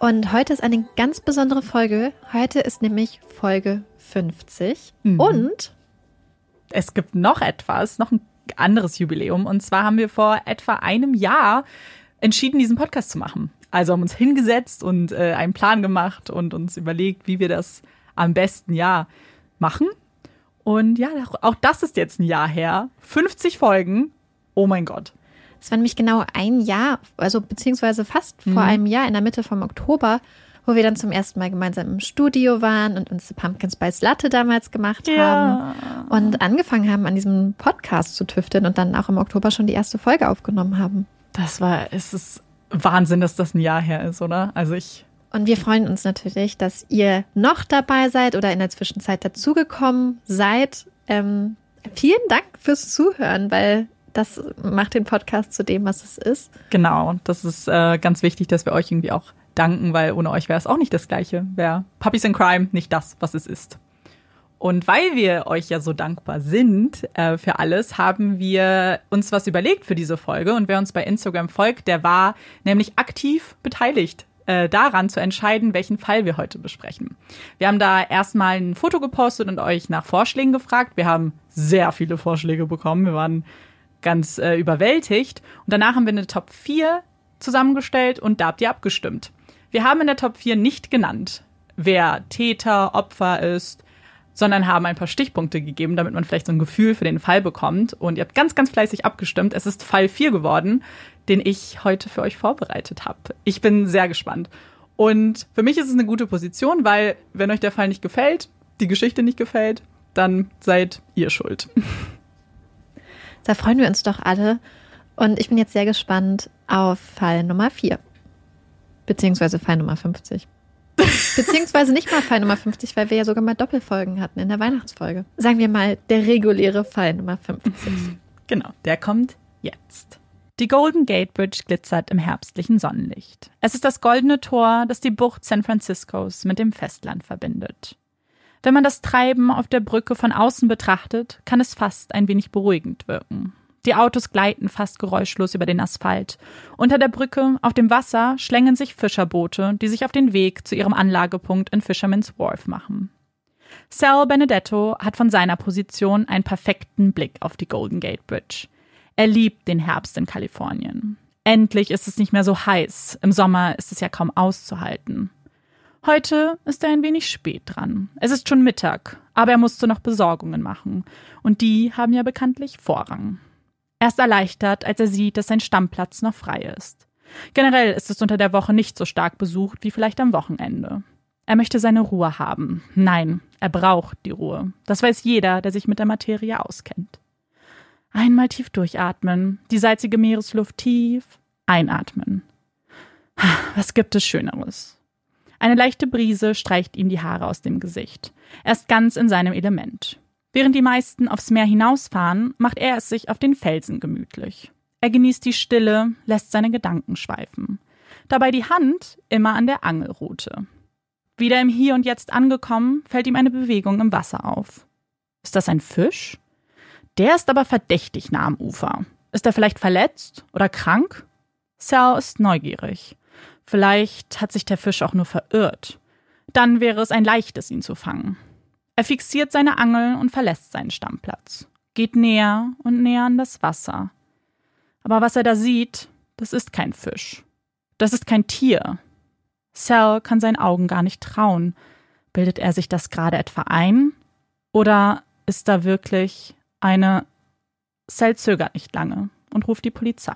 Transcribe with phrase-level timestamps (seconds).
[0.00, 2.14] Und heute ist eine ganz besondere Folge.
[2.32, 4.94] Heute ist nämlich Folge 50.
[5.02, 5.20] Mhm.
[5.20, 5.74] Und
[6.70, 8.22] es gibt noch etwas, noch ein
[8.56, 9.44] anderes Jubiläum.
[9.44, 11.64] Und zwar haben wir vor etwa einem Jahr
[12.22, 13.52] entschieden, diesen Podcast zu machen.
[13.70, 17.82] Also haben uns hingesetzt und äh, einen Plan gemacht und uns überlegt, wie wir das
[18.14, 19.06] am besten ja
[19.58, 19.86] machen.
[20.64, 21.10] Und ja,
[21.42, 22.88] auch das ist jetzt ein Jahr her.
[23.00, 24.12] 50 Folgen.
[24.54, 25.12] Oh mein Gott.
[25.60, 28.54] Es war nämlich genau ein Jahr, also beziehungsweise fast mhm.
[28.54, 30.20] vor einem Jahr in der Mitte vom Oktober,
[30.66, 34.28] wo wir dann zum ersten Mal gemeinsam im Studio waren und uns Pumpkin Spice Latte
[34.28, 35.16] damals gemacht ja.
[35.18, 39.66] haben und angefangen haben, an diesem Podcast zu tüfteln und dann auch im Oktober schon
[39.66, 41.06] die erste Folge aufgenommen haben.
[41.32, 44.52] Das war, es ist Wahnsinn, dass das ein Jahr her ist, oder?
[44.54, 45.04] Also ich.
[45.32, 50.18] Und wir freuen uns natürlich, dass ihr noch dabei seid oder in der Zwischenzeit dazugekommen
[50.24, 50.86] seid.
[51.06, 51.56] Ähm,
[51.94, 56.50] vielen Dank fürs Zuhören, weil das macht den Podcast zu dem, was es ist.
[56.70, 60.48] Genau, das ist äh, ganz wichtig, dass wir euch irgendwie auch danken, weil ohne euch
[60.48, 61.46] wäre es auch nicht das Gleiche.
[61.54, 63.78] Wäre Puppies in Crime nicht das, was es ist.
[64.58, 69.46] Und weil wir euch ja so dankbar sind äh, für alles, haben wir uns was
[69.46, 70.54] überlegt für diese Folge.
[70.54, 72.34] Und wer uns bei Instagram folgt, der war
[72.64, 77.16] nämlich aktiv beteiligt äh, daran zu entscheiden, welchen Fall wir heute besprechen.
[77.56, 80.92] Wir haben da erstmal ein Foto gepostet und euch nach Vorschlägen gefragt.
[80.96, 83.06] Wir haben sehr viele Vorschläge bekommen.
[83.06, 83.44] Wir waren
[84.02, 85.42] ganz äh, überwältigt.
[85.66, 87.02] Und danach haben wir eine Top 4
[87.38, 89.32] zusammengestellt und da habt ihr abgestimmt.
[89.70, 91.44] Wir haben in der Top 4 nicht genannt,
[91.76, 93.84] wer Täter, Opfer ist,
[94.32, 97.42] sondern haben ein paar Stichpunkte gegeben, damit man vielleicht so ein Gefühl für den Fall
[97.42, 97.94] bekommt.
[97.94, 99.54] Und ihr habt ganz, ganz fleißig abgestimmt.
[99.54, 100.82] Es ist Fall 4 geworden,
[101.28, 103.18] den ich heute für euch vorbereitet habe.
[103.44, 104.48] Ich bin sehr gespannt.
[104.96, 108.48] Und für mich ist es eine gute Position, weil wenn euch der Fall nicht gefällt,
[108.80, 109.82] die Geschichte nicht gefällt,
[110.14, 111.68] dann seid ihr schuld.
[113.44, 114.58] Da freuen wir uns doch alle.
[115.16, 117.98] Und ich bin jetzt sehr gespannt auf Fall Nummer 4.
[119.06, 120.46] Beziehungsweise Fall Nummer 50.
[121.36, 124.60] Beziehungsweise nicht mal Fall Nummer 50, weil wir ja sogar mal Doppelfolgen hatten in der
[124.60, 125.24] Weihnachtsfolge.
[125.36, 128.18] Sagen wir mal der reguläre Fall Nummer 50.
[128.46, 130.18] Genau, der kommt jetzt.
[130.58, 133.50] Die Golden Gate Bridge glitzert im herbstlichen Sonnenlicht.
[133.60, 137.96] Es ist das goldene Tor, das die Bucht San Franciscos mit dem Festland verbindet.
[138.62, 142.50] Wenn man das Treiben auf der Brücke von außen betrachtet, kann es fast ein wenig
[142.50, 143.54] beruhigend wirken.
[143.86, 146.36] Die Autos gleiten fast geräuschlos über den Asphalt.
[146.76, 150.74] Unter der Brücke, auf dem Wasser, schlängen sich Fischerboote, die sich auf den Weg zu
[150.74, 153.10] ihrem Anlagepunkt in Fisherman's Wharf machen.
[153.88, 158.68] Sal Benedetto hat von seiner Position einen perfekten Blick auf die Golden Gate Bridge.
[159.16, 161.16] Er liebt den Herbst in Kalifornien.
[161.44, 163.18] Endlich ist es nicht mehr so heiß.
[163.22, 165.30] Im Sommer ist es ja kaum auszuhalten.
[166.06, 168.08] Heute ist er ein wenig spät dran.
[168.16, 171.04] Es ist schon Mittag, aber er musste noch Besorgungen machen.
[171.42, 173.38] Und die haben ja bekanntlich Vorrang.
[173.98, 177.06] Er ist erleichtert, als er sieht, dass sein Stammplatz noch frei ist.
[177.52, 181.02] Generell ist es unter der Woche nicht so stark besucht wie vielleicht am Wochenende.
[181.44, 182.82] Er möchte seine Ruhe haben.
[182.94, 184.72] Nein, er braucht die Ruhe.
[184.86, 187.18] Das weiß jeder, der sich mit der Materie auskennt.
[188.10, 191.24] Einmal tief durchatmen, die salzige Meeresluft tief
[191.66, 192.42] einatmen.
[193.76, 194.99] Was gibt es Schöneres?
[195.60, 198.32] Eine leichte Brise streicht ihm die Haare aus dem Gesicht.
[198.64, 200.18] Er ist ganz in seinem Element.
[200.52, 204.72] Während die meisten aufs Meer hinausfahren, macht er es sich auf den Felsen gemütlich.
[205.02, 207.78] Er genießt die Stille, lässt seine Gedanken schweifen.
[208.28, 210.66] Dabei die Hand immer an der Angelrute.
[211.36, 214.86] Wieder im Hier und Jetzt angekommen, fällt ihm eine Bewegung im Wasser auf.
[215.42, 216.38] Ist das ein Fisch?
[217.18, 219.04] Der ist aber verdächtig nah am Ufer.
[219.32, 221.26] Ist er vielleicht verletzt oder krank?
[221.78, 223.16] Sal ist neugierig.
[223.70, 226.00] Vielleicht hat sich der Fisch auch nur verirrt.
[226.52, 228.36] Dann wäre es ein leichtes, ihn zu fangen.
[228.96, 234.10] Er fixiert seine Angel und verlässt seinen Stammplatz, geht näher und näher an das Wasser.
[235.04, 237.44] Aber was er da sieht, das ist kein Fisch.
[237.96, 238.98] Das ist kein Tier.
[239.72, 241.76] Sal kann seinen Augen gar nicht trauen.
[242.32, 244.10] Bildet er sich das gerade etwa ein?
[244.72, 247.24] Oder ist da wirklich eine.
[248.08, 250.34] Sal zögert nicht lange und ruft die Polizei.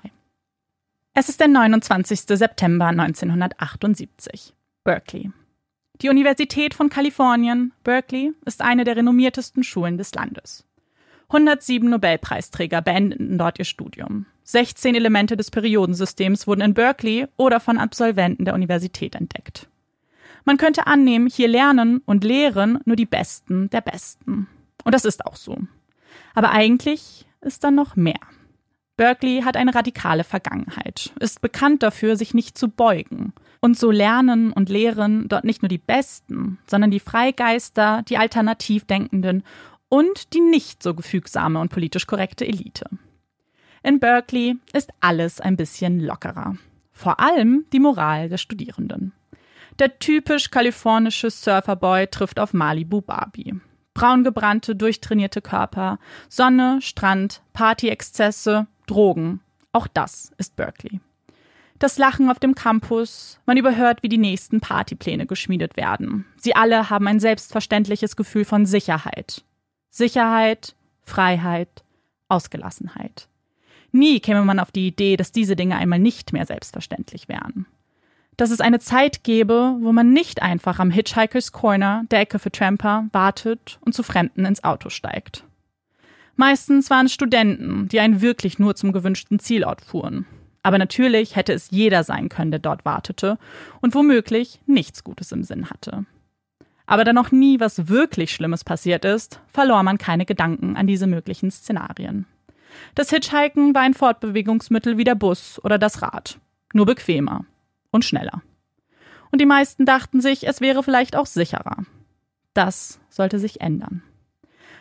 [1.17, 2.23] Es ist der 29.
[2.27, 4.53] September 1978.
[4.83, 5.31] Berkeley.
[6.01, 10.65] Die Universität von Kalifornien, Berkeley, ist eine der renommiertesten Schulen des Landes.
[11.29, 14.25] 107 Nobelpreisträger beendeten dort ihr Studium.
[14.43, 19.69] 16 Elemente des Periodensystems wurden in Berkeley oder von Absolventen der Universität entdeckt.
[20.43, 24.49] Man könnte annehmen, hier lernen und lehren nur die Besten der Besten.
[24.83, 25.57] Und das ist auch so.
[26.33, 28.19] Aber eigentlich ist da noch mehr.
[28.97, 34.53] Berkeley hat eine radikale Vergangenheit, ist bekannt dafür, sich nicht zu beugen und so lernen
[34.53, 39.43] und lehren dort nicht nur die Besten, sondern die Freigeister, die Alternativdenkenden
[39.89, 42.85] und die nicht so gefügsame und politisch korrekte Elite.
[43.83, 46.57] In Berkeley ist alles ein bisschen lockerer.
[46.91, 49.13] Vor allem die Moral der Studierenden.
[49.77, 53.55] Der typisch kalifornische Surferboy trifft auf Malibu Barbie.
[53.93, 55.99] Braungebrannte, durchtrainierte Körper,
[56.29, 59.41] Sonne, Strand, Partyexzesse, Drogen.
[59.71, 60.99] Auch das ist Berkeley
[61.79, 66.25] das Lachen auf dem Campus, man überhört, wie die nächsten Partypläne geschmiedet werden.
[66.37, 69.43] Sie alle haben ein selbstverständliches Gefühl von Sicherheit.
[69.89, 71.83] Sicherheit, Freiheit,
[72.29, 73.27] Ausgelassenheit.
[73.91, 77.65] Nie käme man auf die Idee, dass diese Dinge einmal nicht mehr selbstverständlich wären.
[78.37, 82.51] Dass es eine Zeit gäbe, wo man nicht einfach am Hitchhiker's Corner, der Ecke für
[82.51, 85.45] Tramper, wartet und zu Fremden ins Auto steigt.
[86.35, 90.25] Meistens waren es Studenten, die einen wirklich nur zum gewünschten Zielort fuhren.
[90.63, 93.37] Aber natürlich hätte es jeder sein können, der dort wartete
[93.81, 96.05] und womöglich nichts Gutes im Sinn hatte.
[96.87, 101.07] Aber da noch nie was wirklich Schlimmes passiert ist, verlor man keine Gedanken an diese
[101.07, 102.25] möglichen Szenarien.
[102.93, 106.39] Das Hitchhiken war ein Fortbewegungsmittel wie der Bus oder das Rad,
[106.73, 107.45] nur bequemer
[107.91, 108.41] und schneller.
[109.31, 111.85] Und die meisten dachten sich, es wäre vielleicht auch sicherer.
[112.53, 114.03] Das sollte sich ändern.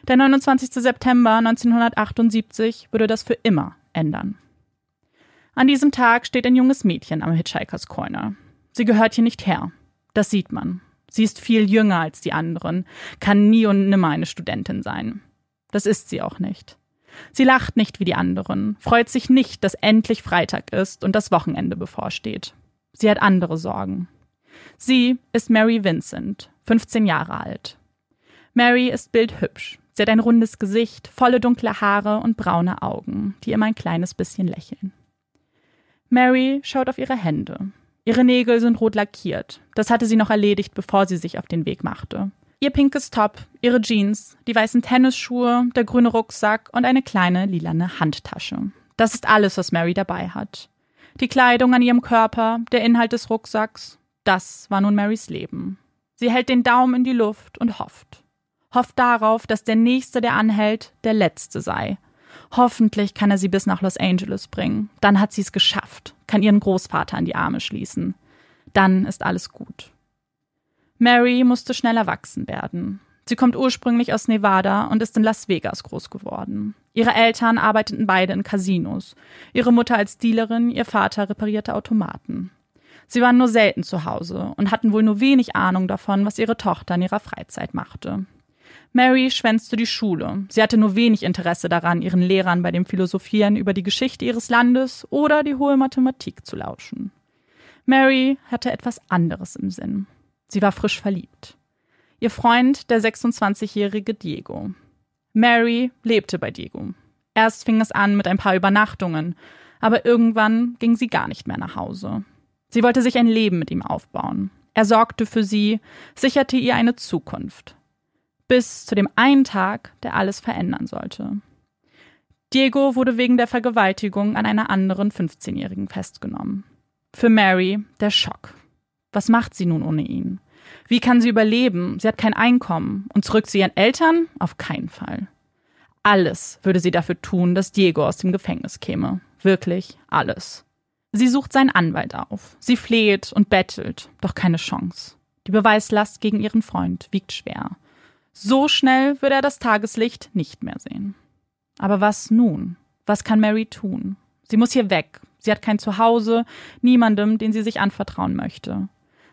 [0.07, 0.71] Der 29.
[0.71, 4.37] September 1978 würde das für immer ändern.
[5.55, 8.35] An diesem Tag steht ein junges Mädchen am Hitchhiker's Corner.
[8.73, 9.73] Sie gehört hier nicht her.
[10.13, 10.83] Das sieht man.
[11.11, 12.85] Sie ist viel jünger als die anderen,
[13.19, 15.23] kann nie und nimmer eine Studentin sein.
[15.71, 16.77] Das ist sie auch nicht.
[17.33, 21.31] Sie lacht nicht wie die anderen, freut sich nicht, dass endlich Freitag ist und das
[21.31, 22.53] Wochenende bevorsteht.
[22.93, 24.09] Sie hat andere Sorgen.
[24.77, 27.79] Sie ist Mary Vincent, 15 Jahre alt.
[28.53, 29.79] Mary ist bildhübsch.
[29.95, 34.13] Sie hat ein rundes Gesicht, volle dunkle Haare und braune Augen, die immer ein kleines
[34.13, 34.93] bisschen lächeln.
[36.09, 37.71] Mary schaut auf ihre Hände.
[38.05, 39.61] Ihre Nägel sind rot lackiert.
[39.75, 42.31] Das hatte sie noch erledigt, bevor sie sich auf den Weg machte.
[42.61, 48.01] Ihr pinkes Top, ihre Jeans, die weißen Tennisschuhe, der grüne Rucksack und eine kleine lilane
[48.01, 48.59] Handtasche.
[48.97, 50.69] Das ist alles, was Mary dabei hat.
[51.21, 55.79] Die Kleidung an ihrem Körper, der Inhalt des Rucksacks, das war nun Marys Leben.
[56.17, 58.24] Sie hält den Daumen in die Luft und hofft.
[58.75, 61.99] Hofft darauf, dass der Nächste, der anhält, der Letzte sei.
[62.53, 64.91] Hoffentlich kann er sie bis nach Los Angeles bringen.
[65.01, 68.15] Dann hat sie es geschafft, kann ihren Großvater an die Arme schließen.
[68.73, 69.93] Dann ist alles gut.
[70.99, 73.01] Mary musste schnell erwachsen werden.
[73.27, 76.75] Sie kommt ursprünglich aus Nevada und ist in Las Vegas groß geworden.
[76.93, 79.17] Ihre Eltern arbeiteten beide in Casinos.
[79.53, 82.51] Ihre Mutter als Dealerin, ihr Vater reparierte Automaten.
[83.07, 86.57] Sie waren nur selten zu Hause und hatten wohl nur wenig Ahnung davon, was ihre
[86.57, 88.27] Tochter in ihrer Freizeit machte.
[88.97, 90.45] Mary schwänzte die Schule.
[90.51, 94.51] Sie hatte nur wenig Interesse daran, ihren Lehrern bei dem Philosophieren über die Geschichte ihres
[94.51, 97.11] Landes oder die hohe Mathematik zu lauschen.
[97.87, 100.07] Mary hatte etwas anderes im Sinn.
[100.47, 101.57] Sie war frisch verliebt.
[102.21, 104.71] Ihr Freund, der 26-jährige Diego.
[105.33, 106.95] Mary lebte bei Diego.
[107.35, 109.35] Erst fing es an mit ein paar Übernachtungen,
[109.81, 112.23] aber irgendwann ging sie gar nicht mehr nach Hause.
[112.69, 114.53] Sie wollte sich ein Leben mit ihm aufbauen.
[114.73, 115.81] Er sorgte für sie,
[116.15, 117.75] sicherte ihr eine Zukunft
[118.49, 121.39] bis zu dem einen Tag, der alles verändern sollte.
[122.53, 126.65] Diego wurde wegen der Vergewaltigung an einer anderen 15-Jährigen festgenommen.
[127.15, 128.55] Für Mary der Schock.
[129.13, 130.41] Was macht sie nun ohne ihn?
[130.87, 131.99] Wie kann sie überleben?
[131.99, 133.09] Sie hat kein Einkommen.
[133.15, 134.29] Und zurück zu ihren Eltern?
[134.39, 135.29] Auf keinen Fall.
[136.03, 139.21] Alles würde sie dafür tun, dass Diego aus dem Gefängnis käme.
[139.41, 140.65] Wirklich alles.
[141.13, 142.57] Sie sucht seinen Anwalt auf.
[142.61, 145.17] Sie fleht und bettelt, doch keine Chance.
[145.47, 147.77] Die Beweislast gegen ihren Freund wiegt schwer.
[148.37, 151.15] So schnell würde er das Tageslicht nicht mehr sehen.
[151.79, 152.77] Aber was nun?
[153.07, 154.17] Was kann Mary tun?
[154.51, 155.21] Sie muss hier weg.
[155.39, 156.45] Sie hat kein Zuhause,
[156.83, 158.89] niemandem, den sie sich anvertrauen möchte.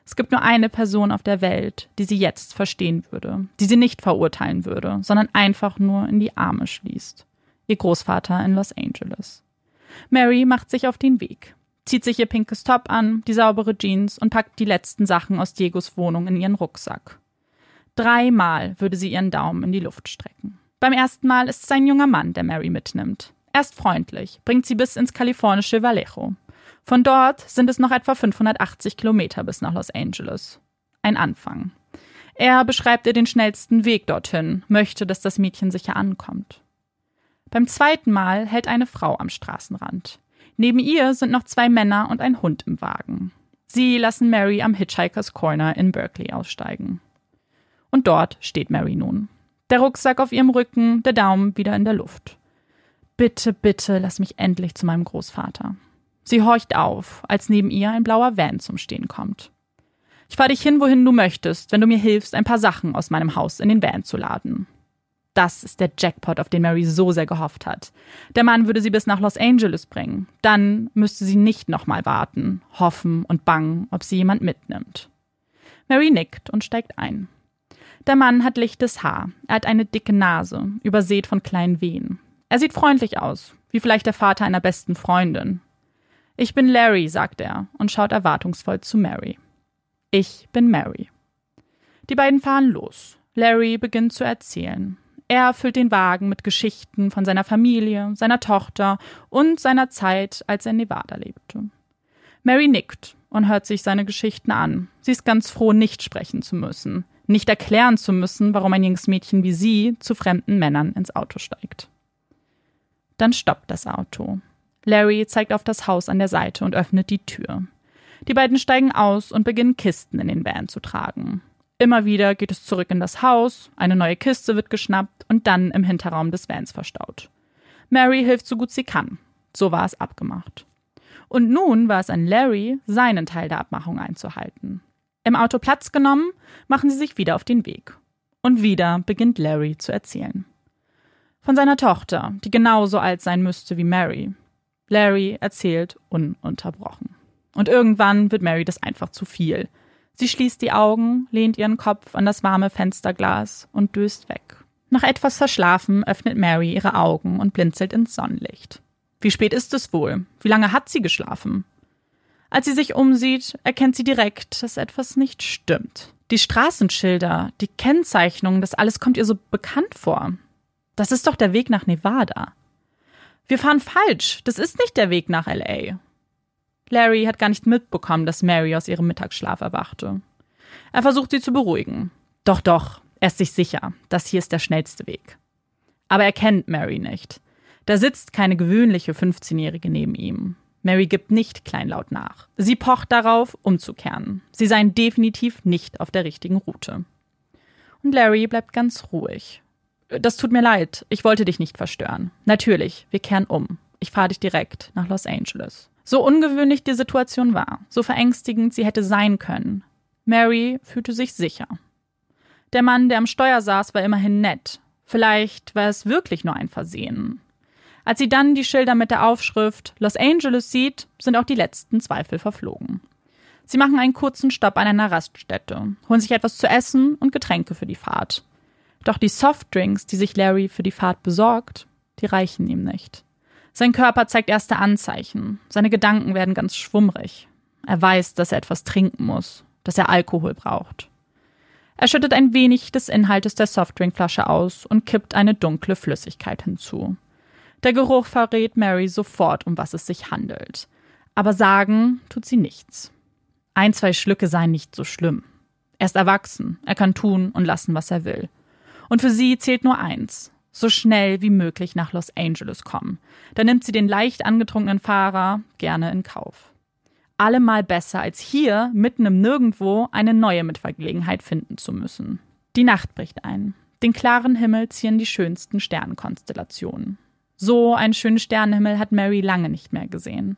[0.06, 3.76] Es gibt nur eine Person auf der Welt, die sie jetzt verstehen würde, die sie
[3.76, 7.26] nicht verurteilen würde, sondern einfach nur in die Arme schließt.
[7.68, 9.44] Ihr Großvater in Los Angeles.
[10.10, 11.56] Mary macht sich auf den Weg,
[11.86, 15.54] zieht sich ihr pinkes Top an, die saubere Jeans und packt die letzten Sachen aus
[15.54, 17.20] Diegos Wohnung in ihren Rucksack.
[17.96, 20.60] Dreimal würde sie ihren Daumen in die Luft strecken.
[20.80, 23.34] Beim ersten Mal ist es ein junger Mann, der Mary mitnimmt.
[23.54, 26.34] Er ist freundlich, bringt sie bis ins kalifornische Vallejo.
[26.84, 30.60] Von dort sind es noch etwa 580 Kilometer bis nach Los Angeles.
[31.02, 31.72] Ein Anfang.
[32.34, 36.62] Er beschreibt ihr den schnellsten Weg dorthin, möchte, dass das Mädchen sicher ankommt.
[37.50, 40.20] Beim zweiten Mal hält eine Frau am Straßenrand.
[40.58, 43.32] Neben ihr sind noch zwei Männer und ein Hund im Wagen.
[43.68, 47.02] Sie lassen Mary am Hitchhikers Corner in Berkeley aussteigen.
[47.92, 49.28] Und dort steht Mary nun.
[49.70, 52.38] Der Rucksack auf ihrem Rücken, der Daumen wieder in der Luft.
[53.18, 55.76] Bitte, bitte, lass mich endlich zu meinem Großvater.
[56.24, 59.52] Sie horcht auf, als neben ihr ein blauer Van zum Stehen kommt.
[60.30, 63.10] Ich fahre dich hin, wohin du möchtest, wenn du mir hilfst, ein paar Sachen aus
[63.10, 64.68] meinem Haus in den Van zu laden.
[65.34, 67.94] Das ist der Jackpot, auf den Mary so sehr gehofft hat.
[68.36, 70.28] Der Mann würde sie bis nach Los Angeles bringen.
[70.42, 75.10] Dann müsste sie nicht nochmal warten, hoffen und bangen, ob sie jemand mitnimmt.
[75.88, 77.28] Mary nickt und steigt ein.
[78.08, 79.30] Der Mann hat lichtes Haar.
[79.48, 82.20] Er hat eine dicke Nase, übersät von kleinen Wehen.
[82.50, 85.62] Er sieht freundlich aus, wie vielleicht der Vater einer besten Freundin.
[86.36, 89.38] Ich bin Larry, sagt er und schaut erwartungsvoll zu Mary.
[90.10, 91.10] Ich bin Mary.
[92.10, 93.18] Die beiden fahren los.
[93.36, 94.98] Larry beginnt zu erzählen.
[95.28, 98.98] Er füllt den Wagen mit Geschichten von seiner Familie, seiner Tochter
[99.30, 101.66] und seiner Zeit, als er in Nevada lebte.
[102.44, 104.90] Mary nickt und hört sich seine Geschichten an.
[105.02, 109.08] Sie ist ganz froh, nicht sprechen zu müssen nicht erklären zu müssen, warum ein junges
[109.08, 111.88] Mädchen wie sie zu fremden Männern ins Auto steigt.
[113.18, 114.40] Dann stoppt das Auto.
[114.86, 117.64] Larry zeigt auf das Haus an der Seite und öffnet die Tür.
[118.28, 121.42] Die beiden steigen aus und beginnen Kisten in den Van zu tragen.
[121.78, 125.72] Immer wieder geht es zurück in das Haus, eine neue Kiste wird geschnappt und dann
[125.72, 127.30] im Hinterraum des Vans verstaut.
[127.90, 129.18] Mary hilft so gut sie kann.
[129.56, 130.66] So war es abgemacht.
[131.28, 134.82] Und nun war es an Larry, seinen Teil der Abmachung einzuhalten.
[135.24, 136.32] Im Auto Platz genommen,
[136.68, 137.98] machen sie sich wieder auf den Weg.
[138.42, 140.46] Und wieder beginnt Larry zu erzählen.
[141.42, 144.34] Von seiner Tochter, die genauso alt sein müsste wie Mary.
[144.88, 147.16] Larry erzählt ununterbrochen.
[147.56, 149.70] Und irgendwann wird Mary das einfach zu viel.
[150.14, 154.58] Sie schließt die Augen, lehnt ihren Kopf an das warme Fensterglas und döst weg.
[154.90, 158.82] Nach etwas verschlafen öffnet Mary ihre Augen und blinzelt ins Sonnenlicht.
[159.20, 160.26] Wie spät ist es wohl?
[160.42, 161.64] Wie lange hat sie geschlafen?
[162.52, 166.14] Als sie sich umsieht, erkennt sie direkt, dass etwas nicht stimmt.
[166.32, 170.34] Die Straßenschilder, die Kennzeichnung, das alles kommt ihr so bekannt vor.
[170.98, 172.54] Das ist doch der Weg nach Nevada.
[173.48, 174.42] Wir fahren falsch.
[174.44, 176.00] Das ist nicht der Weg nach LA.
[176.90, 180.22] Larry hat gar nicht mitbekommen, dass Mary aus ihrem Mittagsschlaf erwachte.
[180.92, 182.12] Er versucht sie zu beruhigen.
[182.44, 185.38] Doch, doch, er ist sich sicher, das hier ist der schnellste Weg.
[186.10, 187.40] Aber er kennt Mary nicht.
[187.86, 190.58] Da sitzt keine gewöhnliche 15-Jährige neben ihm.
[190.84, 192.48] Mary gibt nicht kleinlaut nach.
[192.58, 194.42] Sie pocht darauf, umzukehren.
[194.52, 197.06] Sie seien definitiv nicht auf der richtigen Route.
[198.04, 199.62] Und Larry bleibt ganz ruhig.
[200.08, 202.32] Das tut mir leid, ich wollte dich nicht verstören.
[202.46, 203.78] Natürlich, wir kehren um.
[204.00, 205.90] Ich fahre dich direkt nach Los Angeles.
[206.04, 209.84] So ungewöhnlich die Situation war, so verängstigend sie hätte sein können,
[210.26, 211.68] Mary fühlte sich sicher.
[212.74, 214.80] Der Mann, der am Steuer saß, war immerhin nett.
[215.06, 217.42] Vielleicht war es wirklich nur ein Versehen.
[218.04, 222.02] Als sie dann die Schilder mit der Aufschrift Los Angeles sieht, sind auch die letzten
[222.02, 223.02] Zweifel verflogen.
[223.66, 227.76] Sie machen einen kurzen Stopp an einer Raststätte, holen sich etwas zu essen und Getränke
[227.76, 228.44] für die Fahrt.
[229.04, 231.88] Doch die Softdrinks, die sich Larry für die Fahrt besorgt,
[232.20, 233.24] die reichen ihm nicht.
[233.74, 237.48] Sein Körper zeigt erste Anzeichen, seine Gedanken werden ganz schwummrig.
[237.88, 241.08] Er weiß, dass er etwas trinken muss, dass er Alkohol braucht.
[241.98, 247.16] Er schüttet ein wenig des Inhaltes der Softdrinkflasche aus und kippt eine dunkle Flüssigkeit hinzu.
[247.84, 250.88] Der Geruch verrät Mary sofort, um was es sich handelt.
[251.34, 253.12] Aber sagen tut sie nichts.
[253.74, 255.44] Ein, zwei Schlücke seien nicht so schlimm.
[255.98, 258.50] Er ist erwachsen, er kann tun und lassen, was er will.
[259.10, 263.20] Und für sie zählt nur eins: so schnell wie möglich nach Los Angeles kommen.
[263.56, 266.72] Da nimmt sie den leicht angetrunkenen Fahrer gerne in Kauf.
[267.38, 272.40] Allemal besser, als hier mitten im Nirgendwo eine neue Mitvergelegenheit finden zu müssen.
[272.76, 273.74] Die Nacht bricht ein.
[274.04, 277.18] Den klaren Himmel zieren die schönsten Sternenkonstellationen.
[277.64, 280.58] So einen schönen Sternenhimmel hat Mary lange nicht mehr gesehen.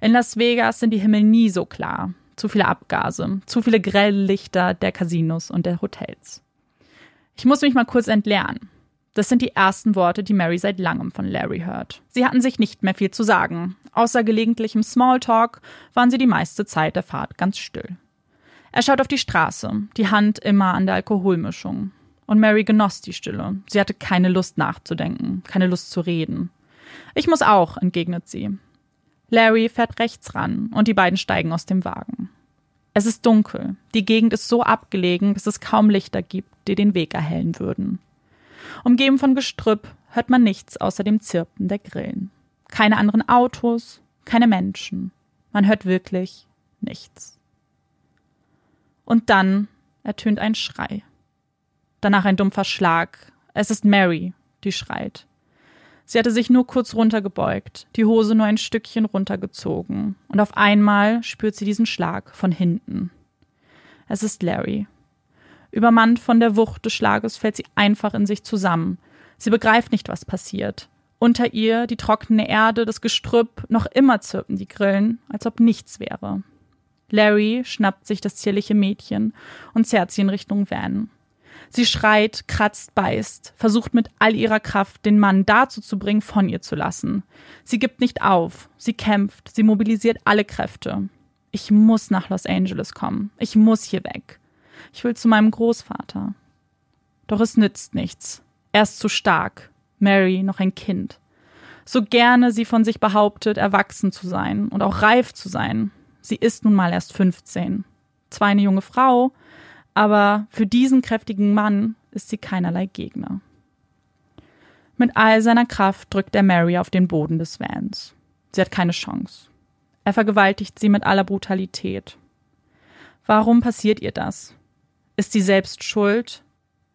[0.00, 2.14] In Las Vegas sind die Himmel nie so klar.
[2.36, 6.42] Zu viele Abgase, zu viele grelle Lichter der Casinos und der Hotels.
[7.36, 8.70] Ich muss mich mal kurz entleeren.
[9.12, 12.00] Das sind die ersten Worte, die Mary seit langem von Larry hört.
[12.08, 13.76] Sie hatten sich nicht mehr viel zu sagen.
[13.92, 15.60] Außer gelegentlichem Smalltalk
[15.92, 17.98] waren sie die meiste Zeit der Fahrt ganz still.
[18.72, 21.90] Er schaut auf die Straße, die Hand immer an der Alkoholmischung.
[22.28, 23.56] Und Mary genoss die Stille.
[23.70, 26.50] Sie hatte keine Lust nachzudenken, keine Lust zu reden.
[27.14, 28.50] Ich muss auch, entgegnet sie.
[29.30, 32.28] Larry fährt rechts ran und die beiden steigen aus dem Wagen.
[32.92, 33.76] Es ist dunkel.
[33.94, 37.98] Die Gegend ist so abgelegen, dass es kaum Lichter gibt, die den Weg erhellen würden.
[38.84, 42.30] Umgeben von Gestrüpp hört man nichts außer dem Zirpen der Grillen.
[42.68, 45.12] Keine anderen Autos, keine Menschen.
[45.50, 46.46] Man hört wirklich
[46.82, 47.38] nichts.
[49.06, 49.68] Und dann
[50.02, 51.02] ertönt ein Schrei.
[52.00, 53.32] Danach ein dumpfer Schlag.
[53.54, 54.32] Es ist Mary,
[54.64, 55.26] die schreit.
[56.04, 61.22] Sie hatte sich nur kurz runtergebeugt, die Hose nur ein Stückchen runtergezogen, und auf einmal
[61.22, 63.10] spürt sie diesen Schlag von hinten.
[64.08, 64.86] Es ist Larry.
[65.70, 68.96] Übermannt von der Wucht des Schlages fällt sie einfach in sich zusammen.
[69.36, 70.88] Sie begreift nicht, was passiert.
[71.18, 76.00] Unter ihr die trockene Erde, das Gestrüpp, noch immer zirpen die Grillen, als ob nichts
[76.00, 76.42] wäre.
[77.10, 79.34] Larry schnappt sich das zierliche Mädchen
[79.74, 81.10] und zerrt sie in Richtung Van.
[81.70, 86.48] Sie schreit, kratzt, beißt, versucht mit all ihrer Kraft, den Mann dazu zu bringen, von
[86.48, 87.22] ihr zu lassen.
[87.64, 91.08] Sie gibt nicht auf, sie kämpft, sie mobilisiert alle Kräfte.
[91.50, 93.30] Ich muss nach Los Angeles kommen.
[93.38, 94.38] Ich muss hier weg.
[94.92, 96.34] Ich will zu meinem Großvater.
[97.26, 98.42] Doch es nützt nichts.
[98.72, 99.70] Er ist zu stark.
[99.98, 101.18] Mary noch ein Kind.
[101.84, 105.90] So gerne sie von sich behauptet, erwachsen zu sein und auch reif zu sein.
[106.20, 107.84] Sie ist nun mal erst 15.
[108.30, 109.32] Zwar eine junge Frau,
[109.94, 113.40] aber für diesen kräftigen Mann ist sie keinerlei Gegner.
[114.96, 118.14] Mit all seiner Kraft drückt er Mary auf den Boden des Vans.
[118.52, 119.48] Sie hat keine Chance.
[120.04, 122.16] Er vergewaltigt sie mit aller Brutalität.
[123.26, 124.54] Warum passiert ihr das?
[125.16, 126.42] Ist sie selbst schuld?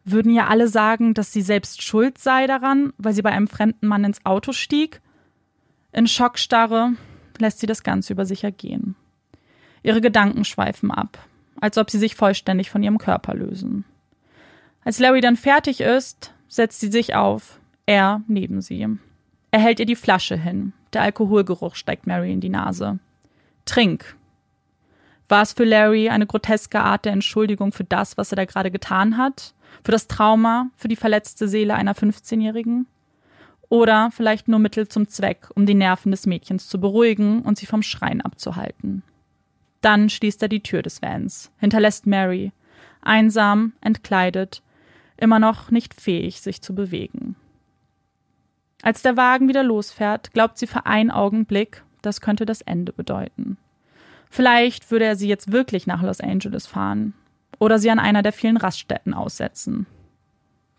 [0.03, 3.87] Würden ja alle sagen, dass sie selbst schuld sei daran, weil sie bei einem fremden
[3.87, 5.01] Mann ins Auto stieg?
[5.91, 6.93] In Schockstarre
[7.37, 8.95] lässt sie das Ganze über sich ergehen.
[9.83, 11.19] Ihre Gedanken schweifen ab
[11.59, 13.85] als ob sie sich vollständig von ihrem Körper lösen.
[14.83, 18.87] Als Larry dann fertig ist, setzt sie sich auf, er neben sie.
[19.51, 20.73] Er hält ihr die Flasche hin.
[20.93, 22.99] Der Alkoholgeruch steigt Mary in die Nase.
[23.65, 24.15] Trink.
[25.29, 28.71] War es für Larry eine groteske Art der Entschuldigung für das, was er da gerade
[28.71, 29.53] getan hat?
[29.83, 32.87] Für das Trauma, für die verletzte Seele einer 15-Jährigen?
[33.69, 37.65] Oder vielleicht nur Mittel zum Zweck, um die Nerven des Mädchens zu beruhigen und sie
[37.65, 39.01] vom Schreien abzuhalten?
[39.83, 42.53] Dann schließt er die Tür des Vans, hinterlässt Mary,
[43.01, 44.63] einsam, entkleidet,
[45.17, 47.35] immer noch nicht fähig, sich zu bewegen.
[48.81, 53.57] Als der Wagen wieder losfährt, glaubt sie für einen Augenblick, das könnte das Ende bedeuten.
[54.29, 57.13] Vielleicht würde er sie jetzt wirklich nach Los Angeles fahren
[57.59, 59.85] oder sie an einer der vielen Raststätten aussetzen.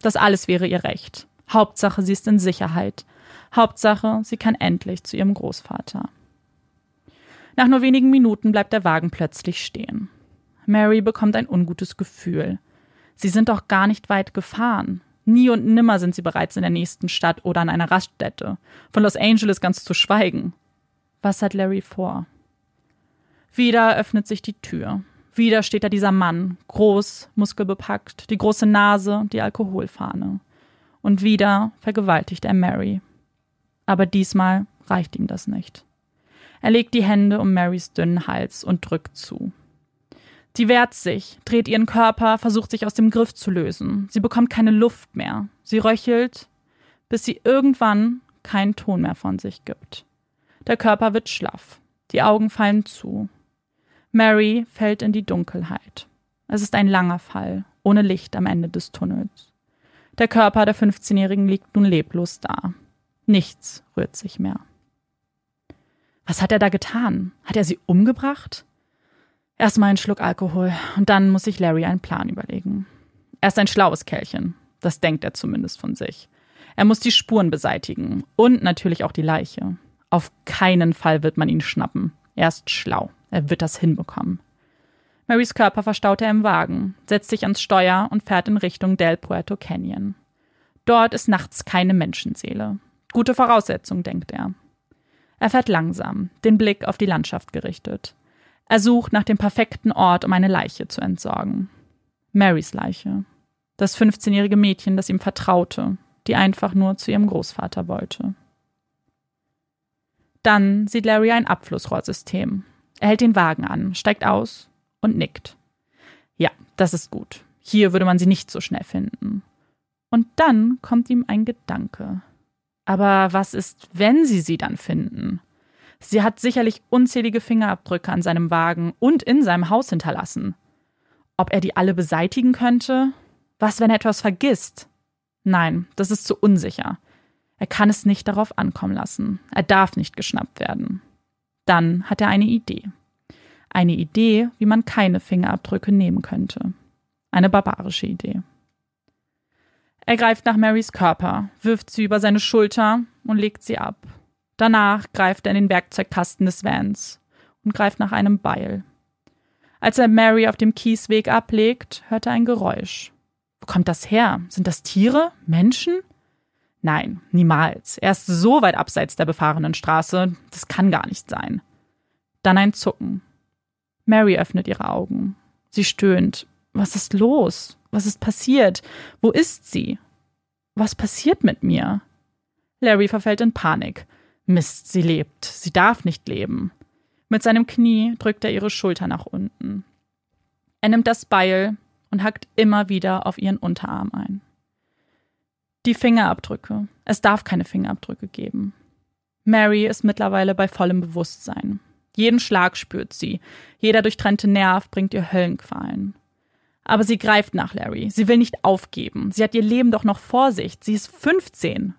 [0.00, 1.26] Das alles wäre ihr Recht.
[1.50, 3.04] Hauptsache, sie ist in Sicherheit.
[3.54, 6.08] Hauptsache, sie kann endlich zu ihrem Großvater.
[7.56, 10.08] Nach nur wenigen Minuten bleibt der Wagen plötzlich stehen.
[10.66, 12.58] Mary bekommt ein ungutes Gefühl.
[13.14, 15.02] Sie sind doch gar nicht weit gefahren.
[15.24, 18.58] Nie und nimmer sind sie bereits in der nächsten Stadt oder an einer Raststätte.
[18.92, 20.52] Von Los Angeles ganz zu schweigen.
[21.22, 22.26] Was hat Larry vor?
[23.54, 25.02] Wieder öffnet sich die Tür.
[25.32, 30.40] Wieder steht da dieser Mann, groß, muskelbepackt, die große Nase, die Alkoholfahne.
[31.02, 33.00] Und wieder vergewaltigt er Mary.
[33.86, 35.84] Aber diesmal reicht ihm das nicht.
[36.64, 39.52] Er legt die Hände um Marys dünnen Hals und drückt zu.
[40.56, 44.08] Sie wehrt sich, dreht ihren Körper, versucht sich aus dem Griff zu lösen.
[44.10, 45.46] Sie bekommt keine Luft mehr.
[45.62, 46.48] Sie röchelt,
[47.10, 50.06] bis sie irgendwann keinen Ton mehr von sich gibt.
[50.66, 51.82] Der Körper wird schlaff.
[52.12, 53.28] Die Augen fallen zu.
[54.10, 56.06] Mary fällt in die Dunkelheit.
[56.48, 59.52] Es ist ein langer Fall, ohne Licht am Ende des Tunnels.
[60.16, 62.72] Der Körper der 15-Jährigen liegt nun leblos da.
[63.26, 64.60] Nichts rührt sich mehr.
[66.26, 67.32] Was hat er da getan?
[67.44, 68.64] Hat er sie umgebracht?
[69.58, 72.86] Erstmal einen Schluck Alkohol und dann muss sich Larry einen Plan überlegen.
[73.40, 74.54] Er ist ein schlaues Kerlchen.
[74.80, 76.28] Das denkt er zumindest von sich.
[76.76, 79.76] Er muss die Spuren beseitigen und natürlich auch die Leiche.
[80.10, 82.12] Auf keinen Fall wird man ihn schnappen.
[82.34, 83.10] Er ist schlau.
[83.30, 84.40] Er wird das hinbekommen.
[85.26, 89.16] Marys Körper verstaut er im Wagen, setzt sich ans Steuer und fährt in Richtung Del
[89.16, 90.14] Puerto Canyon.
[90.84, 92.78] Dort ist nachts keine Menschenseele.
[93.12, 94.52] Gute Voraussetzung, denkt er.
[95.44, 98.14] Er fährt langsam, den Blick auf die Landschaft gerichtet.
[98.66, 101.68] Er sucht nach dem perfekten Ort, um eine Leiche zu entsorgen.
[102.32, 103.26] Marys Leiche.
[103.76, 108.32] Das 15-jährige Mädchen, das ihm vertraute, die einfach nur zu ihrem Großvater wollte.
[110.42, 112.64] Dann sieht Larry ein Abflussrohrsystem,
[112.98, 114.70] er hält den Wagen an, steigt aus
[115.02, 115.58] und nickt.
[116.38, 117.44] Ja, das ist gut.
[117.60, 119.42] Hier würde man sie nicht so schnell finden.
[120.08, 122.22] Und dann kommt ihm ein Gedanke.
[122.84, 125.40] Aber was ist, wenn sie sie dann finden?
[126.00, 130.54] Sie hat sicherlich unzählige Fingerabdrücke an seinem Wagen und in seinem Haus hinterlassen.
[131.36, 133.12] Ob er die alle beseitigen könnte?
[133.58, 134.88] Was, wenn er etwas vergisst?
[135.44, 136.98] Nein, das ist zu unsicher.
[137.58, 139.40] Er kann es nicht darauf ankommen lassen.
[139.50, 141.00] Er darf nicht geschnappt werden.
[141.64, 142.84] Dann hat er eine Idee.
[143.70, 146.72] Eine Idee, wie man keine Fingerabdrücke nehmen könnte.
[147.30, 148.42] Eine barbarische Idee.
[150.06, 153.96] Er greift nach Marys Körper, wirft sie über seine Schulter und legt sie ab.
[154.56, 157.20] Danach greift er in den Werkzeugkasten des Vans
[157.64, 158.84] und greift nach einem Beil.
[159.80, 163.12] Als er Mary auf dem Kiesweg ablegt, hört er ein Geräusch.
[163.60, 164.40] Wo kommt das her?
[164.48, 165.32] Sind das Tiere?
[165.46, 166.00] Menschen?
[166.82, 167.96] Nein, niemals.
[167.98, 171.62] Er ist so weit abseits der befahrenen Straße, das kann gar nicht sein.
[172.42, 173.22] Dann ein Zucken.
[174.04, 175.34] Mary öffnet ihre Augen.
[175.70, 176.46] Sie stöhnt.
[176.74, 177.78] Was ist los?
[177.90, 178.82] Was ist passiert?
[179.22, 179.98] Wo ist sie?
[180.74, 182.02] Was passiert mit mir?
[182.80, 184.06] Larry verfällt in Panik.
[184.44, 185.44] Mist, sie lebt.
[185.44, 186.72] Sie darf nicht leben.
[187.28, 189.84] Mit seinem Knie drückt er ihre Schulter nach unten.
[190.80, 191.76] Er nimmt das Beil
[192.10, 194.40] und hackt immer wieder auf ihren Unterarm ein.
[195.86, 196.88] Die Fingerabdrücke.
[197.04, 198.72] Es darf keine Fingerabdrücke geben.
[199.44, 201.80] Mary ist mittlerweile bei vollem Bewusstsein.
[202.16, 203.40] Jeden Schlag spürt sie.
[203.78, 206.14] Jeder durchtrennte Nerv bringt ihr Höllenqualen.
[206.84, 208.10] Aber sie greift nach Larry.
[208.10, 209.32] Sie will nicht aufgeben.
[209.32, 210.74] Sie hat ihr Leben doch noch vor sich.
[210.80, 211.94] Sie ist 15.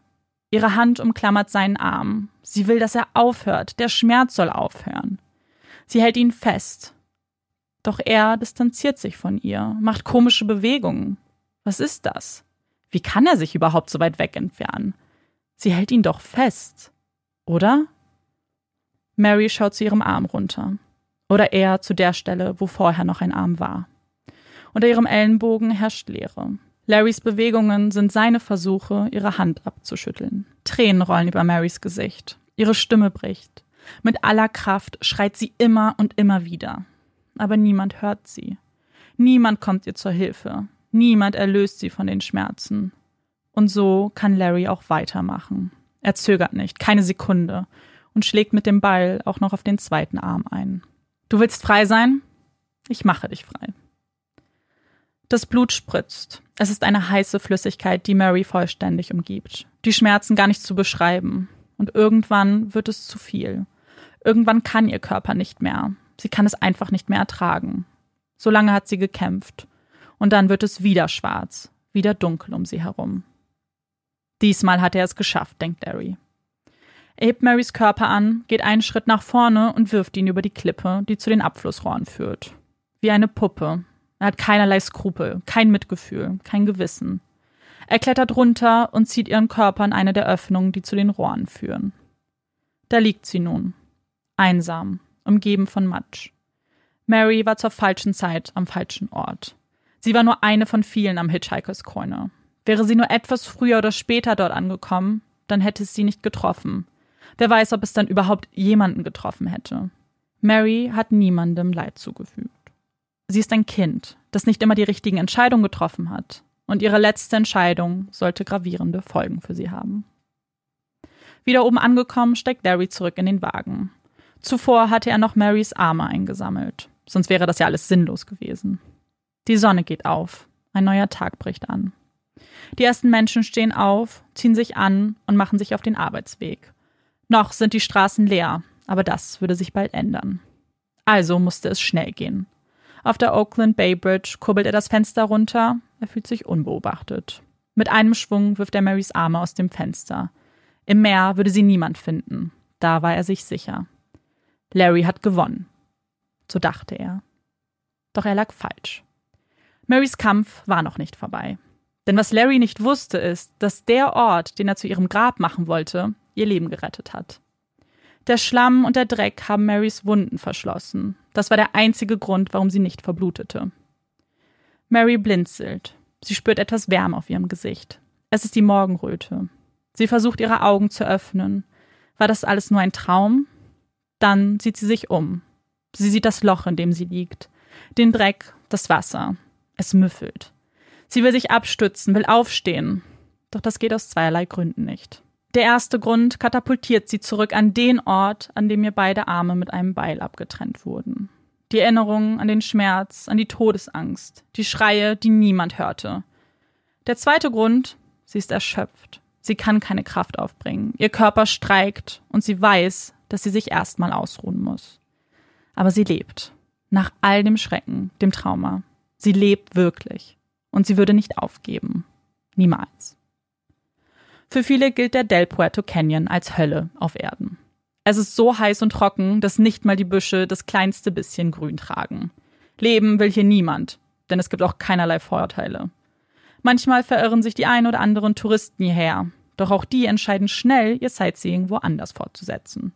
[0.52, 2.30] Ihre Hand umklammert seinen Arm.
[2.44, 3.80] Sie will, dass er aufhört.
[3.80, 5.20] Der Schmerz soll aufhören.
[5.88, 6.94] Sie hält ihn fest.
[7.84, 11.18] Doch er distanziert sich von ihr, macht komische Bewegungen.
[11.64, 12.44] Was ist das?
[12.90, 14.96] Wie kann er sich überhaupt so weit weg entfernen?
[15.56, 16.92] Sie hält ihn doch fest,
[17.46, 17.86] oder?
[19.16, 20.78] Mary schaut zu ihrem Arm runter.
[21.30, 23.88] Oder eher zu der Stelle, wo vorher noch ein Arm war.
[24.76, 26.58] Unter ihrem Ellenbogen herrscht Leere.
[26.86, 30.46] Larrys Bewegungen sind seine Versuche, ihre Hand abzuschütteln.
[30.66, 32.38] Tränen rollen über Marys Gesicht.
[32.58, 33.64] Ihre Stimme bricht.
[34.04, 36.84] Mit aller Kraft schreit sie immer und immer wieder.
[37.38, 38.58] Aber niemand hört sie.
[39.16, 40.68] Niemand kommt ihr zur Hilfe.
[40.92, 42.92] Niemand erlöst sie von den Schmerzen.
[43.54, 45.72] Und so kann Larry auch weitermachen.
[46.02, 47.66] Er zögert nicht, keine Sekunde,
[48.14, 50.82] und schlägt mit dem Beil auch noch auf den zweiten Arm ein.
[51.30, 52.22] Du willst frei sein?
[52.90, 53.70] Ich mache dich frei.
[55.30, 56.42] Das Blut spritzt.
[56.58, 59.66] Es ist eine heiße Flüssigkeit, die Mary vollständig umgibt.
[59.84, 61.50] Die Schmerzen gar nicht zu beschreiben.
[61.78, 63.66] Und irgendwann wird es zu viel.
[64.24, 65.94] Irgendwann kann ihr Körper nicht mehr.
[66.20, 67.86] Sie kann es einfach nicht mehr ertragen.
[68.38, 69.68] So lange hat sie gekämpft.
[70.18, 73.24] Und dann wird es wieder schwarz, wieder dunkel um sie herum.
[74.42, 76.18] Diesmal hat er es geschafft, denkt Larry.
[77.18, 80.50] Er hebt Marys Körper an, geht einen Schritt nach vorne und wirft ihn über die
[80.50, 82.54] Klippe, die zu den Abflussrohren führt.
[83.00, 83.84] Wie eine Puppe.
[84.20, 87.22] Er hat keinerlei Skrupel, kein Mitgefühl, kein Gewissen.
[87.88, 91.46] Er klettert runter und zieht ihren Körper in eine der Öffnungen, die zu den Rohren
[91.46, 91.94] führen.
[92.90, 93.74] Da liegt sie nun,
[94.38, 96.32] einsam, umgeben von Matsch.
[97.08, 99.56] Mary war zur falschen Zeit am falschen Ort.
[100.00, 102.30] Sie war nur eine von vielen am Hitchhiker's Corner.
[102.66, 106.88] Wäre sie nur etwas früher oder später dort angekommen, dann hätte es sie nicht getroffen.
[107.38, 109.90] Wer weiß, ob es dann überhaupt jemanden getroffen hätte.
[110.42, 112.50] Mary hat niemandem Leid zugefügt.
[113.28, 117.36] Sie ist ein Kind, das nicht immer die richtigen Entscheidungen getroffen hat, und ihre letzte
[117.36, 120.06] Entscheidung sollte gravierende Folgen für sie haben.
[121.44, 123.92] Wieder oben angekommen, steckt Larry zurück in den Wagen.
[124.42, 128.80] Zuvor hatte er noch Marys Arme eingesammelt, sonst wäre das ja alles sinnlos gewesen.
[129.48, 131.94] Die Sonne geht auf, ein neuer Tag bricht an.
[132.78, 136.74] Die ersten Menschen stehen auf, ziehen sich an und machen sich auf den Arbeitsweg.
[137.28, 140.40] Noch sind die Straßen leer, aber das würde sich bald ändern.
[141.06, 142.48] Also musste es schnell gehen.
[143.06, 145.80] Auf der Oakland Bay Bridge kurbelt er das Fenster runter.
[146.00, 147.44] Er fühlt sich unbeobachtet.
[147.76, 150.32] Mit einem Schwung wirft er Marys Arme aus dem Fenster.
[150.88, 152.52] Im Meer würde sie niemand finden.
[152.80, 153.86] Da war er sich sicher.
[154.74, 155.68] Larry hat gewonnen.
[156.52, 157.22] So dachte er.
[158.14, 159.04] Doch er lag falsch.
[159.86, 161.60] Marys Kampf war noch nicht vorbei.
[162.08, 165.68] Denn was Larry nicht wusste, ist, dass der Ort, den er zu ihrem Grab machen
[165.68, 167.40] wollte, ihr Leben gerettet hat.
[168.28, 171.16] Der Schlamm und der Dreck haben Marys Wunden verschlossen.
[171.34, 173.72] Das war der einzige Grund, warum sie nicht verblutete.
[174.90, 175.96] Mary blinzelt.
[176.24, 178.00] Sie spürt etwas Wärme auf ihrem Gesicht.
[178.32, 179.50] Es ist die Morgenröte.
[179.94, 181.64] Sie versucht ihre Augen zu öffnen.
[182.18, 183.48] War das alles nur ein Traum?
[184.20, 185.42] Dann sieht sie sich um.
[185.96, 187.50] Sie sieht das Loch, in dem sie liegt.
[187.98, 189.36] Den Dreck, das Wasser.
[189.78, 190.52] Es müffelt.
[191.08, 193.04] Sie will sich abstützen, will aufstehen.
[193.52, 195.22] Doch das geht aus zweierlei Gründen nicht.
[195.56, 199.72] Der erste Grund katapultiert sie zurück an den Ort, an dem ihr beide Arme mit
[199.72, 201.30] einem Beil abgetrennt wurden.
[201.72, 206.24] Die Erinnerung an den Schmerz, an die Todesangst, die Schreie, die niemand hörte.
[207.08, 209.22] Der zweite Grund, sie ist erschöpft.
[209.40, 210.94] Sie kann keine Kraft aufbringen.
[210.98, 215.00] Ihr Körper streikt und sie weiß, dass sie sich erstmal ausruhen muss.
[215.74, 216.52] Aber sie lebt.
[216.90, 218.84] Nach all dem Schrecken, dem Trauma.
[219.18, 220.38] Sie lebt wirklich.
[220.72, 222.04] Und sie würde nicht aufgeben.
[222.56, 223.15] Niemals.
[224.56, 227.58] Für viele gilt der Del Puerto Canyon als Hölle auf Erden.
[228.06, 231.76] Es ist so heiß und trocken, dass nicht mal die Büsche das kleinste bisschen Grün
[231.76, 232.32] tragen.
[232.80, 235.90] Leben will hier niemand, denn es gibt auch keinerlei Vorteile.
[236.62, 241.10] Manchmal verirren sich die ein oder anderen Touristen hierher, doch auch die entscheiden schnell, ihr
[241.10, 242.94] Sightseeing woanders fortzusetzen.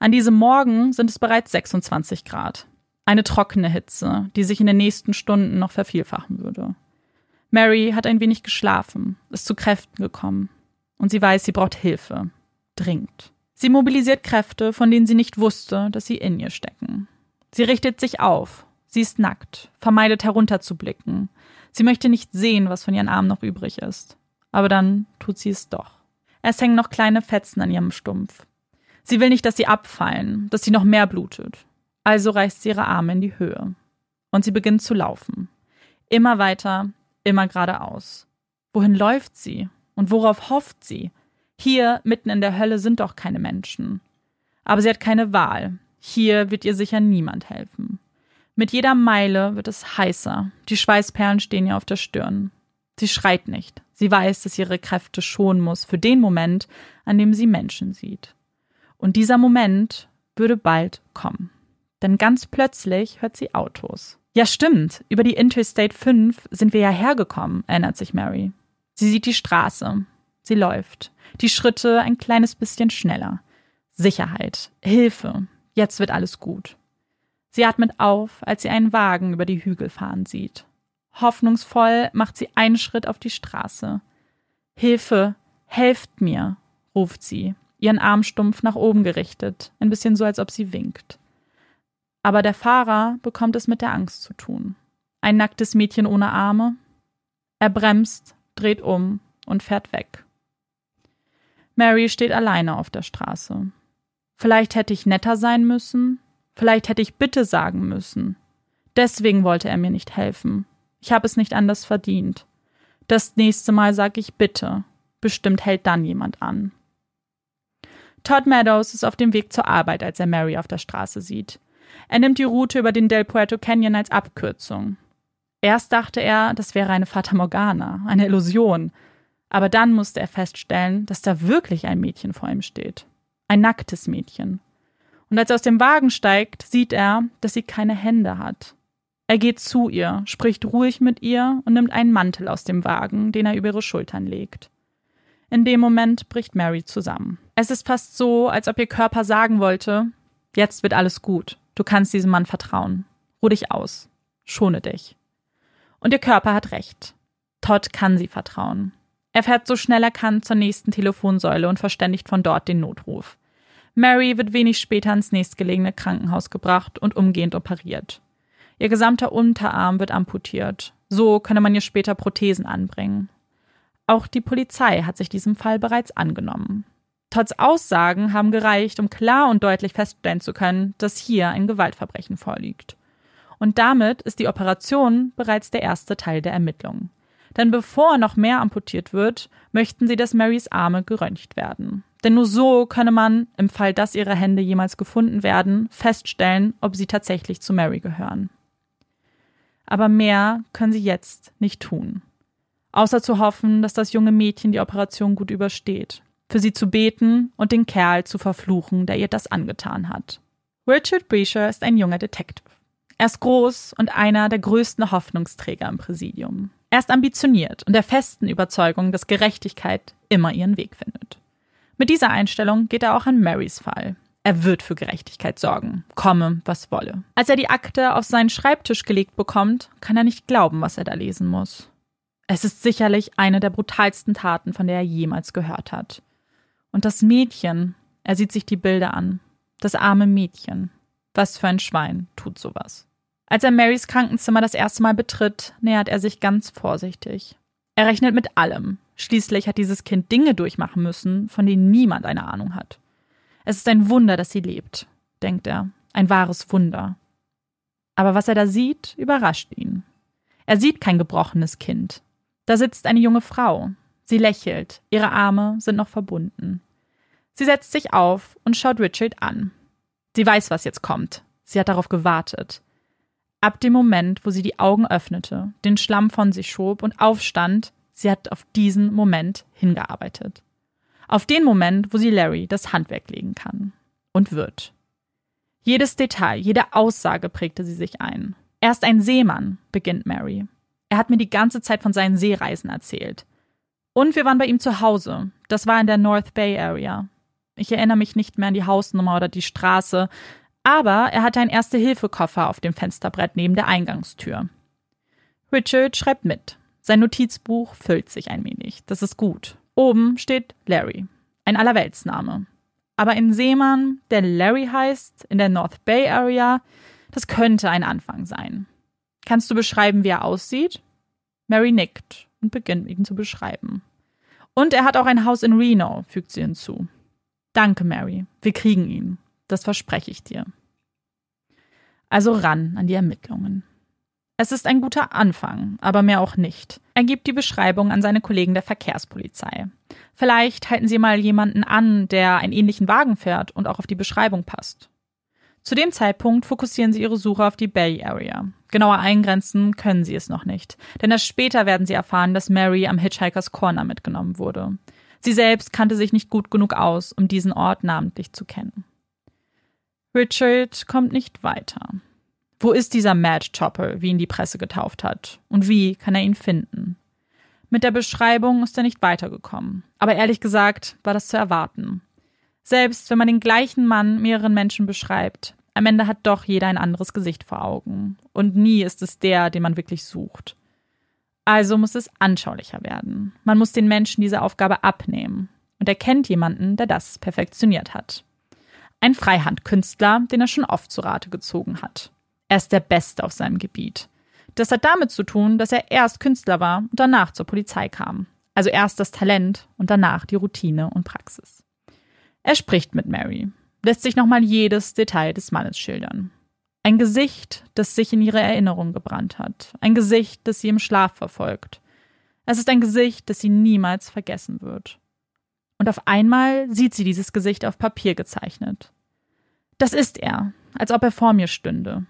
[0.00, 2.66] An diesem Morgen sind es bereits 26 Grad.
[3.06, 6.74] Eine trockene Hitze, die sich in den nächsten Stunden noch vervielfachen würde.
[7.50, 10.50] Mary hat ein wenig geschlafen, ist zu Kräften gekommen.
[10.98, 12.30] Und sie weiß, sie braucht Hilfe.
[12.76, 13.32] Dringend.
[13.54, 17.08] Sie mobilisiert Kräfte, von denen sie nicht wusste, dass sie in ihr stecken.
[17.52, 18.66] Sie richtet sich auf.
[18.86, 21.28] Sie ist nackt, vermeidet herunterzublicken.
[21.72, 24.16] Sie möchte nicht sehen, was von ihren Armen noch übrig ist.
[24.52, 25.98] Aber dann tut sie es doch.
[26.42, 28.46] Es hängen noch kleine Fetzen an ihrem Stumpf.
[29.02, 31.66] Sie will nicht, dass sie abfallen, dass sie noch mehr blutet.
[32.04, 33.74] Also reißt sie ihre Arme in die Höhe.
[34.30, 35.48] Und sie beginnt zu laufen.
[36.08, 36.90] Immer weiter,
[37.24, 38.26] immer geradeaus.
[38.72, 39.68] Wohin läuft sie?
[39.94, 41.10] Und worauf hofft sie?
[41.58, 44.00] Hier, mitten in der Hölle, sind doch keine Menschen.
[44.64, 45.78] Aber sie hat keine Wahl.
[46.00, 47.98] Hier wird ihr sicher niemand helfen.
[48.56, 50.50] Mit jeder Meile wird es heißer.
[50.68, 52.50] Die Schweißperlen stehen ihr auf der Stirn.
[52.98, 53.82] Sie schreit nicht.
[53.92, 56.68] Sie weiß, dass ihre Kräfte schonen muss für den Moment,
[57.04, 58.34] an dem sie Menschen sieht.
[58.96, 61.50] Und dieser Moment würde bald kommen.
[62.02, 64.18] Denn ganz plötzlich hört sie Autos.
[64.36, 65.04] Ja, stimmt.
[65.08, 68.52] Über die Interstate 5 sind wir ja hergekommen, erinnert sich Mary.
[68.94, 70.04] Sie sieht die Straße.
[70.42, 71.12] Sie läuft.
[71.40, 73.42] Die Schritte ein kleines bisschen schneller.
[73.92, 74.70] Sicherheit.
[74.82, 75.46] Hilfe.
[75.74, 76.76] Jetzt wird alles gut.
[77.50, 80.64] Sie atmet auf, als sie einen Wagen über die Hügel fahren sieht.
[81.20, 84.00] Hoffnungsvoll macht sie einen Schritt auf die Straße.
[84.76, 86.56] Hilfe, helft mir,
[86.94, 91.18] ruft sie, ihren Arm stumpf nach oben gerichtet, ein bisschen so, als ob sie winkt.
[92.22, 94.74] Aber der Fahrer bekommt es mit der Angst zu tun.
[95.20, 96.74] Ein nacktes Mädchen ohne Arme.
[97.60, 100.24] Er bremst, dreht um und fährt weg.
[101.76, 103.70] Mary steht alleine auf der Straße.
[104.36, 106.20] Vielleicht hätte ich netter sein müssen,
[106.54, 108.36] vielleicht hätte ich Bitte sagen müssen.
[108.96, 110.66] Deswegen wollte er mir nicht helfen.
[111.00, 112.46] Ich habe es nicht anders verdient.
[113.08, 114.84] Das nächste Mal sage ich Bitte.
[115.20, 116.72] Bestimmt hält dann jemand an.
[118.22, 121.60] Todd Meadows ist auf dem Weg zur Arbeit, als er Mary auf der Straße sieht.
[122.08, 124.96] Er nimmt die Route über den Del Puerto Canyon als Abkürzung.
[125.64, 128.92] Erst dachte er, das wäre eine Fata Morgana, eine Illusion.
[129.48, 133.06] Aber dann musste er feststellen, dass da wirklich ein Mädchen vor ihm steht.
[133.48, 134.60] Ein nacktes Mädchen.
[135.30, 138.74] Und als er aus dem Wagen steigt, sieht er, dass sie keine Hände hat.
[139.26, 143.32] Er geht zu ihr, spricht ruhig mit ihr und nimmt einen Mantel aus dem Wagen,
[143.32, 144.68] den er über ihre Schultern legt.
[145.48, 147.38] In dem Moment bricht Mary zusammen.
[147.54, 150.08] Es ist fast so, als ob ihr Körper sagen wollte,
[150.54, 153.06] jetzt wird alles gut, du kannst diesem Mann vertrauen.
[153.42, 154.10] Ruh dich aus,
[154.44, 155.16] schone dich.
[156.04, 157.14] Und ihr Körper hat recht.
[157.62, 158.92] Todd kann sie vertrauen.
[159.32, 163.38] Er fährt so schnell er kann zur nächsten Telefonsäule und verständigt von dort den Notruf.
[163.94, 168.20] Mary wird wenig später ins nächstgelegene Krankenhaus gebracht und umgehend operiert.
[168.78, 170.92] Ihr gesamter Unterarm wird amputiert.
[171.08, 173.30] So könne man ihr später Prothesen anbringen.
[174.06, 176.84] Auch die Polizei hat sich diesem Fall bereits angenommen.
[177.30, 182.36] Todds Aussagen haben gereicht, um klar und deutlich feststellen zu können, dass hier ein Gewaltverbrechen
[182.36, 182.98] vorliegt.
[183.58, 187.10] Und damit ist die Operation bereits der erste Teil der Ermittlungen.
[187.56, 192.02] Denn bevor noch mehr amputiert wird, möchten sie, dass Marys Arme geröntgt werden.
[192.24, 196.96] Denn nur so könne man, im Fall, dass ihre Hände jemals gefunden werden, feststellen, ob
[196.96, 198.50] sie tatsächlich zu Mary gehören.
[199.86, 202.22] Aber mehr können sie jetzt nicht tun.
[202.92, 206.22] Außer zu hoffen, dass das junge Mädchen die Operation gut übersteht.
[206.48, 210.40] Für sie zu beten und den Kerl zu verfluchen, der ihr das angetan hat.
[210.86, 212.68] Richard Breacher ist ein junger Detective.
[213.18, 216.70] Er ist groß und einer der größten Hoffnungsträger im Präsidium.
[216.90, 221.38] Er ist ambitioniert und der festen Überzeugung, dass Gerechtigkeit immer ihren Weg findet.
[221.96, 224.16] Mit dieser Einstellung geht er auch an Marys Fall.
[224.42, 227.22] Er wird für Gerechtigkeit sorgen, komme, was wolle.
[227.34, 231.04] Als er die Akte auf seinen Schreibtisch gelegt bekommt, kann er nicht glauben, was er
[231.04, 231.88] da lesen muss.
[232.46, 236.22] Es ist sicherlich eine der brutalsten Taten, von der er jemals gehört hat.
[236.92, 239.40] Und das Mädchen, er sieht sich die Bilder an.
[239.80, 240.90] Das arme Mädchen.
[241.34, 243.06] Was für ein Schwein tut sowas.
[243.46, 247.56] Als er Marys Krankenzimmer das erste Mal betritt, nähert er sich ganz vorsichtig.
[247.96, 248.98] Er rechnet mit allem.
[249.16, 252.98] Schließlich hat dieses Kind Dinge durchmachen müssen, von denen niemand eine Ahnung hat.
[253.64, 255.06] Es ist ein Wunder, dass sie lebt,
[255.42, 255.90] denkt er.
[256.12, 257.16] Ein wahres Wunder.
[258.16, 260.04] Aber was er da sieht, überrascht ihn.
[260.66, 262.22] Er sieht kein gebrochenes Kind.
[262.66, 263.90] Da sitzt eine junge Frau.
[264.24, 266.80] Sie lächelt, ihre Arme sind noch verbunden.
[267.52, 269.70] Sie setzt sich auf und schaut Richard an.
[270.34, 271.42] Sie weiß, was jetzt kommt.
[271.64, 272.82] Sie hat darauf gewartet.
[273.60, 277.92] Ab dem Moment, wo sie die Augen öffnete, den Schlamm von sich schob und aufstand,
[278.12, 280.62] sie hat auf diesen Moment hingearbeitet.
[281.28, 283.92] Auf den Moment, wo sie Larry das Handwerk legen kann.
[284.32, 284.92] Und wird.
[285.82, 288.54] Jedes Detail, jede Aussage prägte sie sich ein.
[288.80, 290.66] Er ist ein Seemann, beginnt Mary.
[291.08, 293.46] Er hat mir die ganze Zeit von seinen Seereisen erzählt.
[294.12, 295.50] Und wir waren bei ihm zu Hause.
[295.68, 297.28] Das war in der North Bay Area.
[297.76, 300.28] Ich erinnere mich nicht mehr an die Hausnummer oder die Straße,
[300.82, 304.68] aber er hatte einen Erste-Hilfe-Koffer auf dem Fensterbrett neben der Eingangstür.
[305.72, 306.78] Richard schreibt mit.
[307.00, 309.04] Sein Notizbuch füllt sich ein wenig.
[309.06, 309.76] Das ist gut.
[309.94, 311.26] Oben steht Larry.
[311.64, 312.66] Ein Allerweltsname.
[313.16, 316.80] Aber ein Seemann, der Larry heißt, in der North Bay Area,
[317.30, 318.86] das könnte ein Anfang sein.
[319.44, 321.02] Kannst du beschreiben, wie er aussieht?
[321.66, 324.02] Mary nickt und beginnt ihn zu beschreiben.
[324.74, 327.06] Und er hat auch ein Haus in Reno, fügt sie hinzu.
[327.74, 328.46] Danke, Mary.
[328.62, 329.38] Wir kriegen ihn.
[329.68, 330.64] Das verspreche ich dir.
[332.30, 333.82] Also ran an die Ermittlungen.
[334.56, 337.00] Es ist ein guter Anfang, aber mehr auch nicht.
[337.14, 339.88] Er gibt die Beschreibung an seine Kollegen der Verkehrspolizei.
[340.34, 344.14] Vielleicht halten sie mal jemanden an, der einen ähnlichen Wagen fährt und auch auf die
[344.14, 345.10] Beschreibung passt.
[345.82, 348.68] Zu dem Zeitpunkt fokussieren sie ihre Suche auf die Bay Area.
[348.92, 353.08] Genauer eingrenzen können sie es noch nicht, denn erst später werden sie erfahren, dass Mary
[353.08, 354.96] am Hitchhikers Corner mitgenommen wurde.
[355.44, 359.04] Sie selbst kannte sich nicht gut genug aus, um diesen Ort namentlich zu kennen.
[360.34, 362.08] Richard kommt nicht weiter.
[362.80, 365.60] Wo ist dieser Mad Chopper, wie ihn die Presse getauft hat?
[365.68, 367.16] Und wie kann er ihn finden?
[367.90, 370.02] Mit der Beschreibung ist er nicht weitergekommen.
[370.18, 372.22] Aber ehrlich gesagt war das zu erwarten.
[372.82, 376.96] Selbst wenn man den gleichen Mann mehreren Menschen beschreibt, am Ende hat doch jeder ein
[376.96, 378.38] anderes Gesicht vor Augen.
[378.54, 380.74] Und nie ist es der, den man wirklich sucht.
[381.64, 383.52] Also muss es anschaulicher werden.
[383.64, 385.68] Man muss den Menschen diese Aufgabe abnehmen.
[385.98, 388.44] Und er kennt jemanden, der das perfektioniert hat.
[389.20, 392.30] Ein Freihandkünstler, den er schon oft zu Rate gezogen hat.
[392.68, 394.28] Er ist der Beste auf seinem Gebiet.
[394.74, 398.46] Das hat damit zu tun, dass er erst Künstler war und danach zur Polizei kam.
[398.74, 401.84] Also erst das Talent und danach die Routine und Praxis.
[402.64, 403.68] Er spricht mit Mary,
[404.04, 406.50] lässt sich nochmal jedes Detail des Mannes schildern.
[407.06, 409.92] Ein Gesicht, das sich in ihre Erinnerung gebrannt hat.
[410.00, 412.00] Ein Gesicht, das sie im Schlaf verfolgt.
[412.64, 415.18] Es ist ein Gesicht, das sie niemals vergessen wird.
[415.98, 419.12] Und auf einmal sieht sie dieses Gesicht auf Papier gezeichnet.
[419.98, 422.24] Das ist er, als ob er vor mir stünde.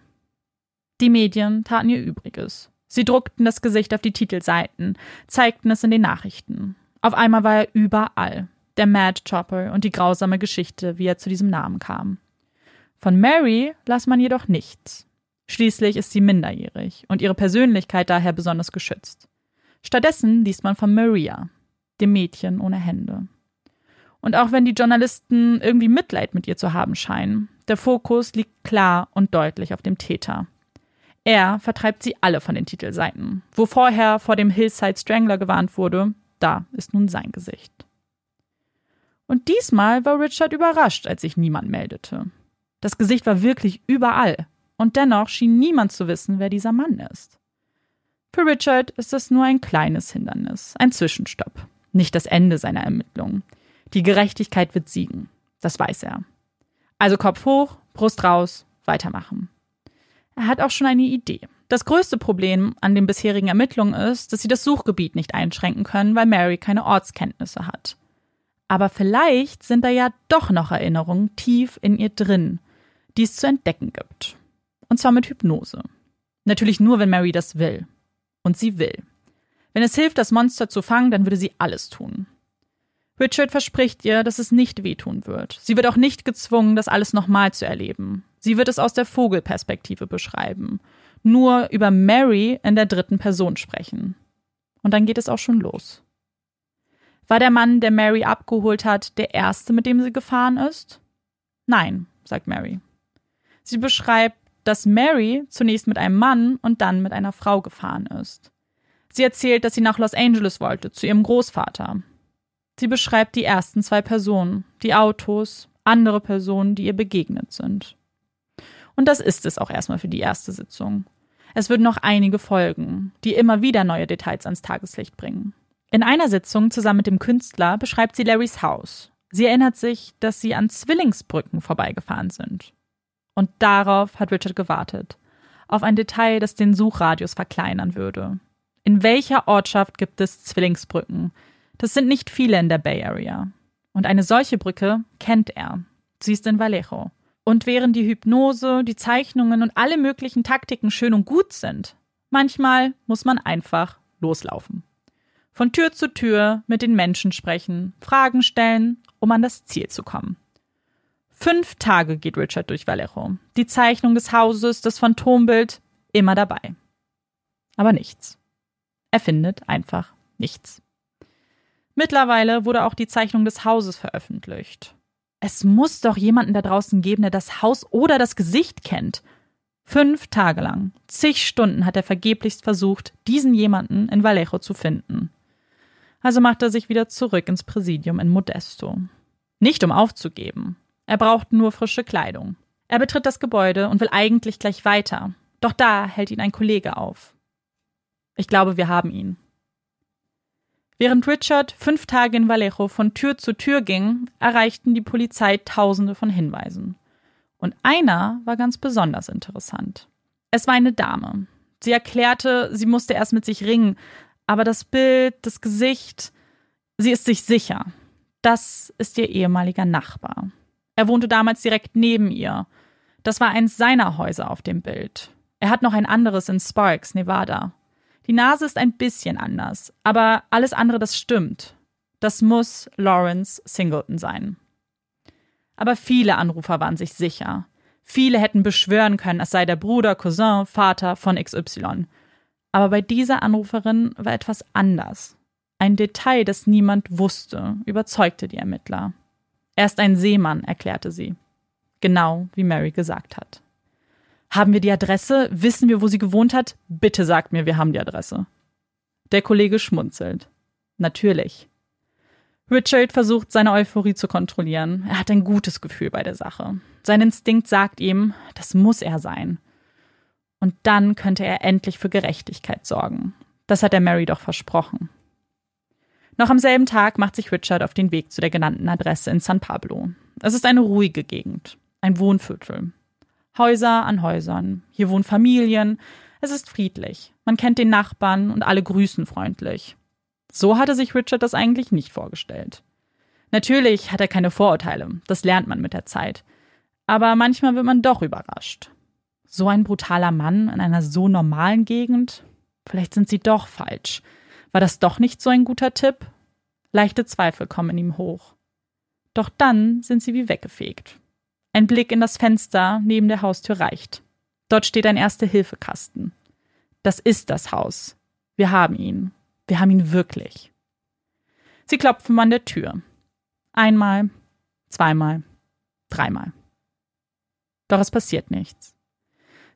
[1.01, 2.73] Die Medien taten ihr Übriges.
[2.89, 4.99] Sie druckten das Gesicht auf die Titelseiten,
[5.29, 6.75] zeigten es in den Nachrichten.
[7.01, 8.49] Auf einmal war er überall.
[8.77, 12.19] Der Mad Chopper und die grausame Geschichte, wie er zu diesem Namen kam.
[13.05, 15.07] Von Mary las man jedoch nichts.
[15.47, 19.29] Schließlich ist sie minderjährig und ihre Persönlichkeit daher besonders geschützt.
[19.83, 21.51] Stattdessen liest man von Maria,
[22.01, 23.29] dem Mädchen ohne Hände.
[24.23, 28.65] Und auch wenn die Journalisten irgendwie Mitleid mit ihr zu haben scheinen, der Fokus liegt
[28.65, 30.47] klar und deutlich auf dem Täter.
[31.25, 33.43] Er vertreibt sie alle von den Titelseiten.
[33.53, 37.85] Wo vorher vor dem Hillside Strangler gewarnt wurde, da ist nun sein Gesicht.
[39.27, 42.31] Und diesmal war Richard überrascht, als sich niemand meldete.
[42.85, 47.39] Das Gesicht war wirklich überall, und dennoch schien niemand zu wissen, wer dieser Mann ist.
[48.35, 53.43] Für Richard ist das nur ein kleines Hindernis, ein Zwischenstopp, nicht das Ende seiner Ermittlungen.
[53.95, 55.31] Die Gerechtigkeit wird siegen.
[55.63, 56.25] Das weiß er.
[56.99, 59.49] Also Kopf hoch, Brust raus, weitermachen.
[60.37, 61.41] Er hat auch schon eine Idee.
[61.69, 66.15] Das größte Problem an den bisherigen Ermittlungen ist, dass sie das Suchgebiet nicht einschränken können,
[66.15, 67.97] weil Mary keine Ortskenntnisse hat.
[68.69, 72.61] Aber vielleicht sind da ja doch noch Erinnerungen tief in ihr drin,
[73.17, 74.37] die es zu entdecken gibt.
[74.89, 75.83] Und zwar mit Hypnose.
[76.45, 77.87] Natürlich nur, wenn Mary das will.
[78.43, 79.03] Und sie will.
[79.73, 82.27] Wenn es hilft, das Monster zu fangen, dann würde sie alles tun.
[83.19, 85.59] Richard verspricht ihr, dass es nicht wehtun wird.
[85.63, 88.25] Sie wird auch nicht gezwungen, das alles nochmal zu erleben.
[88.41, 90.81] Sie wird es aus der Vogelperspektive beschreiben.
[91.23, 94.17] Nur über Mary in der dritten Person sprechen.
[94.83, 96.03] Und dann geht es auch schon los.
[97.27, 101.01] War der Mann, der Mary abgeholt hat, der erste, mit dem sie gefahren ist?
[101.67, 102.81] Nein, sagt Mary.
[103.65, 108.53] Sie beschreibt, dass Mary zunächst mit einem Mann und dann mit einer Frau gefahren ist.
[109.13, 112.03] Sie erzählt, dass sie nach Los Angeles wollte, zu ihrem Großvater.
[112.79, 117.97] Sie beschreibt die ersten zwei Personen, die Autos, andere Personen, die ihr begegnet sind.
[118.97, 121.05] Und das ist es auch erstmal für die erste Sitzung.
[121.55, 125.55] Es würden noch einige folgen, die immer wieder neue Details ans Tageslicht bringen.
[125.91, 129.13] In einer Sitzung zusammen mit dem Künstler beschreibt sie Larrys Haus.
[129.31, 132.73] Sie erinnert sich, dass sie an Zwillingsbrücken vorbeigefahren sind.
[133.35, 135.17] Und darauf hat Richard gewartet.
[135.69, 138.39] Auf ein Detail, das den Suchradius verkleinern würde.
[138.85, 141.33] In welcher Ortschaft gibt es Zwillingsbrücken?
[141.79, 143.49] Das sind nicht viele in der Bay Area.
[143.93, 145.81] Und eine solche Brücke kennt er.
[146.21, 147.11] Sie ist in Vallejo.
[147.45, 151.97] Und während die Hypnose, die Zeichnungen und alle möglichen Taktiken schön und gut sind,
[152.31, 154.83] manchmal muss man einfach loslaufen.
[155.53, 160.03] Von Tür zu Tür mit den Menschen sprechen, Fragen stellen, um an das Ziel zu
[160.03, 160.37] kommen.
[161.35, 163.37] Fünf Tage geht Richard durch Vallejo.
[163.57, 165.83] Die Zeichnung des Hauses, das Phantombild,
[166.13, 166.75] immer dabei.
[167.77, 168.39] Aber nichts.
[169.11, 170.81] Er findet einfach nichts.
[171.95, 174.95] Mittlerweile wurde auch die Zeichnung des Hauses veröffentlicht.
[175.41, 179.23] Es muss doch jemanden da draußen geben, der das Haus oder das Gesicht kennt.
[179.85, 185.31] Fünf Tage lang, zig Stunden hat er vergeblichst versucht, diesen jemanden in Vallejo zu finden.
[186.23, 188.99] Also macht er sich wieder zurück ins Präsidium in Modesto.
[189.61, 190.77] Nicht um aufzugeben,
[191.07, 192.57] er braucht nur frische Kleidung.
[192.89, 195.35] Er betritt das Gebäude und will eigentlich gleich weiter.
[195.61, 197.35] Doch da hält ihn ein Kollege auf.
[198.37, 199.37] Ich glaube, wir haben ihn.
[200.99, 206.15] Während Richard fünf Tage in Vallejo von Tür zu Tür ging, erreichten die Polizei tausende
[206.15, 206.97] von Hinweisen.
[207.59, 210.09] Und einer war ganz besonders interessant.
[210.51, 211.47] Es war eine Dame.
[211.83, 213.97] Sie erklärte, sie musste erst mit sich ringen,
[214.47, 216.33] aber das Bild, das Gesicht,
[216.99, 217.87] sie ist sich sicher.
[218.43, 220.51] Das ist ihr ehemaliger Nachbar.
[220.97, 222.67] Er wohnte damals direkt neben ihr.
[223.23, 225.31] Das war eins seiner Häuser auf dem Bild.
[225.61, 227.73] Er hat noch ein anderes in Sparks, Nevada.
[228.27, 231.75] Die Nase ist ein bisschen anders, aber alles andere, das stimmt.
[232.21, 234.57] Das muss Lawrence Singleton sein.
[235.77, 237.67] Aber viele Anrufer waren sich sicher.
[238.03, 242.07] Viele hätten beschwören können, es sei der Bruder, Cousin, Vater von XY.
[242.73, 245.37] Aber bei dieser Anruferin war etwas anders.
[245.79, 249.13] Ein Detail, das niemand wusste, überzeugte die Ermittler.
[249.77, 251.35] Er ist ein Seemann, erklärte sie.
[252.01, 253.63] Genau wie Mary gesagt hat.
[254.51, 255.49] Haben wir die Adresse?
[255.51, 256.77] Wissen wir, wo sie gewohnt hat?
[256.89, 258.47] Bitte sagt mir, wir haben die Adresse.
[259.33, 260.49] Der Kollege schmunzelt.
[260.97, 261.69] Natürlich.
[262.71, 265.05] Richard versucht, seine Euphorie zu kontrollieren.
[265.09, 266.79] Er hat ein gutes Gefühl bei der Sache.
[267.03, 269.59] Sein Instinkt sagt ihm, das muss er sein.
[270.61, 273.35] Und dann könnte er endlich für Gerechtigkeit sorgen.
[273.67, 275.11] Das hat er Mary doch versprochen.
[276.37, 279.41] Noch am selben Tag macht sich Richard auf den Weg zu der genannten Adresse in
[279.41, 280.11] San Pablo.
[280.41, 282.93] Es ist eine ruhige Gegend, ein Wohnviertel.
[283.57, 284.83] Häuser an Häusern.
[284.91, 286.01] Hier wohnen Familien.
[286.41, 287.33] Es ist friedlich.
[287.45, 289.97] Man kennt den Nachbarn und alle grüßen freundlich.
[290.53, 292.83] So hatte sich Richard das eigentlich nicht vorgestellt.
[293.53, 296.43] Natürlich hat er keine Vorurteile, das lernt man mit der Zeit.
[297.07, 298.91] Aber manchmal wird man doch überrascht.
[299.47, 302.43] So ein brutaler Mann in einer so normalen Gegend?
[302.87, 304.23] Vielleicht sind sie doch falsch.
[304.75, 306.27] War das doch nicht so ein guter Tipp?
[306.91, 308.57] Leichte Zweifel kommen in ihm hoch.
[309.33, 311.21] Doch dann sind sie wie weggefegt.
[311.73, 314.25] Ein Blick in das Fenster neben der Haustür reicht.
[314.69, 316.33] Dort steht ein Erste-Hilfe-Kasten.
[317.05, 318.17] Das ist das Haus.
[318.57, 319.31] Wir haben ihn.
[319.69, 320.73] Wir haben ihn wirklich.
[321.87, 323.01] Sie klopfen an der Tür.
[323.73, 324.29] Einmal,
[324.89, 325.45] zweimal,
[326.09, 326.53] dreimal.
[327.87, 328.97] Doch es passiert nichts.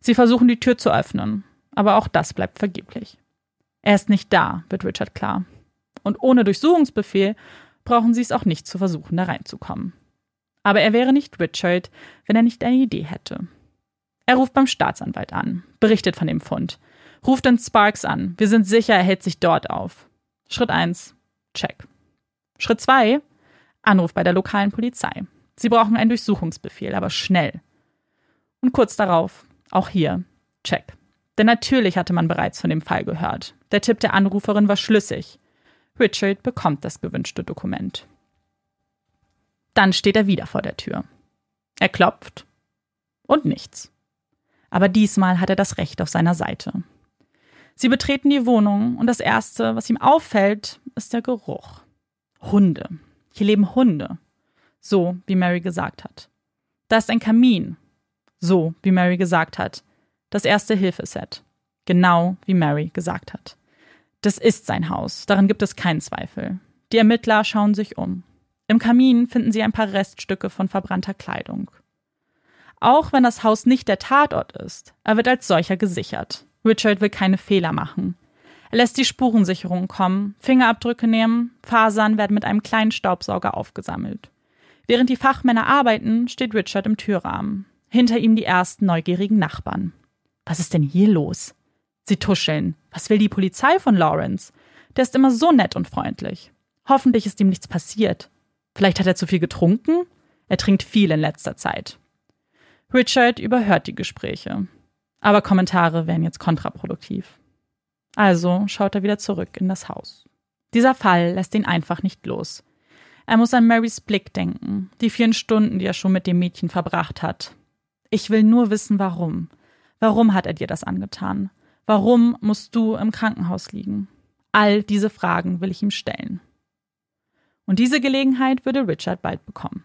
[0.01, 3.17] Sie versuchen die Tür zu öffnen, aber auch das bleibt vergeblich.
[3.89, 5.47] Er ist nicht da, wird Richard klar.
[6.03, 7.35] Und ohne Durchsuchungsbefehl
[7.85, 9.95] brauchen sie es auch nicht zu versuchen, da reinzukommen.
[10.63, 11.91] Aber er wäre nicht Richard,
[12.27, 13.49] wenn er nicht eine Idee hätte.
[14.27, 16.79] Er ruft beim Staatsanwalt an, berichtet von dem Fund,
[17.27, 18.35] ruft dann Sparks an.
[18.37, 20.07] Wir sind sicher, er hält sich dort auf.
[20.51, 21.15] Schritt 1,
[21.55, 21.89] check.
[22.59, 23.23] Schritt 2,
[23.81, 25.23] Anruf bei der lokalen Polizei.
[25.57, 27.63] Sie brauchen einen Durchsuchungsbefehl, aber schnell.
[28.61, 30.25] Und kurz darauf, auch hier,
[30.63, 30.98] check.
[31.39, 33.55] Denn natürlich hatte man bereits von dem Fall gehört.
[33.71, 35.39] Der Tipp der Anruferin war schlüssig.
[35.99, 38.07] Richard bekommt das gewünschte Dokument.
[39.75, 41.05] Dann steht er wieder vor der Tür.
[41.79, 42.45] Er klopft
[43.27, 43.93] und nichts.
[44.71, 46.83] Aber diesmal hat er das Recht auf seiner Seite.
[47.77, 51.83] Sie betreten die Wohnung und das Erste, was ihm auffällt, ist der Geruch.
[52.41, 52.89] Hunde.
[53.33, 54.19] Hier leben Hunde.
[54.81, 56.29] So, wie Mary gesagt hat.
[56.89, 57.77] Da ist ein Kamin.
[58.41, 59.85] So, wie Mary gesagt hat.
[60.31, 61.43] Das erste Hilfeset.
[61.87, 63.57] Genau, wie Mary gesagt hat.
[64.21, 66.59] Das ist sein Haus, daran gibt es keinen Zweifel.
[66.93, 68.25] Die Ermittler schauen sich um.
[68.67, 71.71] Im Kamin finden sie ein paar Reststücke von verbrannter Kleidung.
[72.81, 76.47] Auch wenn das Haus nicht der Tatort ist, er wird als solcher gesichert.
[76.65, 78.17] Richard will keine Fehler machen.
[78.71, 84.31] Er lässt die Spurensicherung kommen, Fingerabdrücke nehmen, Fasern werden mit einem kleinen Staubsauger aufgesammelt.
[84.87, 87.67] Während die Fachmänner arbeiten, steht Richard im Türrahmen.
[87.89, 89.93] Hinter ihm die ersten neugierigen Nachbarn.
[90.49, 91.55] Was ist denn hier los?
[92.05, 92.75] Sie tuscheln.
[92.91, 94.53] Was will die Polizei von Lawrence?
[94.97, 96.53] Der ist immer so nett und freundlich.
[96.89, 98.31] Hoffentlich ist ihm nichts passiert.
[98.75, 100.07] Vielleicht hat er zu viel getrunken?
[100.49, 101.99] Er trinkt viel in letzter Zeit.
[102.95, 104.67] Richard überhört die Gespräche.
[105.21, 107.39] Aber Kommentare wären jetzt kontraproduktiv.
[108.17, 110.25] Also schaut er wieder zurück in das Haus.
[110.73, 112.65] Dieser Fall lässt ihn einfach nicht los.
[113.27, 116.71] Er muss an Marys Blick denken, die vielen Stunden, die er schon mit dem Mädchen
[116.71, 117.55] verbracht hat.
[118.09, 119.51] Ich will nur wissen, warum.
[120.01, 121.51] Warum hat er dir das angetan?
[121.87, 124.09] Warum musst du im Krankenhaus liegen?
[124.53, 126.41] All diese Fragen will ich ihm stellen.
[127.67, 129.85] Und diese Gelegenheit würde Richard bald bekommen.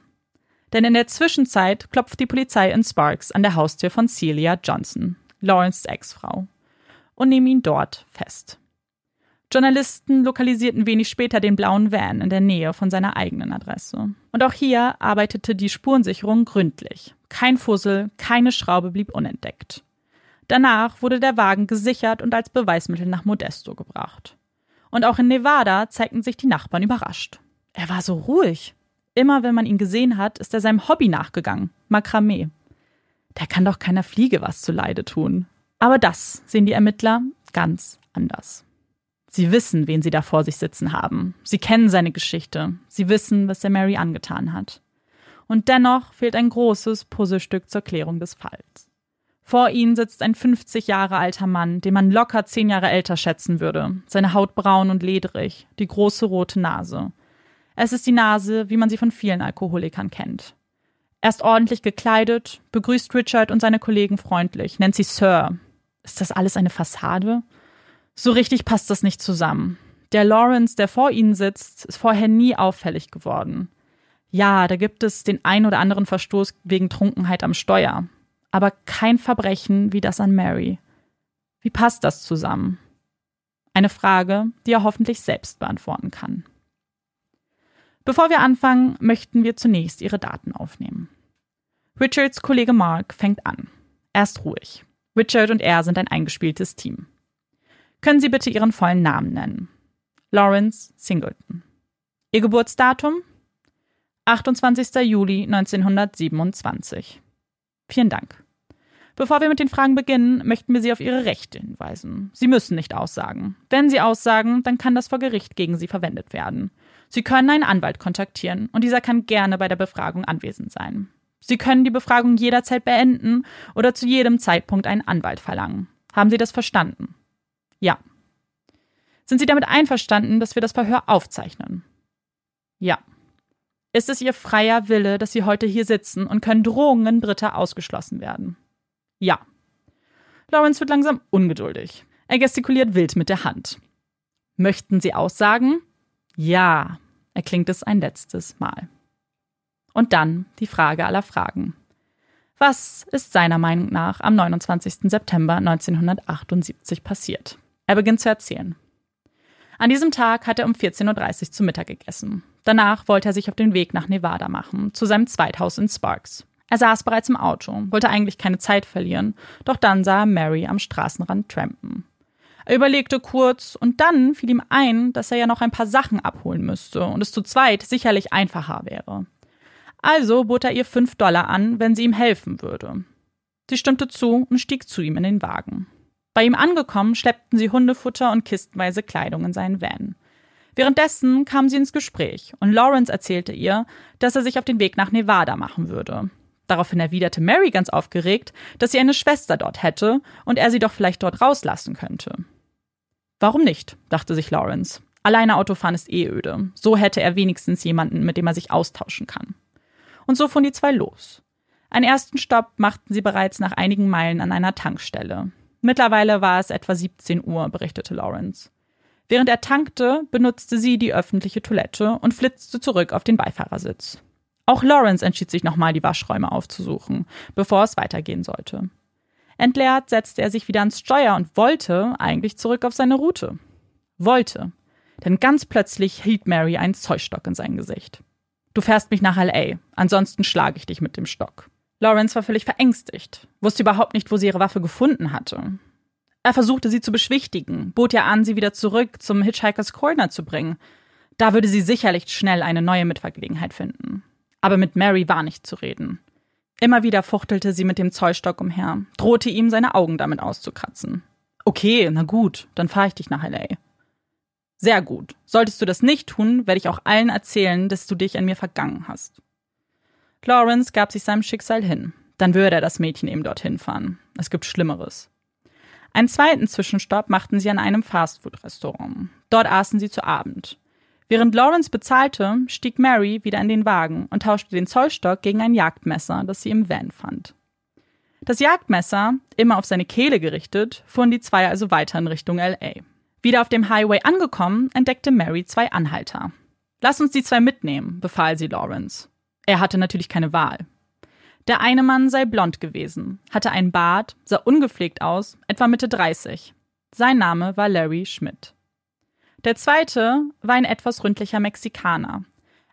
[0.72, 5.18] Denn in der Zwischenzeit klopft die Polizei in Sparks an der Haustür von Celia Johnson,
[5.40, 6.48] Lawrence Ex-Frau,
[7.16, 8.60] und nehmen ihn dort fest.
[9.52, 14.10] Journalisten lokalisierten wenig später den blauen Van in der Nähe von seiner eigenen Adresse.
[14.32, 17.14] Und auch hier arbeitete die Spurensicherung gründlich.
[17.30, 19.84] Kein Fussel, keine Schraube blieb unentdeckt.
[20.54, 24.38] Danach wurde der Wagen gesichert und als Beweismittel nach Modesto gebracht.
[24.92, 27.40] Und auch in Nevada zeigten sich die Nachbarn überrascht.
[27.74, 28.76] Er war so ruhig.
[29.16, 32.50] Immer wenn man ihn gesehen hat, ist er seinem Hobby nachgegangen, Makramee.
[33.40, 35.48] Der kann doch keiner Fliege was zuleide tun.
[35.80, 38.64] Aber das sehen die Ermittler ganz anders.
[39.32, 41.34] Sie wissen, wen sie da vor sich sitzen haben.
[41.44, 42.76] Sie kennen seine Geschichte.
[42.90, 44.84] Sie wissen, was er Mary angetan hat.
[45.48, 48.83] Und dennoch fehlt ein großes Puzzlestück zur Klärung des Falls.
[49.44, 53.60] Vor ihnen sitzt ein 50 Jahre alter Mann, den man locker zehn Jahre älter schätzen
[53.60, 53.98] würde.
[54.08, 57.12] Seine Haut braun und ledrig, die große rote Nase.
[57.76, 60.56] Es ist die Nase, wie man sie von vielen Alkoholikern kennt.
[61.20, 65.58] Er ist ordentlich gekleidet, begrüßt Richard und seine Kollegen freundlich, nennt sie Sir.
[66.04, 67.44] Ist das alles eine Fassade?
[68.16, 69.78] So richtig passt das nicht zusammen.
[70.12, 73.70] Der Lawrence, der vor ihnen sitzt, ist vorher nie auffällig geworden.
[74.30, 78.08] Ja, da gibt es den ein oder anderen Verstoß wegen Trunkenheit am Steuer
[78.54, 80.78] aber kein Verbrechen wie das an Mary.
[81.62, 82.78] Wie passt das zusammen?
[83.74, 86.46] Eine Frage, die er hoffentlich selbst beantworten kann.
[88.06, 91.10] Bevor wir anfangen, möchten wir zunächst ihre Daten aufnehmen.
[92.00, 93.70] Richards Kollege Mark fängt an.
[94.14, 94.86] Er ist ruhig.
[95.18, 97.08] Richard und er sind ein eingespieltes Team.
[98.02, 99.70] Können Sie bitte Ihren vollen Namen nennen?
[100.30, 101.64] Lawrence Singleton.
[102.32, 103.24] Ihr Geburtsdatum?
[104.26, 104.94] 28.
[105.10, 107.20] Juli 1927.
[107.90, 108.43] Vielen Dank.
[109.16, 112.32] Bevor wir mit den Fragen beginnen, möchten wir Sie auf Ihre Rechte hinweisen.
[112.34, 113.56] Sie müssen nicht aussagen.
[113.70, 116.72] Wenn Sie aussagen, dann kann das vor Gericht gegen Sie verwendet werden.
[117.10, 121.10] Sie können einen Anwalt kontaktieren und dieser kann gerne bei der Befragung anwesend sein.
[121.40, 123.46] Sie können die Befragung jederzeit beenden
[123.76, 125.88] oder zu jedem Zeitpunkt einen Anwalt verlangen.
[126.14, 127.14] Haben Sie das verstanden?
[127.80, 128.00] Ja.
[129.26, 131.84] Sind Sie damit einverstanden, dass wir das Verhör aufzeichnen?
[132.80, 132.98] Ja.
[133.92, 138.22] Ist es ihr freier Wille, dass sie heute hier sitzen und können Drohungen Dritter ausgeschlossen
[138.22, 138.58] werden?
[139.24, 139.40] Ja.
[140.52, 142.06] Lawrence wird langsam ungeduldig.
[142.28, 143.80] Er gestikuliert wild mit der Hand.
[144.58, 145.82] Möchten Sie aussagen?
[146.36, 147.00] Ja,
[147.34, 148.90] erklingt es ein letztes Mal.
[149.94, 151.74] Und dann die Frage aller Fragen.
[152.58, 155.10] Was ist seiner Meinung nach am 29.
[155.10, 157.58] September 1978 passiert?
[157.88, 158.76] Er beginnt zu erzählen.
[159.78, 162.44] An diesem Tag hat er um 14.30 Uhr zu Mittag gegessen.
[162.66, 166.46] Danach wollte er sich auf den Weg nach Nevada machen, zu seinem Zweithaus in Sparks.
[166.74, 170.66] Er saß bereits im Auto, wollte eigentlich keine Zeit verlieren, doch dann sah er Mary
[170.66, 172.04] am Straßenrand trampen.
[172.66, 176.20] Er überlegte kurz und dann fiel ihm ein, dass er ja noch ein paar Sachen
[176.20, 179.28] abholen müsste und es zu zweit sicherlich einfacher wäre.
[180.02, 183.04] Also bot er ihr fünf Dollar an, wenn sie ihm helfen würde.
[183.70, 185.86] Sie stimmte zu und stieg zu ihm in den Wagen.
[186.34, 190.16] Bei ihm angekommen, schleppten sie Hundefutter und kistenweise Kleidung in seinen Van.
[190.74, 193.86] Währenddessen kam sie ins Gespräch und Lawrence erzählte ihr,
[194.18, 196.32] dass er sich auf den Weg nach Nevada machen würde.
[196.68, 200.92] Daraufhin erwiderte Mary ganz aufgeregt, dass sie eine Schwester dort hätte und er sie doch
[200.92, 202.36] vielleicht dort rauslassen könnte.
[203.40, 203.98] Warum nicht?
[204.10, 205.02] dachte sich Lawrence.
[205.24, 206.72] Alleine Autofahren ist eh öde.
[206.76, 209.56] So hätte er wenigstens jemanden, mit dem er sich austauschen kann.
[210.26, 211.42] Und so fuhren die zwei los.
[211.90, 215.52] Einen ersten Stopp machten sie bereits nach einigen Meilen an einer Tankstelle.
[215.82, 218.70] Mittlerweile war es etwa 17 Uhr, berichtete Lawrence.
[219.30, 224.20] Während er tankte, benutzte sie die öffentliche Toilette und flitzte zurück auf den Beifahrersitz.
[224.66, 228.90] Auch Lawrence entschied sich nochmal, die Waschräume aufzusuchen, bevor es weitergehen sollte.
[229.58, 233.60] Entleert setzte er sich wieder ans Steuer und wollte eigentlich zurück auf seine Route.
[234.18, 234.72] Wollte.
[235.24, 238.24] Denn ganz plötzlich hielt Mary einen Zollstock in sein Gesicht.
[238.74, 241.70] Du fährst mich nach L.A., ansonsten schlage ich dich mit dem Stock.
[242.00, 245.80] Lawrence war völlig verängstigt, wusste überhaupt nicht, wo sie ihre Waffe gefunden hatte.
[246.42, 250.44] Er versuchte sie zu beschwichtigen, bot ihr an, sie wieder zurück zum Hitchhiker's Corner zu
[250.44, 250.78] bringen.
[251.38, 254.24] Da würde sie sicherlich schnell eine neue Mitfahrgelegenheit finden.
[254.64, 256.20] Aber mit Mary war nicht zu reden.
[256.80, 261.22] Immer wieder fuchtelte sie mit dem Zollstock umher, drohte ihm, seine Augen damit auszukratzen.
[261.66, 263.76] Okay, na gut, dann fahre ich dich nach L.A.
[264.78, 265.36] Sehr gut.
[265.46, 268.56] Solltest du das nicht tun, werde ich auch allen erzählen, dass du dich an mir
[268.56, 269.42] vergangen hast.
[270.46, 272.14] Lawrence gab sich seinem Schicksal hin.
[272.38, 274.18] Dann würde er das Mädchen eben dorthin fahren.
[274.40, 275.30] Es gibt Schlimmeres.
[276.14, 279.28] Einen zweiten Zwischenstopp machten sie an einem Fastfood-Restaurant.
[279.50, 280.78] Dort aßen sie zu Abend.
[281.34, 285.74] Während Lawrence bezahlte, stieg Mary wieder in den Wagen und tauschte den Zollstock gegen ein
[285.74, 287.56] Jagdmesser, das sie im Van fand.
[288.42, 293.02] Das Jagdmesser, immer auf seine Kehle gerichtet, fuhren die zwei also weiter in Richtung LA.
[293.42, 296.52] Wieder auf dem Highway angekommen, entdeckte Mary zwei Anhalter.
[297.02, 299.28] Lass uns die zwei mitnehmen, befahl sie Lawrence.
[299.66, 300.86] Er hatte natürlich keine Wahl.
[301.68, 306.76] Der eine Mann sei blond gewesen, hatte einen Bart, sah ungepflegt aus, etwa Mitte 30.
[307.12, 308.76] Sein Name war Larry Schmidt.
[309.64, 312.44] Der zweite war ein etwas ründlicher Mexikaner.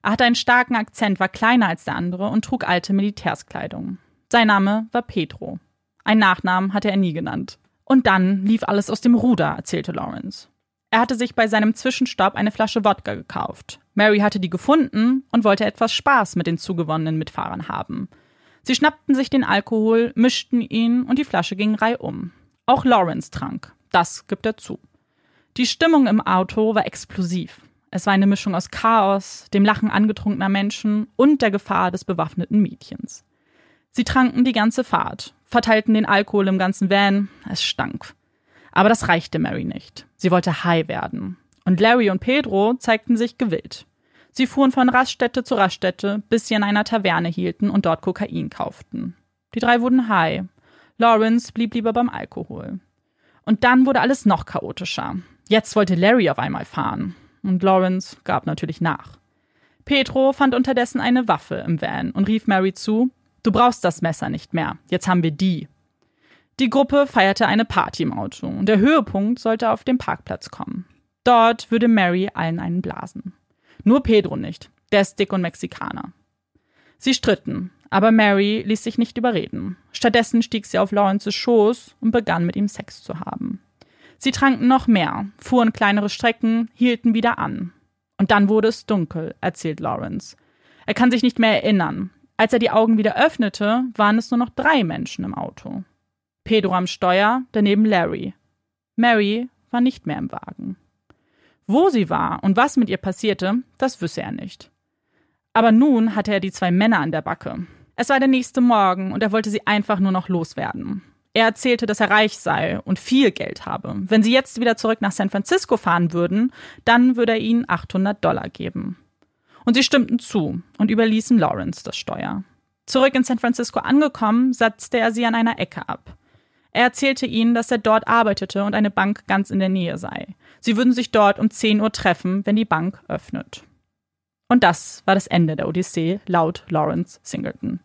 [0.02, 3.98] Er hatte einen starken Akzent, war kleiner als der andere und trug alte Militärskleidung.
[4.30, 5.58] Sein Name war Pedro.
[6.04, 7.58] Ein Nachnamen hatte er nie genannt.
[7.84, 10.48] Und dann lief alles aus dem Ruder, erzählte Lawrence.
[10.92, 13.80] Er hatte sich bei seinem Zwischenstopp eine Flasche Wodka gekauft.
[13.94, 18.08] Mary hatte die gefunden und wollte etwas Spaß mit den zugewonnenen Mitfahrern haben.
[18.62, 22.32] Sie schnappten sich den Alkohol, mischten ihn und die Flasche ging reihum.
[22.66, 23.72] Auch Lawrence trank.
[23.90, 24.78] Das gibt er zu.
[25.56, 27.60] Die Stimmung im Auto war explosiv.
[27.90, 32.60] Es war eine Mischung aus Chaos, dem Lachen angetrunkener Menschen und der Gefahr des bewaffneten
[32.60, 33.24] Mädchens.
[33.90, 37.28] Sie tranken die ganze Fahrt, verteilten den Alkohol im ganzen Van.
[37.50, 38.14] Es stank.
[38.70, 40.06] Aber das reichte Mary nicht.
[40.16, 41.36] Sie wollte high werden.
[41.64, 43.86] Und Larry und Pedro zeigten sich gewillt.
[44.30, 48.48] Sie fuhren von Raststätte zu Raststätte, bis sie an einer Taverne hielten und dort Kokain
[48.50, 49.16] kauften.
[49.56, 50.44] Die drei wurden high.
[50.98, 52.78] Lawrence blieb lieber beim Alkohol.
[53.44, 55.16] Und dann wurde alles noch chaotischer.
[55.50, 57.16] Jetzt wollte Larry auf einmal fahren.
[57.42, 59.18] Und Lawrence gab natürlich nach.
[59.84, 63.10] Pedro fand unterdessen eine Waffe im Van und rief Mary zu:
[63.42, 64.78] Du brauchst das Messer nicht mehr.
[64.90, 65.66] Jetzt haben wir die.
[66.60, 70.86] Die Gruppe feierte eine Party im Auto und der Höhepunkt sollte auf dem Parkplatz kommen.
[71.24, 73.32] Dort würde Mary allen einen blasen.
[73.82, 76.12] Nur Pedro nicht, der ist dick und Mexikaner.
[76.98, 79.78] Sie stritten, aber Mary ließ sich nicht überreden.
[79.90, 83.60] Stattdessen stieg sie auf Lawrences Schoß und begann mit ihm Sex zu haben.
[84.22, 87.72] Sie tranken noch mehr, fuhren kleinere Strecken, hielten wieder an.
[88.18, 90.36] Und dann wurde es dunkel, erzählt Lawrence.
[90.84, 92.10] Er kann sich nicht mehr erinnern.
[92.36, 95.84] Als er die Augen wieder öffnete, waren es nur noch drei Menschen im Auto.
[96.44, 98.34] Pedro am Steuer, daneben Larry.
[98.94, 100.76] Mary war nicht mehr im Wagen.
[101.66, 104.70] Wo sie war und was mit ihr passierte, das wüsste er nicht.
[105.54, 107.66] Aber nun hatte er die zwei Männer an der Backe.
[107.96, 111.02] Es war der nächste Morgen und er wollte sie einfach nur noch loswerden.
[111.32, 113.94] Er erzählte, dass er reich sei und viel Geld habe.
[113.96, 116.52] Wenn sie jetzt wieder zurück nach San Francisco fahren würden,
[116.84, 118.96] dann würde er ihnen 800 Dollar geben.
[119.64, 122.42] Und sie stimmten zu und überließen Lawrence das Steuer.
[122.86, 126.16] Zurück in San Francisco angekommen, setzte er sie an einer Ecke ab.
[126.72, 130.34] Er erzählte ihnen, dass er dort arbeitete und eine Bank ganz in der Nähe sei.
[130.60, 133.64] Sie würden sich dort um 10 Uhr treffen, wenn die Bank öffnet.
[134.48, 137.80] Und das war das Ende der Odyssee, laut Lawrence Singleton.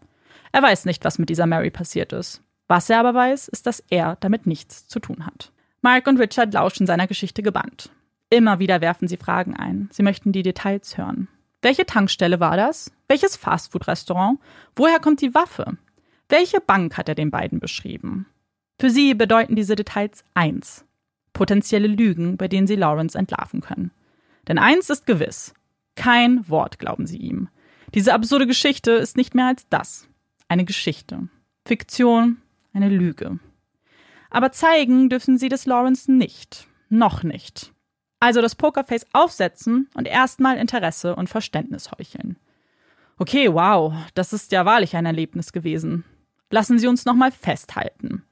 [0.52, 2.42] Er weiß nicht, was mit dieser Mary passiert ist.
[2.68, 5.52] Was er aber weiß, ist, dass er damit nichts zu tun hat.
[5.82, 7.92] Mark und Richard lauschen seiner Geschichte gebannt.
[8.30, 9.88] Immer wieder werfen sie Fragen ein.
[9.92, 11.28] Sie möchten die Details hören.
[11.62, 12.92] Welche Tankstelle war das?
[13.08, 14.40] Welches Fastfood-Restaurant?
[14.76, 15.78] Woher kommt die Waffe?
[16.28, 18.26] Welche Bank hat er den beiden beschrieben?
[18.80, 20.86] Für sie bedeuten diese Details eins:
[21.34, 23.92] potenzielle Lügen, bei denen sie Lawrence entlarven können.
[24.48, 25.54] Denn eins ist gewiss:
[25.96, 27.48] kein Wort glauben sie ihm.
[27.94, 30.08] Diese absurde Geschichte ist nicht mehr als das:
[30.48, 31.30] eine Geschichte.
[31.66, 32.42] Fiktion,
[32.76, 33.40] eine Lüge.
[34.30, 36.68] Aber zeigen dürfen sie das Lawrence nicht.
[36.90, 37.74] Noch nicht.
[38.20, 42.38] Also das Pokerface aufsetzen und erstmal Interesse und Verständnis heucheln.
[43.18, 46.04] Okay, wow, das ist ja wahrlich ein Erlebnis gewesen.
[46.50, 48.24] Lassen Sie uns nochmal festhalten.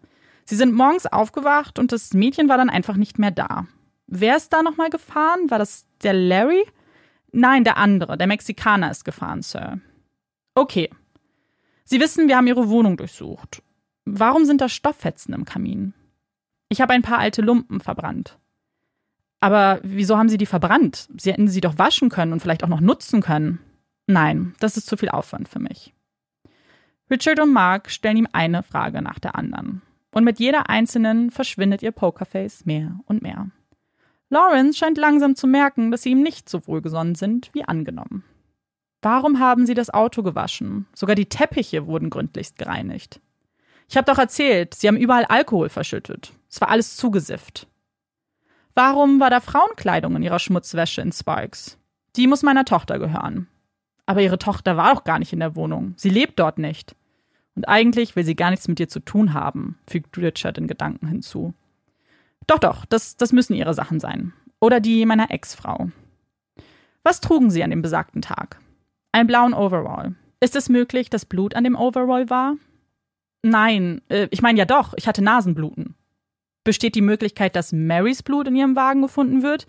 [0.45, 3.65] Sie sind morgens aufgewacht und das Mädchen war dann einfach nicht mehr da.
[4.07, 5.49] Wer ist da nochmal gefahren?
[5.49, 6.63] War das der Larry?
[7.31, 9.79] Nein, der andere, der Mexikaner ist gefahren, Sir.
[10.53, 10.89] Okay.
[11.85, 13.63] Sie wissen, wir haben Ihre Wohnung durchsucht.
[14.05, 15.93] Warum sind da Stofffetzen im Kamin?
[16.69, 18.37] Ich habe ein paar alte Lumpen verbrannt.
[19.39, 21.09] Aber wieso haben Sie die verbrannt?
[21.17, 23.59] Sie hätten sie doch waschen können und vielleicht auch noch nutzen können.
[24.07, 25.93] Nein, das ist zu viel Aufwand für mich.
[27.11, 29.81] Richard und Mark stellen ihm eine Frage nach der anderen.
[30.13, 33.49] Und mit jeder einzelnen verschwindet ihr Pokerface mehr und mehr.
[34.29, 38.23] Lawrence scheint langsam zu merken, dass sie ihm nicht so wohlgesonnen sind wie angenommen.
[39.01, 40.87] Warum haben sie das Auto gewaschen?
[40.93, 43.19] Sogar die Teppiche wurden gründlichst gereinigt.
[43.89, 46.33] Ich habe doch erzählt, sie haben überall Alkohol verschüttet.
[46.49, 47.67] Es war alles zugesifft.
[48.75, 51.77] Warum war da Frauenkleidung in ihrer Schmutzwäsche in Sparks?
[52.15, 53.47] Die muss meiner Tochter gehören.
[54.05, 55.93] Aber ihre Tochter war doch gar nicht in der Wohnung.
[55.97, 56.95] Sie lebt dort nicht.
[57.55, 61.07] Und eigentlich will sie gar nichts mit dir zu tun haben, fügt Richard in Gedanken
[61.07, 61.53] hinzu.
[62.47, 64.33] Doch, doch, das, das müssen ihre Sachen sein.
[64.59, 65.89] Oder die meiner Ex-Frau.
[67.03, 68.59] Was trugen sie an dem besagten Tag?
[69.11, 70.15] Einen blauen Overall.
[70.39, 72.55] Ist es möglich, dass Blut an dem Overall war?
[73.43, 75.95] Nein, äh, ich meine ja doch, ich hatte Nasenbluten.
[76.63, 79.67] Besteht die Möglichkeit, dass Marys Blut in ihrem Wagen gefunden wird?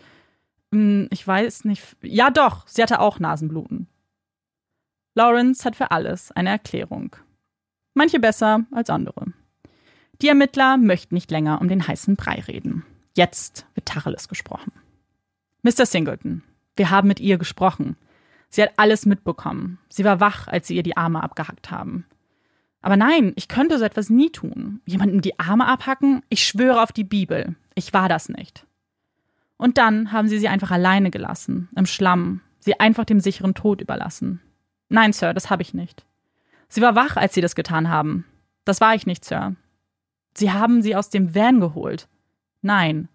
[0.73, 1.97] Hm, ich weiß nicht.
[2.01, 3.89] Ja doch, sie hatte auch Nasenbluten.
[5.17, 7.17] Lawrence hat für alles eine Erklärung.
[7.95, 9.27] Manche besser als andere.
[10.23, 12.85] Die Ermittler möchten nicht länger um den heißen Brei reden.
[13.17, 14.73] Jetzt wird Tacheles gesprochen.
[15.63, 15.87] Mr.
[15.87, 16.43] Singleton,
[16.77, 17.97] wir haben mit ihr gesprochen.
[18.51, 19.79] Sie hat alles mitbekommen.
[19.89, 22.07] Sie war wach, als sie ihr die Arme abgehackt haben.
[22.85, 24.83] Aber nein, ich könnte so etwas nie tun.
[24.85, 26.21] Jemandem die Arme abhacken?
[26.29, 27.57] Ich schwöre auf die Bibel.
[27.75, 28.67] Ich war das nicht.
[29.57, 33.81] Und dann haben sie sie einfach alleine gelassen, im Schlamm, sie einfach dem sicheren Tod
[33.81, 34.43] überlassen.
[34.91, 36.05] Nein, Sir, das habe ich nicht.
[36.69, 38.27] Sie war wach, als sie das getan haben.
[38.67, 39.57] Das war ich nicht, Sir.
[40.35, 42.07] Sie haben sie aus dem Van geholt.
[42.61, 43.09] Nein.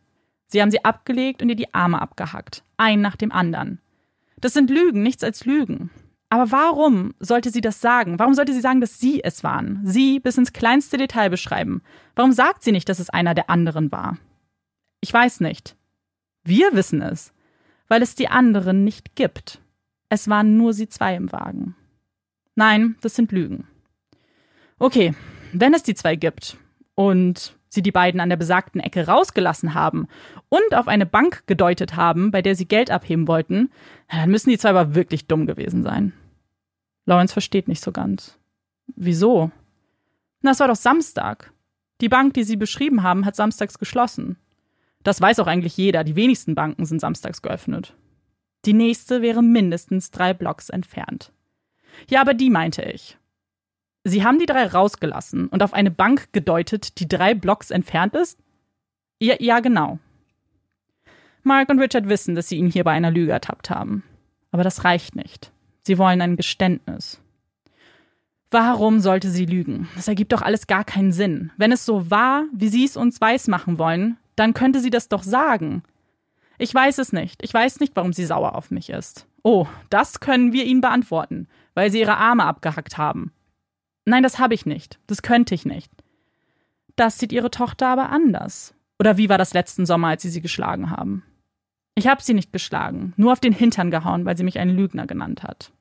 [0.47, 2.63] Sie haben sie abgelegt und ihr die Arme abgehackt.
[2.78, 3.80] Ein nach dem anderen.
[4.38, 5.91] Das sind Lügen, nichts als Lügen.
[6.30, 8.19] Aber warum sollte sie das sagen?
[8.19, 9.82] Warum sollte sie sagen, dass sie es waren?
[9.84, 11.82] Sie bis ins kleinste Detail beschreiben.
[12.15, 14.17] Warum sagt sie nicht, dass es einer der anderen war?
[15.01, 15.75] Ich weiß nicht.
[16.43, 17.34] Wir wissen es,
[17.88, 19.59] weil es die anderen nicht gibt.
[20.09, 21.75] Es waren nur sie zwei im Wagen.
[22.55, 23.67] Nein, das sind Lügen.
[24.77, 25.13] Okay,
[25.51, 26.57] wenn es die zwei gibt
[26.95, 30.07] und sie die beiden an der besagten Ecke rausgelassen haben
[30.49, 33.71] und auf eine Bank gedeutet haben, bei der sie Geld abheben wollten,
[34.09, 36.13] dann müssen die zwei aber wirklich dumm gewesen sein.
[37.05, 38.37] Lawrence versteht nicht so ganz.
[38.95, 39.51] Wieso?
[40.41, 41.51] Na, es war doch Samstag.
[42.01, 44.37] Die Bank, die Sie beschrieben haben, hat samstags geschlossen.
[45.03, 46.03] Das weiß auch eigentlich jeder.
[46.03, 47.95] Die wenigsten Banken sind samstags geöffnet.
[48.65, 51.31] Die nächste wäre mindestens drei Blocks entfernt.
[52.09, 53.17] Ja, aber die meinte ich.
[54.03, 58.39] Sie haben die drei rausgelassen und auf eine Bank gedeutet, die drei Blocks entfernt ist?
[59.19, 59.99] Ja, ja, genau.
[61.43, 64.03] Mark und Richard wissen, dass sie ihn hier bei einer Lüge ertappt haben.
[64.51, 65.51] Aber das reicht nicht.
[65.89, 67.19] Sie wollen ein Geständnis.
[68.51, 69.89] Warum sollte sie lügen?
[69.95, 71.51] Das ergibt doch alles gar keinen Sinn.
[71.57, 75.23] Wenn es so war, wie sie es uns weismachen wollen, dann könnte sie das doch
[75.23, 75.81] sagen.
[76.59, 77.41] Ich weiß es nicht.
[77.41, 79.25] Ich weiß nicht, warum sie sauer auf mich ist.
[79.41, 83.31] Oh, das können wir Ihnen beantworten, weil Sie Ihre Arme abgehackt haben.
[84.05, 84.99] Nein, das habe ich nicht.
[85.07, 85.91] Das könnte ich nicht.
[86.97, 88.75] Das sieht Ihre Tochter aber anders.
[88.99, 91.23] Oder wie war das letzten Sommer, als Sie sie geschlagen haben?
[91.95, 95.07] Ich habe sie nicht geschlagen, nur auf den Hintern gehauen, weil sie mich einen Lügner
[95.07, 95.73] genannt hat.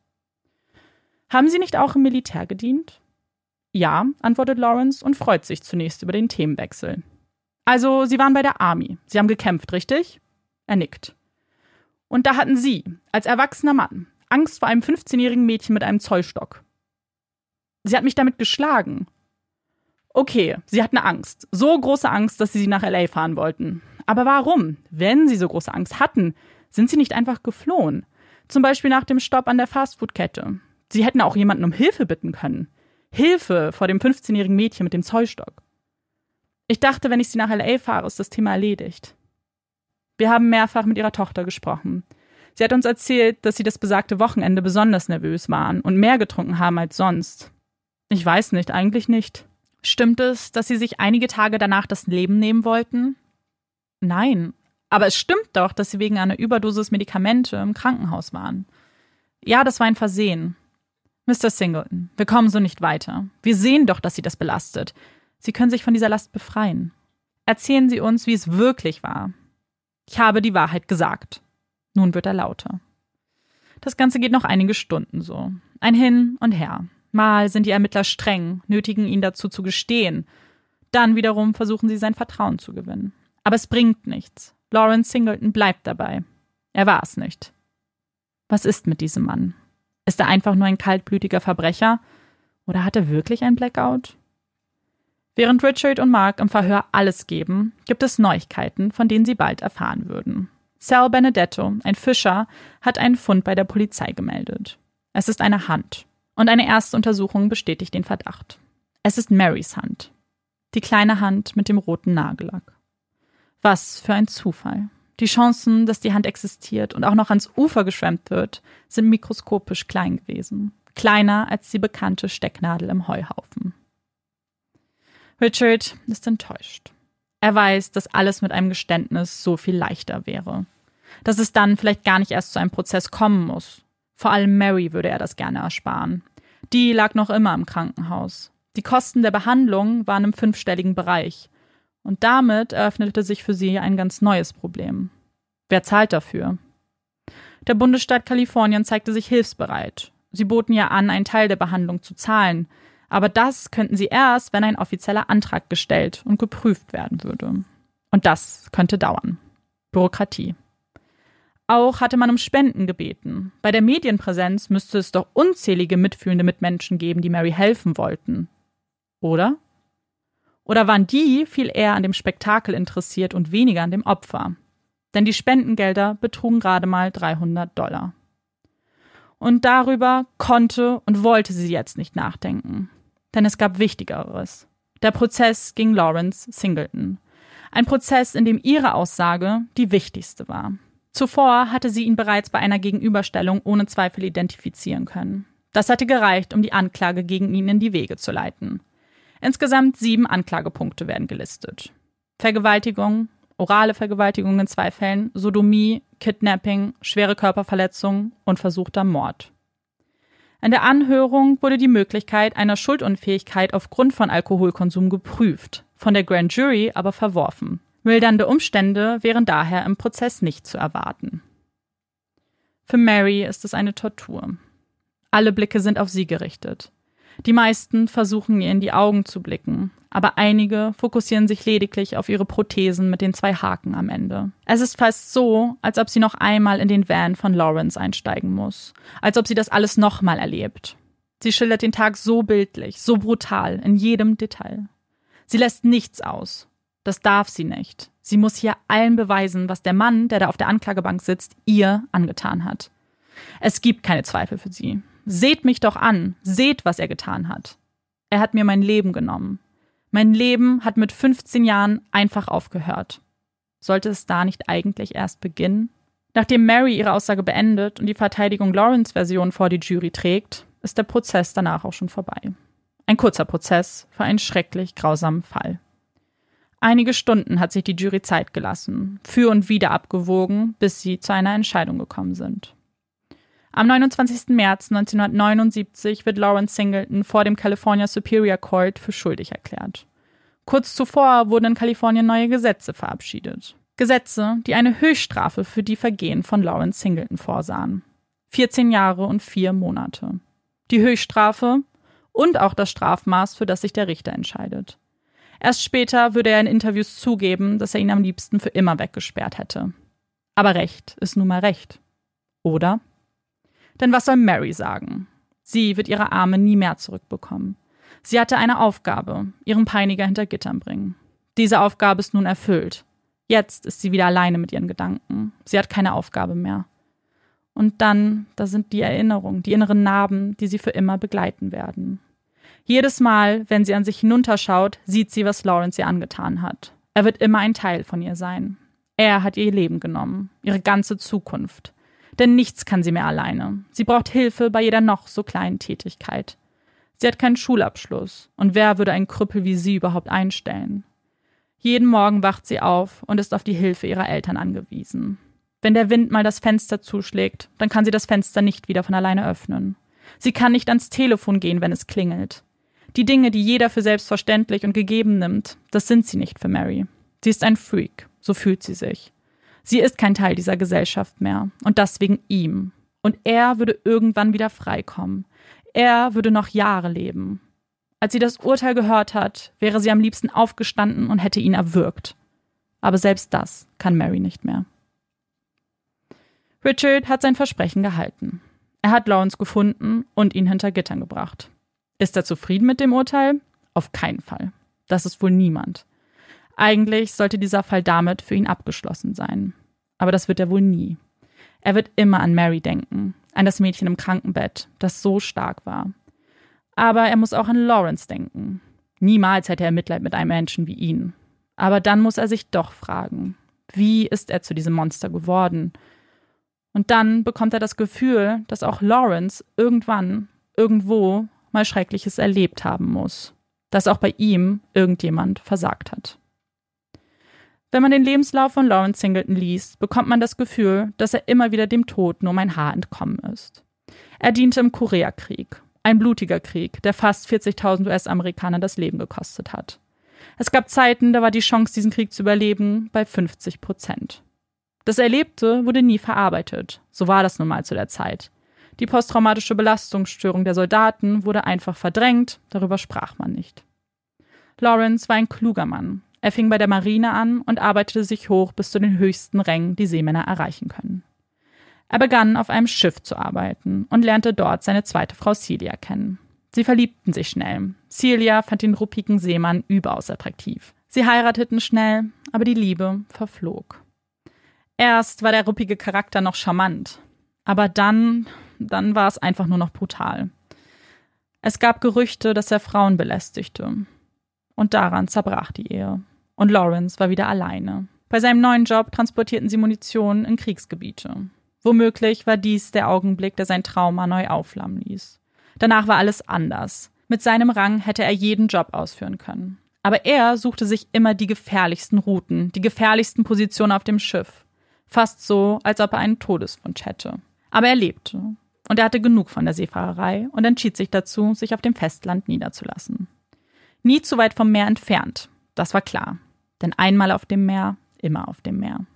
[1.31, 3.01] Haben Sie nicht auch im Militär gedient?
[3.72, 7.03] Ja, antwortet Lawrence und freut sich zunächst über den Themenwechsel.
[7.64, 8.97] Also, Sie waren bei der Army.
[9.07, 10.20] Sie haben gekämpft, richtig?
[10.66, 11.14] Er nickt.
[12.09, 16.64] Und da hatten Sie, als erwachsener Mann, Angst vor einem 15-jährigen Mädchen mit einem Zollstock.
[17.85, 19.07] Sie hat mich damit geschlagen.
[20.11, 21.47] Okay, sie hatten Angst.
[21.53, 23.83] So große Angst, dass sie sie nach LA fahren wollten.
[24.07, 24.79] Aber warum?
[24.91, 26.35] Wenn sie so große Angst hatten,
[26.70, 28.05] sind sie nicht einfach geflohen?
[28.49, 30.59] Zum Beispiel nach dem Stopp an der Fastfood-Kette.
[30.93, 32.68] Sie hätten auch jemanden um Hilfe bitten können.
[33.11, 35.62] Hilfe vor dem 15-jährigen Mädchen mit dem Zollstock.
[36.66, 39.16] Ich dachte, wenn ich sie nach LA fahre, ist das Thema erledigt.
[40.18, 42.05] Wir haben mehrfach mit ihrer Tochter gesprochen.
[42.55, 46.59] Sie hat uns erzählt, dass sie das besagte Wochenende besonders nervös waren und mehr getrunken
[46.59, 47.53] haben als sonst.
[48.09, 49.47] Ich weiß nicht, eigentlich nicht.
[49.82, 53.16] Stimmt es, dass sie sich einige Tage danach das Leben nehmen wollten?
[54.01, 54.55] Nein.
[54.91, 58.66] Aber es stimmt doch, dass sie wegen einer Überdosis Medikamente im Krankenhaus waren.
[59.45, 60.57] Ja, das war ein Versehen.
[61.29, 61.51] Mr.
[61.51, 63.26] Singleton, wir kommen so nicht weiter.
[63.43, 64.95] Wir sehen doch, dass Sie das belastet.
[65.39, 66.91] Sie können sich von dieser Last befreien.
[67.45, 69.35] Erzählen Sie uns, wie es wirklich war.
[70.09, 71.43] Ich habe die Wahrheit gesagt.
[71.93, 72.81] Nun wird er lauter.
[73.83, 75.53] Das Ganze geht noch einige Stunden so.
[75.81, 76.87] Ein Hin und Her.
[77.12, 80.26] Mal sind die Ermittler streng, nötigen ihn dazu zu gestehen.
[80.93, 83.12] Dann wiederum versuchen sie sein Vertrauen zu gewinnen.
[83.45, 84.55] Aber es bringt nichts.
[84.70, 86.24] Lawrence Singleton bleibt dabei.
[86.72, 87.53] Er war es nicht.
[88.49, 89.55] Was ist mit diesem Mann?
[90.09, 92.00] Ist er einfach nur ein kaltblütiger Verbrecher?
[92.66, 94.16] Oder hat er wirklich ein Blackout?
[95.36, 99.61] Während Richard und Mark im Verhör alles geben, gibt es Neuigkeiten, von denen sie bald
[99.61, 100.48] erfahren würden.
[100.78, 102.48] Sal Benedetto, ein Fischer,
[102.80, 104.78] hat einen Fund bei der Polizei gemeldet.
[105.12, 106.06] Es ist eine Hand.
[106.34, 108.59] Und eine erste Untersuchung bestätigt den Verdacht.
[109.02, 110.11] Es ist Marys Hand.
[110.74, 112.72] Die kleine Hand mit dem roten Nagellack.
[113.61, 114.88] Was für ein Zufall.
[115.20, 119.88] Die Chancen, dass die Hand existiert und auch noch ans Ufer geschwemmt wird, sind mikroskopisch
[119.88, 120.72] klein gewesen.
[120.94, 123.74] Kleiner als die bekannte Stecknadel im Heuhaufen.
[125.40, 126.92] Richard ist enttäuscht.
[127.40, 130.66] Er weiß, dass alles mit einem Geständnis so viel leichter wäre.
[131.24, 133.82] Dass es dann vielleicht gar nicht erst zu einem Prozess kommen muss.
[134.16, 136.22] Vor allem Mary würde er das gerne ersparen.
[136.72, 138.50] Die lag noch immer im Krankenhaus.
[138.76, 141.48] Die Kosten der Behandlung waren im fünfstelligen Bereich.
[142.09, 145.11] Und damit eröffnete sich für sie ein ganz neues Problem.
[145.68, 146.56] Wer zahlt dafür?
[147.66, 150.11] Der Bundesstaat Kalifornien zeigte sich hilfsbereit.
[150.32, 152.66] Sie boten ja an, einen Teil der Behandlung zu zahlen.
[153.11, 157.62] Aber das könnten sie erst, wenn ein offizieller Antrag gestellt und geprüft werden würde.
[158.11, 159.36] Und das könnte dauern.
[159.92, 160.54] Bürokratie.
[161.66, 163.52] Auch hatte man um Spenden gebeten.
[163.61, 168.48] Bei der Medienpräsenz müsste es doch unzählige mitfühlende Mitmenschen geben, die Mary helfen wollten.
[169.20, 169.59] Oder?
[170.68, 174.54] Oder waren die viel eher an dem Spektakel interessiert und weniger an dem Opfer?
[175.14, 178.12] Denn die Spendengelder betrugen gerade mal 300 Dollar.
[179.38, 182.90] Und darüber konnte und wollte sie jetzt nicht nachdenken.
[183.34, 184.68] Denn es gab Wichtigeres.
[185.00, 187.18] Der Prozess gegen Lawrence Singleton.
[187.70, 190.72] Ein Prozess, in dem ihre Aussage die wichtigste war.
[191.12, 195.46] Zuvor hatte sie ihn bereits bei einer Gegenüberstellung ohne Zweifel identifizieren können.
[195.72, 198.80] Das hatte gereicht, um die Anklage gegen ihn in die Wege zu leiten.
[199.41, 201.93] Insgesamt sieben Anklagepunkte werden gelistet.
[202.39, 209.53] Vergewaltigung, orale Vergewaltigung in zwei Fällen, Sodomie, Kidnapping, schwere Körperverletzung und versuchter Mord.
[210.61, 216.55] In der Anhörung wurde die Möglichkeit einer Schuldunfähigkeit aufgrund von Alkoholkonsum geprüft, von der Grand
[216.55, 217.80] Jury aber verworfen.
[218.03, 221.43] Mildernde Umstände wären daher im Prozess nicht zu erwarten.
[222.84, 224.57] Für Mary ist es eine Tortur.
[225.30, 226.91] Alle Blicke sind auf sie gerichtet.
[227.47, 232.28] Die meisten versuchen ihr in die Augen zu blicken, aber einige fokussieren sich lediglich auf
[232.28, 234.51] ihre Prothesen mit den zwei Haken am Ende.
[234.64, 238.53] Es ist fast so, als ob sie noch einmal in den Van von Lawrence einsteigen
[238.53, 240.97] muss, als ob sie das alles nochmal erlebt.
[241.41, 244.89] Sie schildert den Tag so bildlich, so brutal, in jedem Detail.
[245.47, 246.68] Sie lässt nichts aus.
[247.05, 248.11] Das darf sie nicht.
[248.20, 252.05] Sie muss hier allen beweisen, was der Mann, der da auf der Anklagebank sitzt, ihr
[252.12, 252.91] angetan hat.
[253.61, 255.01] Es gibt keine Zweifel für sie.
[255.31, 257.76] Seht mich doch an, seht, was er getan hat.
[258.31, 259.59] Er hat mir mein Leben genommen.
[260.11, 263.20] Mein Leben hat mit 15 Jahren einfach aufgehört.
[263.79, 265.91] Sollte es da nicht eigentlich erst beginnen?
[266.33, 270.97] Nachdem Mary ihre Aussage beendet und die Verteidigung Lawrence Version vor die Jury trägt, ist
[270.97, 272.41] der Prozess danach auch schon vorbei.
[273.05, 275.79] Ein kurzer Prozess für einen schrecklich grausamen Fall.
[276.81, 281.35] Einige Stunden hat sich die Jury Zeit gelassen, für und wieder abgewogen, bis sie zu
[281.35, 282.74] einer Entscheidung gekommen sind.
[283.72, 284.48] Am 29.
[284.48, 290.06] März 1979 wird Lawrence Singleton vor dem California Superior Court für schuldig erklärt.
[290.64, 293.76] Kurz zuvor wurden in Kalifornien neue Gesetze verabschiedet.
[293.96, 298.02] Gesetze, die eine Höchststrafe für die Vergehen von Lawrence Singleton vorsahen.
[298.50, 300.40] 14 Jahre und vier Monate.
[300.90, 301.80] Die Höchststrafe
[302.32, 304.98] und auch das Strafmaß, für das sich der Richter entscheidet.
[305.60, 309.58] Erst später würde er in Interviews zugeben, dass er ihn am liebsten für immer weggesperrt
[309.58, 309.92] hätte.
[310.54, 312.00] Aber Recht ist nun mal Recht.
[312.62, 313.00] Oder?
[314.01, 315.26] Denn was soll Mary sagen?
[315.62, 317.76] Sie wird ihre Arme nie mehr zurückbekommen.
[318.22, 321.14] Sie hatte eine Aufgabe, ihren Peiniger hinter Gittern bringen.
[321.57, 323.05] Diese Aufgabe ist nun erfüllt.
[323.49, 325.53] Jetzt ist sie wieder alleine mit ihren Gedanken.
[325.64, 326.84] Sie hat keine Aufgabe mehr.
[327.74, 332.20] Und dann, da sind die Erinnerungen, die inneren Narben, die sie für immer begleiten werden.
[332.84, 336.92] Jedes Mal, wenn sie an sich hinunterschaut, sieht sie, was Lawrence ihr angetan hat.
[337.14, 338.78] Er wird immer ein Teil von ihr sein.
[339.16, 341.92] Er hat ihr Leben genommen, ihre ganze Zukunft.
[342.39, 343.84] Denn nichts kann sie mehr alleine.
[343.91, 346.57] Sie braucht Hilfe bei jeder noch so kleinen Tätigkeit.
[347.16, 348.49] Sie hat keinen Schulabschluss.
[348.57, 351.05] Und wer würde einen Krüppel wie sie überhaupt einstellen?
[351.80, 355.39] Jeden Morgen wacht sie auf und ist auf die Hilfe ihrer Eltern angewiesen.
[355.80, 359.14] Wenn der Wind mal das Fenster zuschlägt, dann kann sie das Fenster nicht wieder von
[359.14, 359.97] alleine öffnen.
[360.39, 362.64] Sie kann nicht ans Telefon gehen, wenn es klingelt.
[363.16, 367.07] Die Dinge, die jeder für selbstverständlich und gegeben nimmt, das sind sie nicht für Mary.
[367.43, 369.32] Sie ist ein Freak, so fühlt sie sich.
[369.89, 372.93] Sie ist kein Teil dieser Gesellschaft mehr und das wegen ihm.
[373.22, 375.47] Und er würde irgendwann wieder freikommen.
[375.95, 377.62] Er würde noch Jahre leben.
[378.20, 382.36] Als sie das Urteil gehört hat, wäre sie am liebsten aufgestanden und hätte ihn erwürgt.
[383.01, 384.84] Aber selbst das kann Mary nicht mehr.
[386.84, 388.61] Richard hat sein Versprechen gehalten.
[389.01, 391.70] Er hat Lawrence gefunden und ihn hinter Gittern gebracht.
[392.18, 393.62] Ist er zufrieden mit dem Urteil?
[393.95, 394.70] Auf keinen Fall.
[395.07, 396.05] Das ist wohl niemand.
[396.76, 399.72] Eigentlich sollte dieser Fall damit für ihn abgeschlossen sein.
[400.18, 401.16] Aber das wird er wohl nie.
[401.80, 406.12] Er wird immer an Mary denken, an das Mädchen im Krankenbett, das so stark war.
[406.96, 408.80] Aber er muss auch an Lawrence denken.
[409.20, 411.32] Niemals hätte er Mitleid mit einem Menschen wie ihn.
[411.76, 413.56] Aber dann muss er sich doch fragen,
[413.92, 415.92] wie ist er zu diesem Monster geworden?
[416.92, 423.12] Und dann bekommt er das Gefühl, dass auch Lawrence irgendwann, irgendwo mal Schreckliches erlebt haben
[423.12, 423.54] muss,
[423.90, 426.38] dass auch bei ihm irgendjemand versagt hat.
[427.91, 431.72] Wenn man den Lebenslauf von Lawrence Singleton liest, bekommt man das Gefühl, dass er immer
[431.72, 433.82] wieder dem Tod nur um ein Haar entkommen ist.
[434.39, 440.01] Er diente im Koreakrieg, ein blutiger Krieg, der fast 40.000 US-Amerikaner das Leben gekostet hat.
[440.59, 444.43] Es gab Zeiten, da war die Chance, diesen Krieg zu überleben, bei 50 Prozent.
[445.05, 447.01] Das Erlebte wurde nie verarbeitet.
[447.11, 448.51] So war das nun mal zu der Zeit.
[449.01, 453.84] Die posttraumatische Belastungsstörung der Soldaten wurde einfach verdrängt, darüber sprach man nicht.
[454.80, 456.22] Lawrence war ein kluger Mann.
[456.41, 459.97] Er fing bei der Marine an und arbeitete sich hoch bis zu den höchsten Rängen,
[459.97, 461.24] die Seemänner erreichen können.
[462.09, 466.39] Er begann auf einem Schiff zu arbeiten und lernte dort seine zweite Frau Celia kennen.
[466.74, 467.95] Sie verliebten sich schnell.
[468.11, 470.95] Celia fand den ruppigen Seemann überaus attraktiv.
[471.09, 474.03] Sie heirateten schnell, aber die Liebe verflog.
[474.97, 477.20] Erst war der ruppige Charakter noch charmant,
[477.64, 478.47] aber dann
[478.78, 480.51] dann war es einfach nur noch brutal.
[481.61, 484.07] Es gab Gerüchte, dass er Frauen belästigte.
[484.74, 486.20] Und daran zerbrach die Ehe.
[486.59, 488.09] Und Lawrence war wieder alleine.
[488.28, 491.46] Bei seinem neuen Job transportierten sie Munition in Kriegsgebiete.
[491.82, 495.38] Womöglich war dies der Augenblick, der sein Trauma neu aufflammen ließ.
[495.78, 497.12] Danach war alles anders.
[497.28, 499.78] Mit seinem Rang hätte er jeden Job ausführen können.
[500.02, 504.64] Aber er suchte sich immer die gefährlichsten Routen, die gefährlichsten Positionen auf dem Schiff.
[505.06, 507.34] Fast so, als ob er einen Todeswunsch hätte.
[507.70, 508.42] Aber er lebte
[508.88, 512.48] und er hatte genug von der Seefahrerei und entschied sich dazu, sich auf dem Festland
[512.48, 513.28] niederzulassen.
[514.02, 516.38] Nie zu weit vom Meer entfernt, das war klar.
[516.83, 519.07] Denn einmal auf dem Meer, immer auf dem Meer.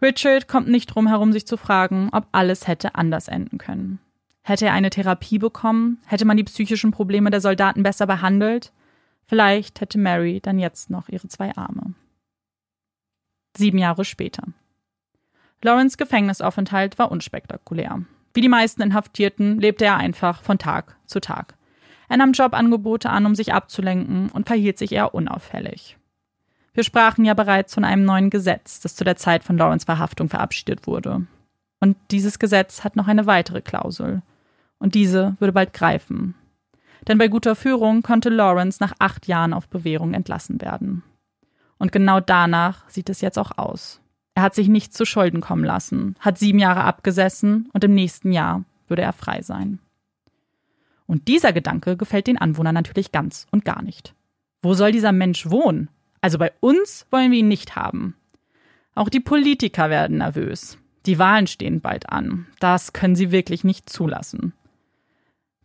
[0.00, 4.00] Richard kommt nicht drum herum, sich zu fragen, ob alles hätte anders enden können.
[4.42, 5.98] Hätte er eine Therapie bekommen?
[6.06, 8.72] Hätte man die psychischen Probleme der Soldaten besser behandelt?
[9.26, 11.94] Vielleicht hätte Mary dann jetzt noch ihre zwei Arme.
[13.56, 14.42] Sieben Jahre später.
[15.62, 18.02] Lawrence Gefängnisaufenthalt war unspektakulär.
[18.34, 21.54] Wie die meisten Inhaftierten lebte er einfach von Tag zu Tag.
[22.08, 25.96] Er nahm Jobangebote an, um sich abzulenken und verhielt sich eher unauffällig.
[26.74, 30.28] Wir sprachen ja bereits von einem neuen Gesetz, das zu der Zeit von Lawrence Verhaftung
[30.28, 31.26] verabschiedet wurde.
[31.80, 34.22] Und dieses Gesetz hat noch eine weitere Klausel.
[34.78, 36.34] Und diese würde bald greifen.
[37.06, 41.02] Denn bei guter Führung konnte Lawrence nach acht Jahren auf Bewährung entlassen werden.
[41.78, 44.00] Und genau danach sieht es jetzt auch aus.
[44.34, 48.32] Er hat sich nicht zu Schulden kommen lassen, hat sieben Jahre abgesessen und im nächsten
[48.32, 49.78] Jahr würde er frei sein.
[51.06, 54.14] Und dieser Gedanke gefällt den Anwohnern natürlich ganz und gar nicht.
[54.62, 55.88] Wo soll dieser Mensch wohnen?
[56.22, 58.16] Also bei uns wollen wir ihn nicht haben.
[58.94, 60.78] Auch die Politiker werden nervös.
[61.04, 62.46] Die Wahlen stehen bald an.
[62.60, 64.54] Das können sie wirklich nicht zulassen.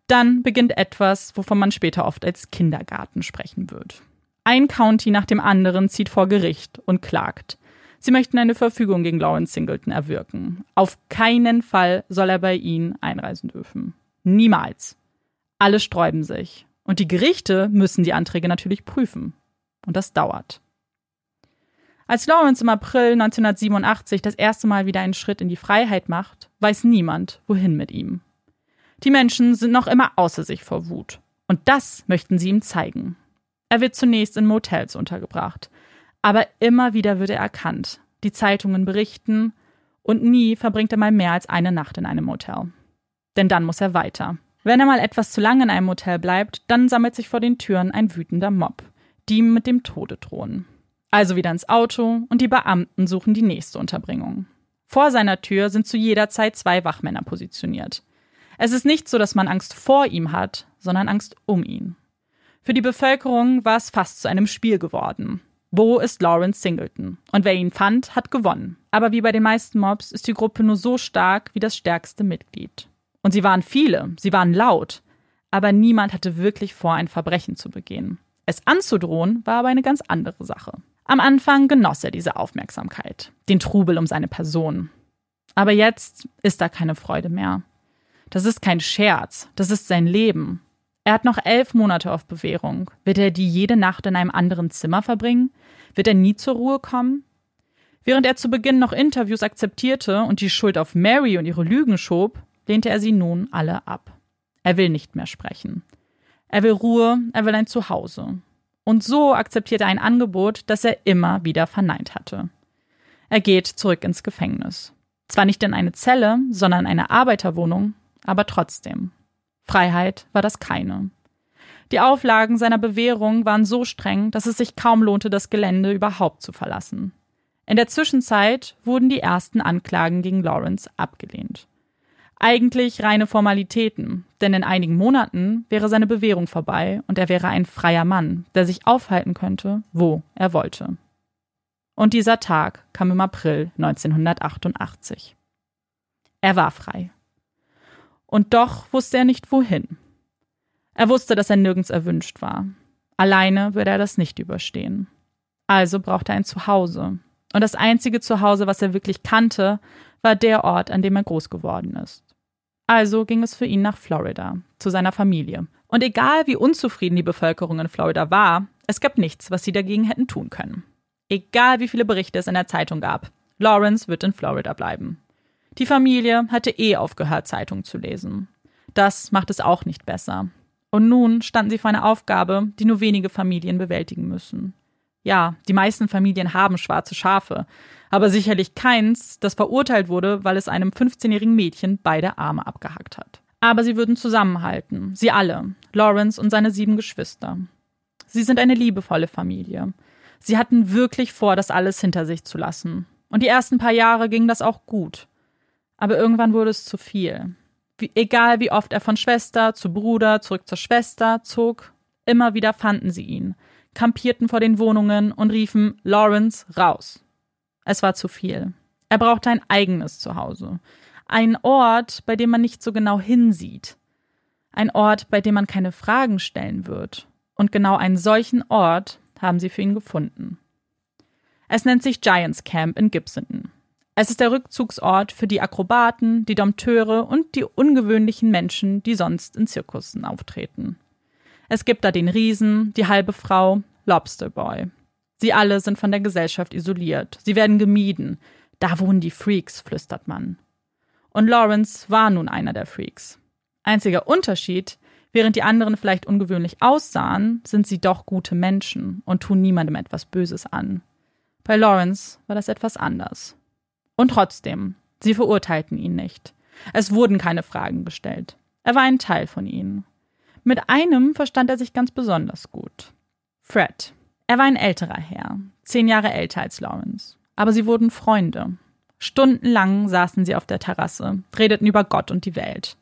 [0.08, 4.02] Dann beginnt etwas, wovon man später oft als Kindergarten sprechen wird.
[4.44, 7.58] Ein County nach dem anderen zieht vor Gericht und klagt.
[8.00, 10.64] Sie möchten eine Verfügung gegen Lawrence Singleton erwirken.
[10.76, 13.94] Auf keinen Fall soll er bei ihnen einreisen dürfen.
[14.24, 14.96] Niemals.
[15.60, 16.66] Alle sträuben sich.
[16.84, 19.34] Und die Gerichte müssen die Anträge natürlich prüfen.
[19.88, 20.62] Und das dauert.
[22.06, 26.50] Als Lawrence im April 1987 das erste Mal wieder einen Schritt in die Freiheit macht,
[26.60, 28.22] weiß niemand, wohin mit ihm.
[29.04, 31.20] Die Menschen sind noch immer außer sich vor Wut.
[31.48, 33.16] Und das möchten sie ihm zeigen.
[33.70, 35.70] Er wird zunächst in Motels untergebracht.
[36.22, 38.00] Aber immer wieder wird er erkannt.
[38.24, 39.54] Die Zeitungen berichten
[40.04, 42.72] und nie verbringt er mal mehr als eine Nacht in einem Motel.
[43.36, 44.38] Denn dann muss er weiter.
[44.64, 47.58] Wenn er mal etwas zu lange in einem Motel bleibt, dann sammelt sich vor den
[47.58, 48.84] Türen ein wütender Mob,
[49.30, 50.66] die ihm mit dem Tode drohen.
[51.12, 54.46] Also wieder ins Auto und die Beamten suchen die nächste Unterbringung.
[54.86, 58.04] Vor seiner Tür sind zu jeder Zeit zwei Wachmänner positioniert.
[58.58, 61.96] Es ist nicht so, dass man Angst vor ihm hat, sondern Angst um ihn.
[62.62, 65.42] Für die Bevölkerung war es fast zu einem Spiel geworden.
[65.72, 67.18] Wo ist Lawrence Singleton?
[67.32, 68.78] Und wer ihn fand, hat gewonnen.
[68.90, 72.24] Aber wie bei den meisten Mobs ist die Gruppe nur so stark wie das stärkste
[72.24, 72.90] Mitglied.
[73.22, 75.04] Und sie waren viele, sie waren laut,
[75.52, 78.20] aber niemand hatte wirklich vor, ein Verbrechen zu begehen.
[78.48, 80.72] Es anzudrohen war aber eine ganz andere Sache.
[81.04, 84.90] Am Anfang genoss er diese Aufmerksamkeit, den Trubel um seine Person.
[85.54, 87.64] Aber jetzt ist da keine Freude mehr.
[88.30, 90.62] Das ist kein Scherz, das ist sein Leben.
[91.04, 92.90] Er hat noch elf Monate auf Bewährung.
[93.04, 95.52] Wird er die jede Nacht in einem anderen Zimmer verbringen?
[95.94, 97.24] Wird er nie zur Ruhe kommen?
[98.06, 101.98] Während er zu Beginn noch Interviews akzeptierte und die Schuld auf Mary und ihre Lügen
[101.98, 104.14] schob, lehnte er sie nun alle ab.
[104.64, 105.84] Er will nicht mehr sprechen.
[106.50, 108.40] Er will Ruhe, er will ein Zuhause.
[108.84, 112.50] Und so akzeptiert er ein Angebot, das er immer wieder verneint hatte.
[113.30, 114.94] Er geht zurück ins Gefängnis.
[115.28, 119.12] Zwar nicht in eine Zelle, sondern eine Arbeiterwohnung, aber trotzdem.
[119.66, 121.10] Freiheit war das keine.
[121.92, 126.42] Die Auflagen seiner Bewährung waren so streng, dass es sich kaum lohnte, das Gelände überhaupt
[126.42, 127.12] zu verlassen.
[127.66, 131.68] In der Zwischenzeit wurden die ersten Anklagen gegen Lawrence abgelehnt.
[132.40, 137.66] Eigentlich reine Formalitäten, denn in einigen Monaten wäre seine Bewährung vorbei und er wäre ein
[137.66, 140.98] freier Mann, der sich aufhalten könnte, wo er wollte.
[141.96, 145.36] Und dieser Tag kam im April 1988.
[146.42, 147.10] Er war frei.
[148.28, 149.98] Und doch wusste er nicht wohin.
[150.94, 152.66] Er wusste, dass er nirgends erwünscht war.
[153.18, 155.08] Alleine würde er das nicht überstehen.
[155.66, 157.18] Also brauchte er ein Zuhause.
[157.54, 159.80] Und das einzige Zuhause, was er wirklich kannte,
[160.22, 162.27] war der Ort, an dem er groß geworden ist.
[162.88, 165.68] Also ging es für ihn nach Florida, zu seiner Familie.
[165.88, 170.06] Und egal wie unzufrieden die Bevölkerung in Florida war, es gab nichts, was sie dagegen
[170.06, 170.84] hätten tun können.
[171.30, 175.20] Egal wie viele Berichte es in der Zeitung gab, Lawrence wird in Florida bleiben.
[175.78, 178.48] Die Familie hatte eh aufgehört, Zeitungen zu lesen.
[178.94, 180.48] Das macht es auch nicht besser.
[180.90, 184.74] Und nun standen sie vor einer Aufgabe, die nur wenige Familien bewältigen müssen.
[185.24, 187.68] Ja, die meisten Familien haben schwarze Schafe,
[188.10, 193.42] aber sicherlich keins, das verurteilt wurde, weil es einem 15-jährigen Mädchen beide Arme abgehackt hat.
[193.60, 197.58] Aber sie würden zusammenhalten, sie alle, Lawrence und seine sieben Geschwister.
[198.28, 199.94] Sie sind eine liebevolle Familie.
[200.40, 203.06] Sie hatten wirklich vor, das alles hinter sich zu lassen.
[203.30, 205.28] Und die ersten paar Jahre ging das auch gut.
[205.98, 207.56] Aber irgendwann wurde es zu viel.
[207.98, 211.92] Wie, egal wie oft er von Schwester zu Bruder zurück zur Schwester zog,
[212.26, 213.56] immer wieder fanden sie ihn,
[213.96, 217.24] kampierten vor den Wohnungen und riefen Lawrence raus.
[217.88, 218.74] Es war zu viel.
[219.08, 220.82] Er brauchte ein eigenes Zuhause.
[221.26, 223.96] Ein Ort, bei dem man nicht so genau hinsieht.
[224.74, 227.30] Ein Ort, bei dem man keine Fragen stellen wird.
[227.56, 230.60] Und genau einen solchen Ort haben sie für ihn gefunden.
[231.70, 233.72] Es nennt sich Giants Camp in Gibsonton.
[234.16, 239.56] Es ist der Rückzugsort für die Akrobaten, die Dompteure und die ungewöhnlichen Menschen, die sonst
[239.56, 240.98] in Zirkussen auftreten.
[241.70, 244.88] Es gibt da den Riesen, die halbe Frau, Lobster Boy.
[245.38, 247.40] Sie alle sind von der Gesellschaft isoliert.
[247.44, 248.40] Sie werden gemieden.
[248.80, 250.58] Da wohnen die Freaks, flüstert man.
[251.30, 253.40] Und Lawrence war nun einer der Freaks.
[253.84, 254.98] Einziger Unterschied,
[255.32, 260.26] während die anderen vielleicht ungewöhnlich aussahen, sind sie doch gute Menschen und tun niemandem etwas
[260.26, 261.02] Böses an.
[261.64, 263.56] Bei Lawrence war das etwas anders.
[264.16, 266.54] Und trotzdem, sie verurteilten ihn nicht.
[266.94, 268.58] Es wurden keine Fragen gestellt.
[268.84, 270.06] Er war ein Teil von ihnen.
[270.64, 273.14] Mit einem verstand er sich ganz besonders gut.
[273.62, 274.14] Fred,
[274.48, 277.36] er war ein älterer Herr, zehn Jahre älter als Lawrence.
[277.56, 278.78] Aber sie wurden Freunde.
[279.20, 282.98] Stundenlang saßen sie auf der Terrasse, redeten über Gott und die Welt.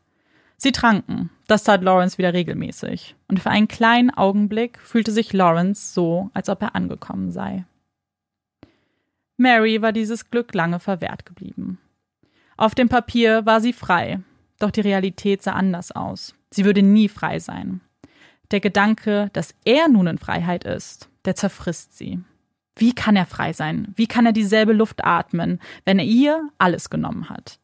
[0.57, 5.93] Sie tranken, das tat Lawrence wieder regelmäßig, und für einen kleinen Augenblick fühlte sich Lawrence
[5.93, 7.65] so, als ob er angekommen sei.
[9.37, 11.79] Mary war dieses Glück lange verwehrt geblieben.
[12.55, 14.21] Auf dem Papier war sie frei,
[14.59, 16.33] doch die Realität sah anders aus.
[16.51, 17.81] Sie würde nie frei sein.
[18.51, 22.19] Der Gedanke, dass er nun in Freiheit ist, der zerfrisst sie.
[22.75, 23.93] Wie kann er frei sein?
[23.95, 27.59] Wie kann er dieselbe Luft atmen, wenn er ihr alles genommen hat?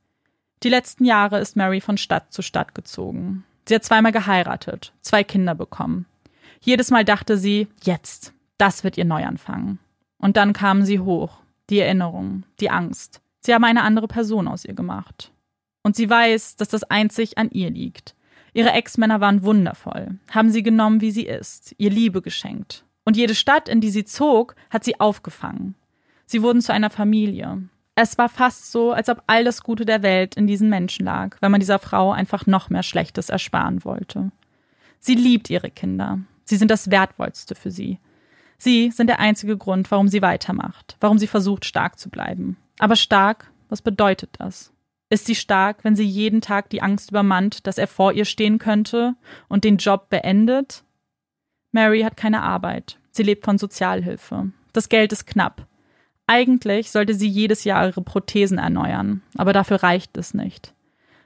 [0.63, 3.43] Die letzten Jahre ist Mary von Stadt zu Stadt gezogen.
[3.67, 6.05] Sie hat zweimal geheiratet, zwei Kinder bekommen.
[6.61, 9.79] Jedes Mal dachte sie, jetzt, das wird ihr Neuanfang.
[10.17, 11.39] Und dann kamen sie hoch,
[11.69, 13.21] Die Erinnerung, die Angst.
[13.39, 15.31] Sie haben eine andere Person aus ihr gemacht.
[15.83, 18.15] Und sie weiß, dass das einzig an ihr liegt.
[18.53, 22.83] Ihre Ex-Männer waren wundervoll, haben sie genommen, wie sie ist, ihr Liebe geschenkt.
[23.03, 25.75] Und jede Stadt, in die sie zog, hat sie aufgefangen.
[26.25, 27.63] Sie wurden zu einer Familie.
[27.95, 31.35] Es war fast so, als ob all das Gute der Welt in diesen Menschen lag,
[31.41, 34.31] weil man dieser Frau einfach noch mehr Schlechtes ersparen wollte.
[34.99, 36.19] Sie liebt ihre Kinder.
[36.45, 37.99] Sie sind das Wertvollste für sie.
[38.57, 42.57] Sie sind der einzige Grund, warum sie weitermacht, warum sie versucht, stark zu bleiben.
[42.79, 44.71] Aber stark, was bedeutet das?
[45.09, 48.59] Ist sie stark, wenn sie jeden Tag die Angst übermannt, dass er vor ihr stehen
[48.59, 49.15] könnte
[49.49, 50.83] und den Job beendet?
[51.71, 52.99] Mary hat keine Arbeit.
[53.11, 54.51] Sie lebt von Sozialhilfe.
[54.73, 55.67] Das Geld ist knapp.
[56.27, 60.73] Eigentlich sollte sie jedes Jahr ihre Prothesen erneuern, aber dafür reicht es nicht.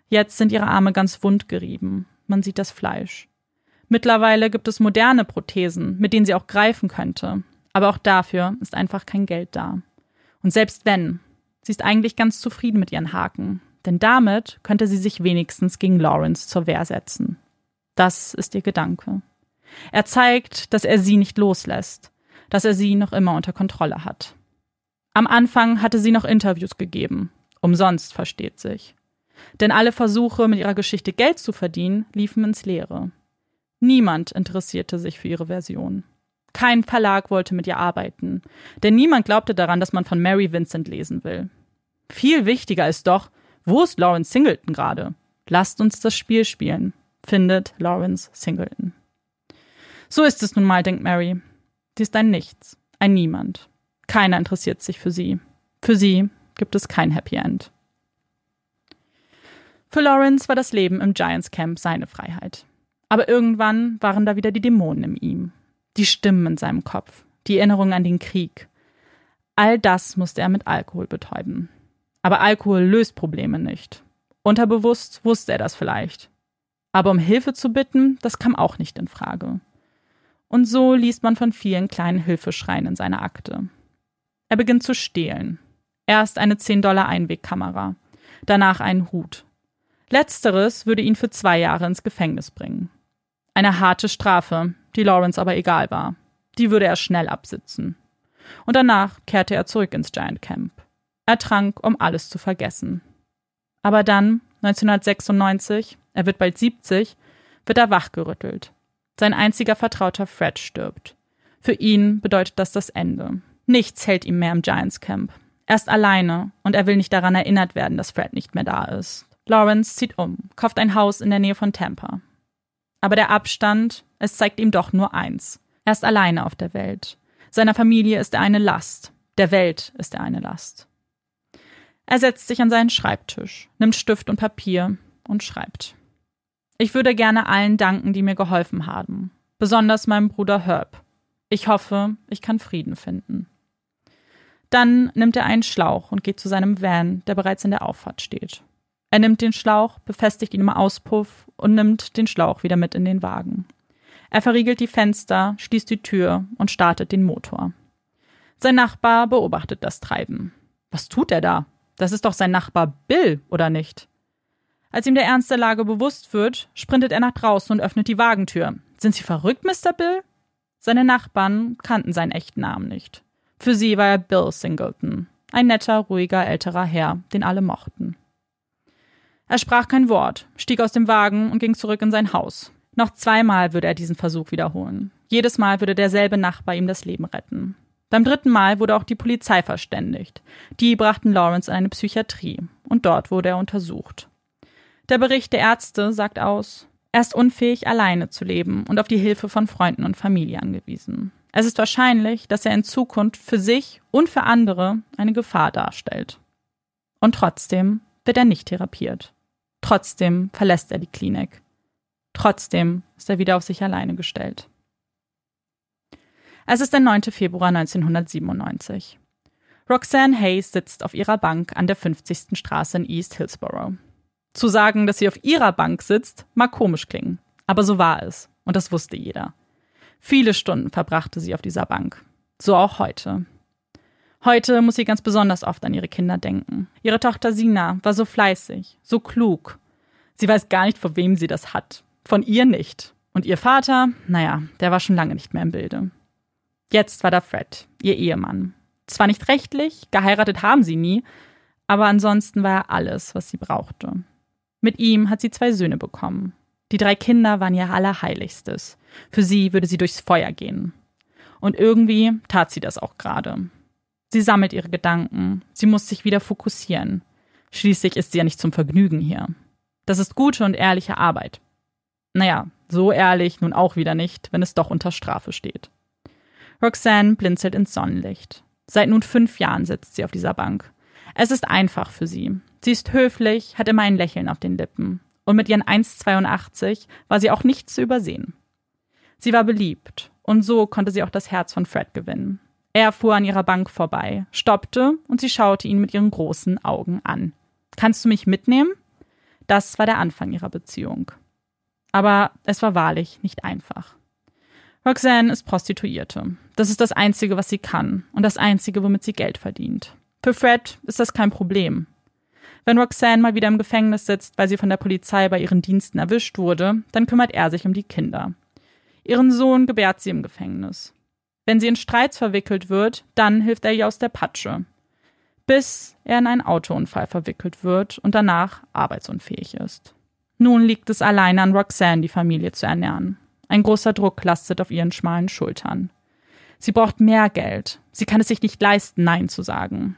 [0.09, 2.07] Jetzt sind ihre Arme ganz wund gerieben.
[2.27, 3.27] Man sieht das Fleisch.
[3.87, 7.43] Mittlerweile gibt es moderne Prothesen, mit denen sie auch greifen könnte.
[7.73, 9.79] Aber auch dafür ist einfach kein Geld da.
[10.41, 11.19] Und selbst wenn,
[11.61, 13.61] sie ist eigentlich ganz zufrieden mit ihren Haken.
[13.85, 17.37] Denn damit könnte sie sich wenigstens gegen Lawrence zur Wehr setzen.
[17.95, 19.21] Das ist ihr Gedanke.
[19.91, 22.11] Er zeigt, dass er sie nicht loslässt,
[22.49, 24.35] dass er sie noch immer unter Kontrolle hat.
[25.13, 27.31] Am Anfang hatte sie noch Interviews gegeben.
[27.61, 28.95] Umsonst, versteht sich.
[29.59, 33.11] Denn alle Versuche, mit ihrer Geschichte Geld zu verdienen, liefen ins Leere.
[33.79, 36.03] Niemand interessierte sich für ihre Version.
[36.53, 38.41] Kein Verlag wollte mit ihr arbeiten,
[38.81, 41.49] denn niemand glaubte daran, dass man von Mary Vincent lesen will.
[42.09, 43.29] Viel wichtiger ist doch,
[43.65, 45.15] wo ist Lawrence Singleton gerade?
[45.49, 46.93] Lasst uns das Spiel spielen,
[47.25, 48.93] findet Lawrence Singleton.
[50.15, 51.41] So ist es nun mal, denkt Mary.
[51.97, 53.67] Sie ist ein Nichts, ein Niemand.
[54.07, 55.41] Keiner interessiert sich für sie.
[55.81, 57.69] Für sie gibt es kein Happy End.
[59.89, 62.65] Für Lawrence war das Leben im Giants Camp seine Freiheit.
[63.09, 65.51] Aber irgendwann waren da wieder die Dämonen in ihm,
[65.97, 68.69] die Stimmen in seinem Kopf, die Erinnerung an den Krieg.
[69.57, 71.67] All das musste er mit Alkohol betäuben.
[72.21, 74.01] Aber Alkohol löst Probleme nicht.
[74.43, 76.29] Unterbewusst wusste er das vielleicht.
[76.93, 79.59] Aber um Hilfe zu bitten, das kam auch nicht in Frage.
[80.55, 83.67] Und so liest man von vielen kleinen Hilfeschreien in seiner Akte.
[84.47, 85.59] Er beginnt zu stehlen.
[86.07, 87.95] Erst eine 10-Dollar-Einwegkamera,
[88.45, 89.43] danach einen Hut.
[90.09, 92.89] Letzteres würde ihn für zwei Jahre ins Gefängnis bringen.
[93.53, 96.15] Eine harte Strafe, die Lawrence aber egal war.
[96.57, 97.97] Die würde er schnell absitzen.
[98.65, 100.71] Und danach kehrte er zurück ins Giant Camp.
[101.25, 103.01] Er trank, um alles zu vergessen.
[103.81, 107.17] Aber dann, 1996, er wird bald 70,
[107.65, 108.71] wird er wachgerüttelt.
[109.19, 111.15] Sein einziger Vertrauter Fred stirbt.
[111.61, 113.41] Für ihn bedeutet das das Ende.
[113.65, 115.31] Nichts hält ihm mehr im Giants Camp.
[115.65, 118.85] Er ist alleine und er will nicht daran erinnert werden, dass Fred nicht mehr da
[118.85, 119.25] ist.
[119.47, 122.21] Lawrence zieht um, kauft ein Haus in der Nähe von Tampa.
[123.01, 125.59] Aber der Abstand, es zeigt ihm doch nur eins.
[125.85, 127.17] Er ist alleine auf der Welt.
[127.51, 129.11] Seiner Familie ist er eine Last.
[129.37, 130.87] Der Welt ist er eine Last.
[132.05, 134.97] Er setzt sich an seinen Schreibtisch, nimmt Stift und Papier
[135.27, 135.95] und schreibt.
[136.77, 139.31] Ich würde gerne allen danken, die mir geholfen haben.
[139.57, 141.01] Besonders meinem Bruder Herb.
[141.49, 143.47] Ich hoffe, ich kann Frieden finden.
[144.69, 148.21] Dann nimmt er einen Schlauch und geht zu seinem Van, der bereits in der Auffahrt
[148.21, 148.61] steht.
[149.09, 153.05] Er nimmt den Schlauch, befestigt ihn im Auspuff und nimmt den Schlauch wieder mit in
[153.05, 153.65] den Wagen.
[154.29, 157.71] Er verriegelt die Fenster, schließt die Tür und startet den Motor.
[158.57, 160.53] Sein Nachbar beobachtet das Treiben.
[160.91, 161.67] Was tut er da?
[161.95, 164.09] Das ist doch sein Nachbar Bill, oder nicht?
[164.95, 168.17] Als ihm der Ernst der Lage bewusst wird, sprintet er nach draußen und öffnet die
[168.17, 168.75] Wagentür.
[168.97, 169.91] Sind Sie verrückt, Mr.
[169.91, 170.21] Bill?
[170.79, 173.21] Seine Nachbarn kannten seinen echten Namen nicht.
[173.59, 178.15] Für sie war er Bill Singleton, ein netter, ruhiger, älterer Herr, den alle mochten.
[179.49, 182.71] Er sprach kein Wort, stieg aus dem Wagen und ging zurück in sein Haus.
[182.95, 185.11] Noch zweimal würde er diesen Versuch wiederholen.
[185.27, 187.75] Jedes Mal würde derselbe Nachbar ihm das Leben retten.
[188.09, 190.41] Beim dritten Mal wurde auch die Polizei verständigt.
[190.79, 194.29] Die brachten Lawrence in eine Psychiatrie und dort wurde er untersucht.
[195.09, 199.17] Der Bericht der Ärzte sagt aus, er ist unfähig, alleine zu leben und auf die
[199.17, 201.31] Hilfe von Freunden und Familie angewiesen.
[201.51, 206.39] Es ist wahrscheinlich, dass er in Zukunft für sich und für andere eine Gefahr darstellt.
[207.21, 209.33] Und trotzdem wird er nicht therapiert.
[209.79, 211.61] Trotzdem verlässt er die Klinik.
[212.33, 214.67] Trotzdem ist er wieder auf sich alleine gestellt.
[216.65, 217.21] Es ist der 9.
[217.31, 219.19] Februar 1997.
[219.89, 222.57] Roxanne Hayes sitzt auf ihrer Bank an der 50.
[222.57, 223.93] Straße in East Hillsborough.
[224.55, 228.49] Zu sagen, dass sie auf ihrer Bank sitzt, mag komisch klingen, aber so war es,
[228.63, 229.53] und das wusste jeder.
[230.21, 232.23] Viele Stunden verbrachte sie auf dieser Bank.
[232.61, 233.45] So auch heute.
[234.45, 236.87] Heute muss sie ganz besonders oft an ihre Kinder denken.
[237.03, 239.77] Ihre Tochter Sina war so fleißig, so klug.
[240.35, 242.05] Sie weiß gar nicht, von wem sie das hat.
[242.23, 243.13] Von ihr nicht.
[243.33, 246.11] Und ihr Vater, naja, der war schon lange nicht mehr im Bilde.
[246.93, 248.73] Jetzt war da Fred, ihr Ehemann.
[249.05, 251.25] Zwar nicht rechtlich, geheiratet haben sie nie,
[251.87, 254.23] aber ansonsten war er alles, was sie brauchte.
[254.85, 256.53] Mit ihm hat sie zwei Söhne bekommen.
[256.91, 258.99] Die drei Kinder waren ihr Allerheiligstes.
[259.31, 260.93] Für sie würde sie durchs Feuer gehen.
[261.59, 263.67] Und irgendwie tat sie das auch gerade.
[264.31, 265.63] Sie sammelt ihre Gedanken.
[265.73, 267.23] Sie muss sich wieder fokussieren.
[267.71, 269.47] Schließlich ist sie ja nicht zum Vergnügen hier.
[270.05, 271.61] Das ist gute und ehrliche Arbeit.
[272.35, 275.89] Naja, so ehrlich nun auch wieder nicht, wenn es doch unter Strafe steht.
[276.79, 278.63] Roxanne blinzelt ins Sonnenlicht.
[278.85, 280.93] Seit nun fünf Jahren sitzt sie auf dieser Bank.
[281.33, 282.61] Es ist einfach für sie.
[282.85, 285.19] Sie ist höflich, hat immer ein Lächeln auf den Lippen.
[285.43, 288.53] Und mit ihren 1,82 war sie auch nicht zu übersehen.
[289.39, 292.59] Sie war beliebt, und so konnte sie auch das Herz von Fred gewinnen.
[292.93, 297.21] Er fuhr an ihrer Bank vorbei, stoppte und sie schaute ihn mit ihren großen Augen
[297.23, 297.53] an.
[297.97, 298.91] Kannst du mich mitnehmen?
[299.65, 301.31] Das war der Anfang ihrer Beziehung.
[302.11, 304.13] Aber es war wahrlich nicht einfach.
[305.03, 306.55] Roxanne ist Prostituierte.
[306.75, 310.15] Das ist das Einzige, was sie kann und das Einzige, womit sie Geld verdient.
[310.43, 312.05] Für Fred ist das kein Problem.
[312.85, 316.19] Wenn Roxanne mal wieder im Gefängnis sitzt, weil sie von der Polizei bei ihren Diensten
[316.19, 318.53] erwischt wurde, dann kümmert er sich um die Kinder.
[319.23, 321.13] Ihren Sohn gebärt sie im Gefängnis.
[321.65, 324.85] Wenn sie in Streits verwickelt wird, dann hilft er ihr aus der Patsche.
[325.65, 330.13] Bis er in einen Autounfall verwickelt wird und danach arbeitsunfähig ist.
[330.59, 333.37] Nun liegt es alleine an Roxanne, die Familie zu ernähren.
[333.67, 336.11] Ein großer Druck lastet auf ihren schmalen Schultern.
[336.77, 337.99] Sie braucht mehr Geld.
[338.11, 340.17] Sie kann es sich nicht leisten, Nein zu sagen.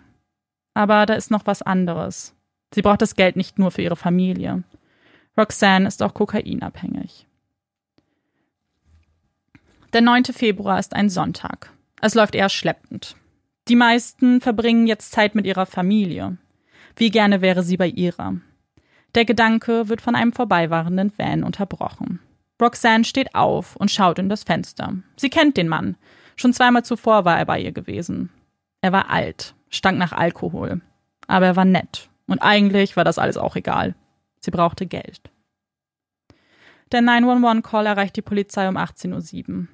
[0.73, 2.35] Aber da ist noch was anderes.
[2.73, 4.63] Sie braucht das Geld nicht nur für ihre Familie.
[5.37, 7.27] Roxanne ist auch kokainabhängig.
[9.93, 10.25] Der 9.
[10.25, 11.71] Februar ist ein Sonntag.
[12.01, 13.15] Es läuft eher schleppend.
[13.67, 16.37] Die meisten verbringen jetzt Zeit mit ihrer Familie.
[16.95, 18.35] Wie gerne wäre sie bei ihrer.
[19.15, 22.19] Der Gedanke wird von einem vorbeifahrenden Van unterbrochen.
[22.61, 24.93] Roxanne steht auf und schaut in das Fenster.
[25.15, 25.95] Sie kennt den Mann.
[26.35, 28.29] Schon zweimal zuvor war er bei ihr gewesen.
[28.81, 30.81] Er war alt, stank nach Alkohol.
[31.27, 32.09] Aber er war nett.
[32.27, 33.95] Und eigentlich war das alles auch egal.
[34.39, 35.21] Sie brauchte Geld.
[36.91, 39.67] Der 911-Call erreicht die Polizei um 18.07 Uhr.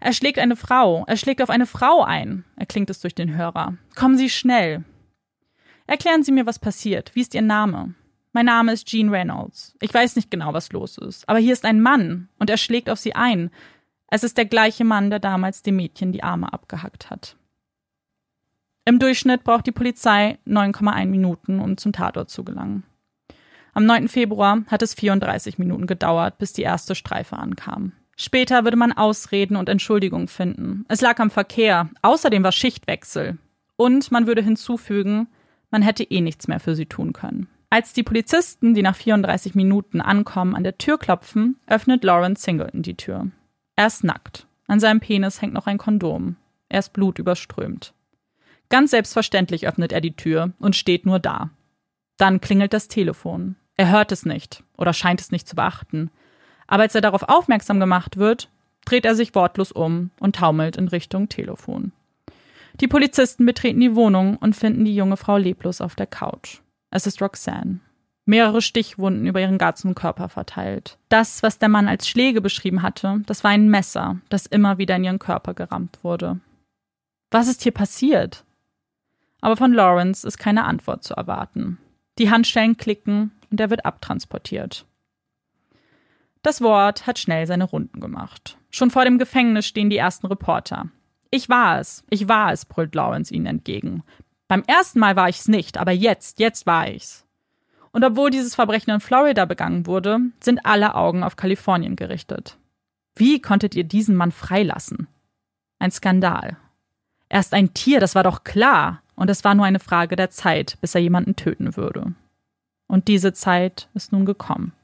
[0.00, 1.04] Er schlägt eine Frau.
[1.06, 3.76] Er schlägt auf eine Frau ein, erklingt es durch den Hörer.
[3.94, 4.84] Kommen Sie schnell.
[5.86, 7.14] Erklären Sie mir, was passiert.
[7.14, 7.94] Wie ist Ihr Name?
[8.32, 9.76] Mein Name ist Jean Reynolds.
[9.80, 11.28] Ich weiß nicht genau, was los ist.
[11.28, 13.50] Aber hier ist ein Mann und er schlägt auf sie ein.
[14.08, 17.36] Es ist der gleiche Mann, der damals dem Mädchen die Arme abgehackt hat.
[18.84, 22.82] Im Durchschnitt braucht die Polizei 9,1 Minuten, um zum Tatort zu gelangen.
[23.74, 24.08] Am 9.
[24.08, 27.92] Februar hat es 34 Minuten gedauert, bis die erste Streife ankam.
[28.16, 30.84] Später würde man Ausreden und Entschuldigungen finden.
[30.88, 31.88] Es lag am Verkehr.
[32.02, 33.38] Außerdem war Schichtwechsel.
[33.76, 35.28] Und man würde hinzufügen,
[35.70, 37.48] man hätte eh nichts mehr für sie tun können.
[37.70, 42.82] Als die Polizisten, die nach 34 Minuten ankommen, an der Tür klopfen, öffnet Lawrence Singleton
[42.82, 43.28] die Tür.
[43.76, 44.46] Er ist nackt.
[44.66, 46.36] An seinem Penis hängt noch ein Kondom.
[46.68, 47.94] Er ist blutüberströmt.
[48.72, 51.50] Ganz selbstverständlich öffnet er die Tür und steht nur da.
[52.16, 53.56] Dann klingelt das Telefon.
[53.76, 56.10] Er hört es nicht oder scheint es nicht zu beachten.
[56.66, 58.48] Aber als er darauf aufmerksam gemacht wird,
[58.86, 61.92] dreht er sich wortlos um und taumelt in Richtung Telefon.
[62.80, 66.60] Die Polizisten betreten die Wohnung und finden die junge Frau leblos auf der Couch.
[66.90, 67.80] Es ist Roxanne.
[68.24, 70.96] Mehrere Stichwunden über ihren ganzen Körper verteilt.
[71.10, 74.96] Das, was der Mann als Schläge beschrieben hatte, das war ein Messer, das immer wieder
[74.96, 76.40] in ihren Körper gerammt wurde.
[77.30, 78.46] Was ist hier passiert?
[79.42, 81.78] Aber von Lawrence ist keine Antwort zu erwarten.
[82.18, 84.86] Die Handschellen klicken und er wird abtransportiert.
[86.42, 88.56] Das Wort hat schnell seine Runden gemacht.
[88.70, 90.86] Schon vor dem Gefängnis stehen die ersten Reporter.
[91.30, 94.02] Ich war es, ich war es, brüllt Lawrence ihnen entgegen.
[94.48, 97.26] Beim ersten Mal war ich's nicht, aber jetzt, jetzt war ich's.
[97.92, 102.58] Und obwohl dieses Verbrechen in Florida begangen wurde, sind alle Augen auf Kalifornien gerichtet.
[103.14, 105.08] Wie konntet ihr diesen Mann freilassen?
[105.78, 106.56] Ein Skandal.
[107.32, 109.00] Er ist ein Tier, das war doch klar.
[109.14, 112.12] Und es war nur eine Frage der Zeit, bis er jemanden töten würde.
[112.88, 114.74] Und diese Zeit ist nun gekommen.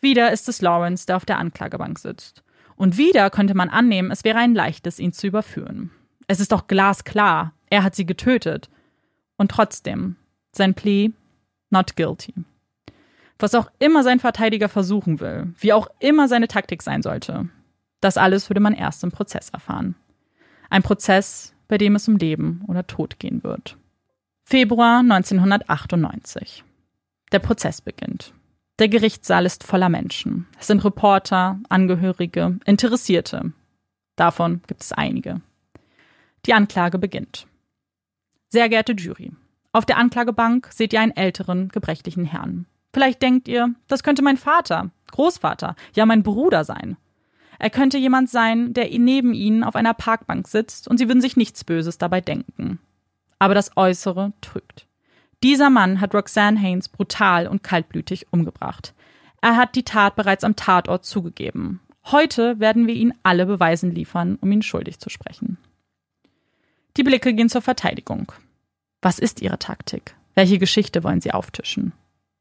[0.00, 2.42] Wieder ist es Lawrence, der auf der Anklagebank sitzt.
[2.74, 5.90] Und wieder könnte man annehmen, es wäre ein leichtes, ihn zu überführen.
[6.26, 7.52] Es ist doch glasklar.
[7.68, 8.70] Er hat sie getötet.
[9.36, 10.16] Und trotzdem,
[10.52, 11.10] sein Plea,
[11.68, 12.32] not guilty.
[13.38, 17.50] Was auch immer sein Verteidiger versuchen will, wie auch immer seine Taktik sein sollte,
[18.00, 19.94] das alles würde man erst im Prozess erfahren.
[20.70, 23.76] Ein Prozess, bei dem es um Leben oder Tod gehen wird.
[24.44, 26.64] Februar 1998.
[27.32, 28.32] Der Prozess beginnt.
[28.78, 30.46] Der Gerichtssaal ist voller Menschen.
[30.58, 33.52] Es sind Reporter, Angehörige, Interessierte.
[34.16, 35.40] Davon gibt es einige.
[36.46, 37.46] Die Anklage beginnt.
[38.48, 39.32] Sehr geehrte Jury,
[39.72, 42.66] auf der Anklagebank seht ihr einen älteren, gebrechlichen Herrn.
[42.92, 46.96] Vielleicht denkt ihr, das könnte mein Vater, Großvater, ja mein Bruder sein.
[47.58, 51.36] Er könnte jemand sein, der neben ihnen auf einer Parkbank sitzt und sie würden sich
[51.36, 52.78] nichts Böses dabei denken.
[53.38, 54.86] Aber das Äußere trügt.
[55.42, 58.94] Dieser Mann hat Roxanne Haynes brutal und kaltblütig umgebracht.
[59.40, 61.80] Er hat die Tat bereits am Tatort zugegeben.
[62.06, 65.58] Heute werden wir ihn alle Beweisen liefern, um ihn schuldig zu sprechen.
[66.96, 68.32] Die Blicke gehen zur Verteidigung.
[69.02, 70.16] Was ist Ihre Taktik?
[70.34, 71.92] Welche Geschichte wollen Sie auftischen?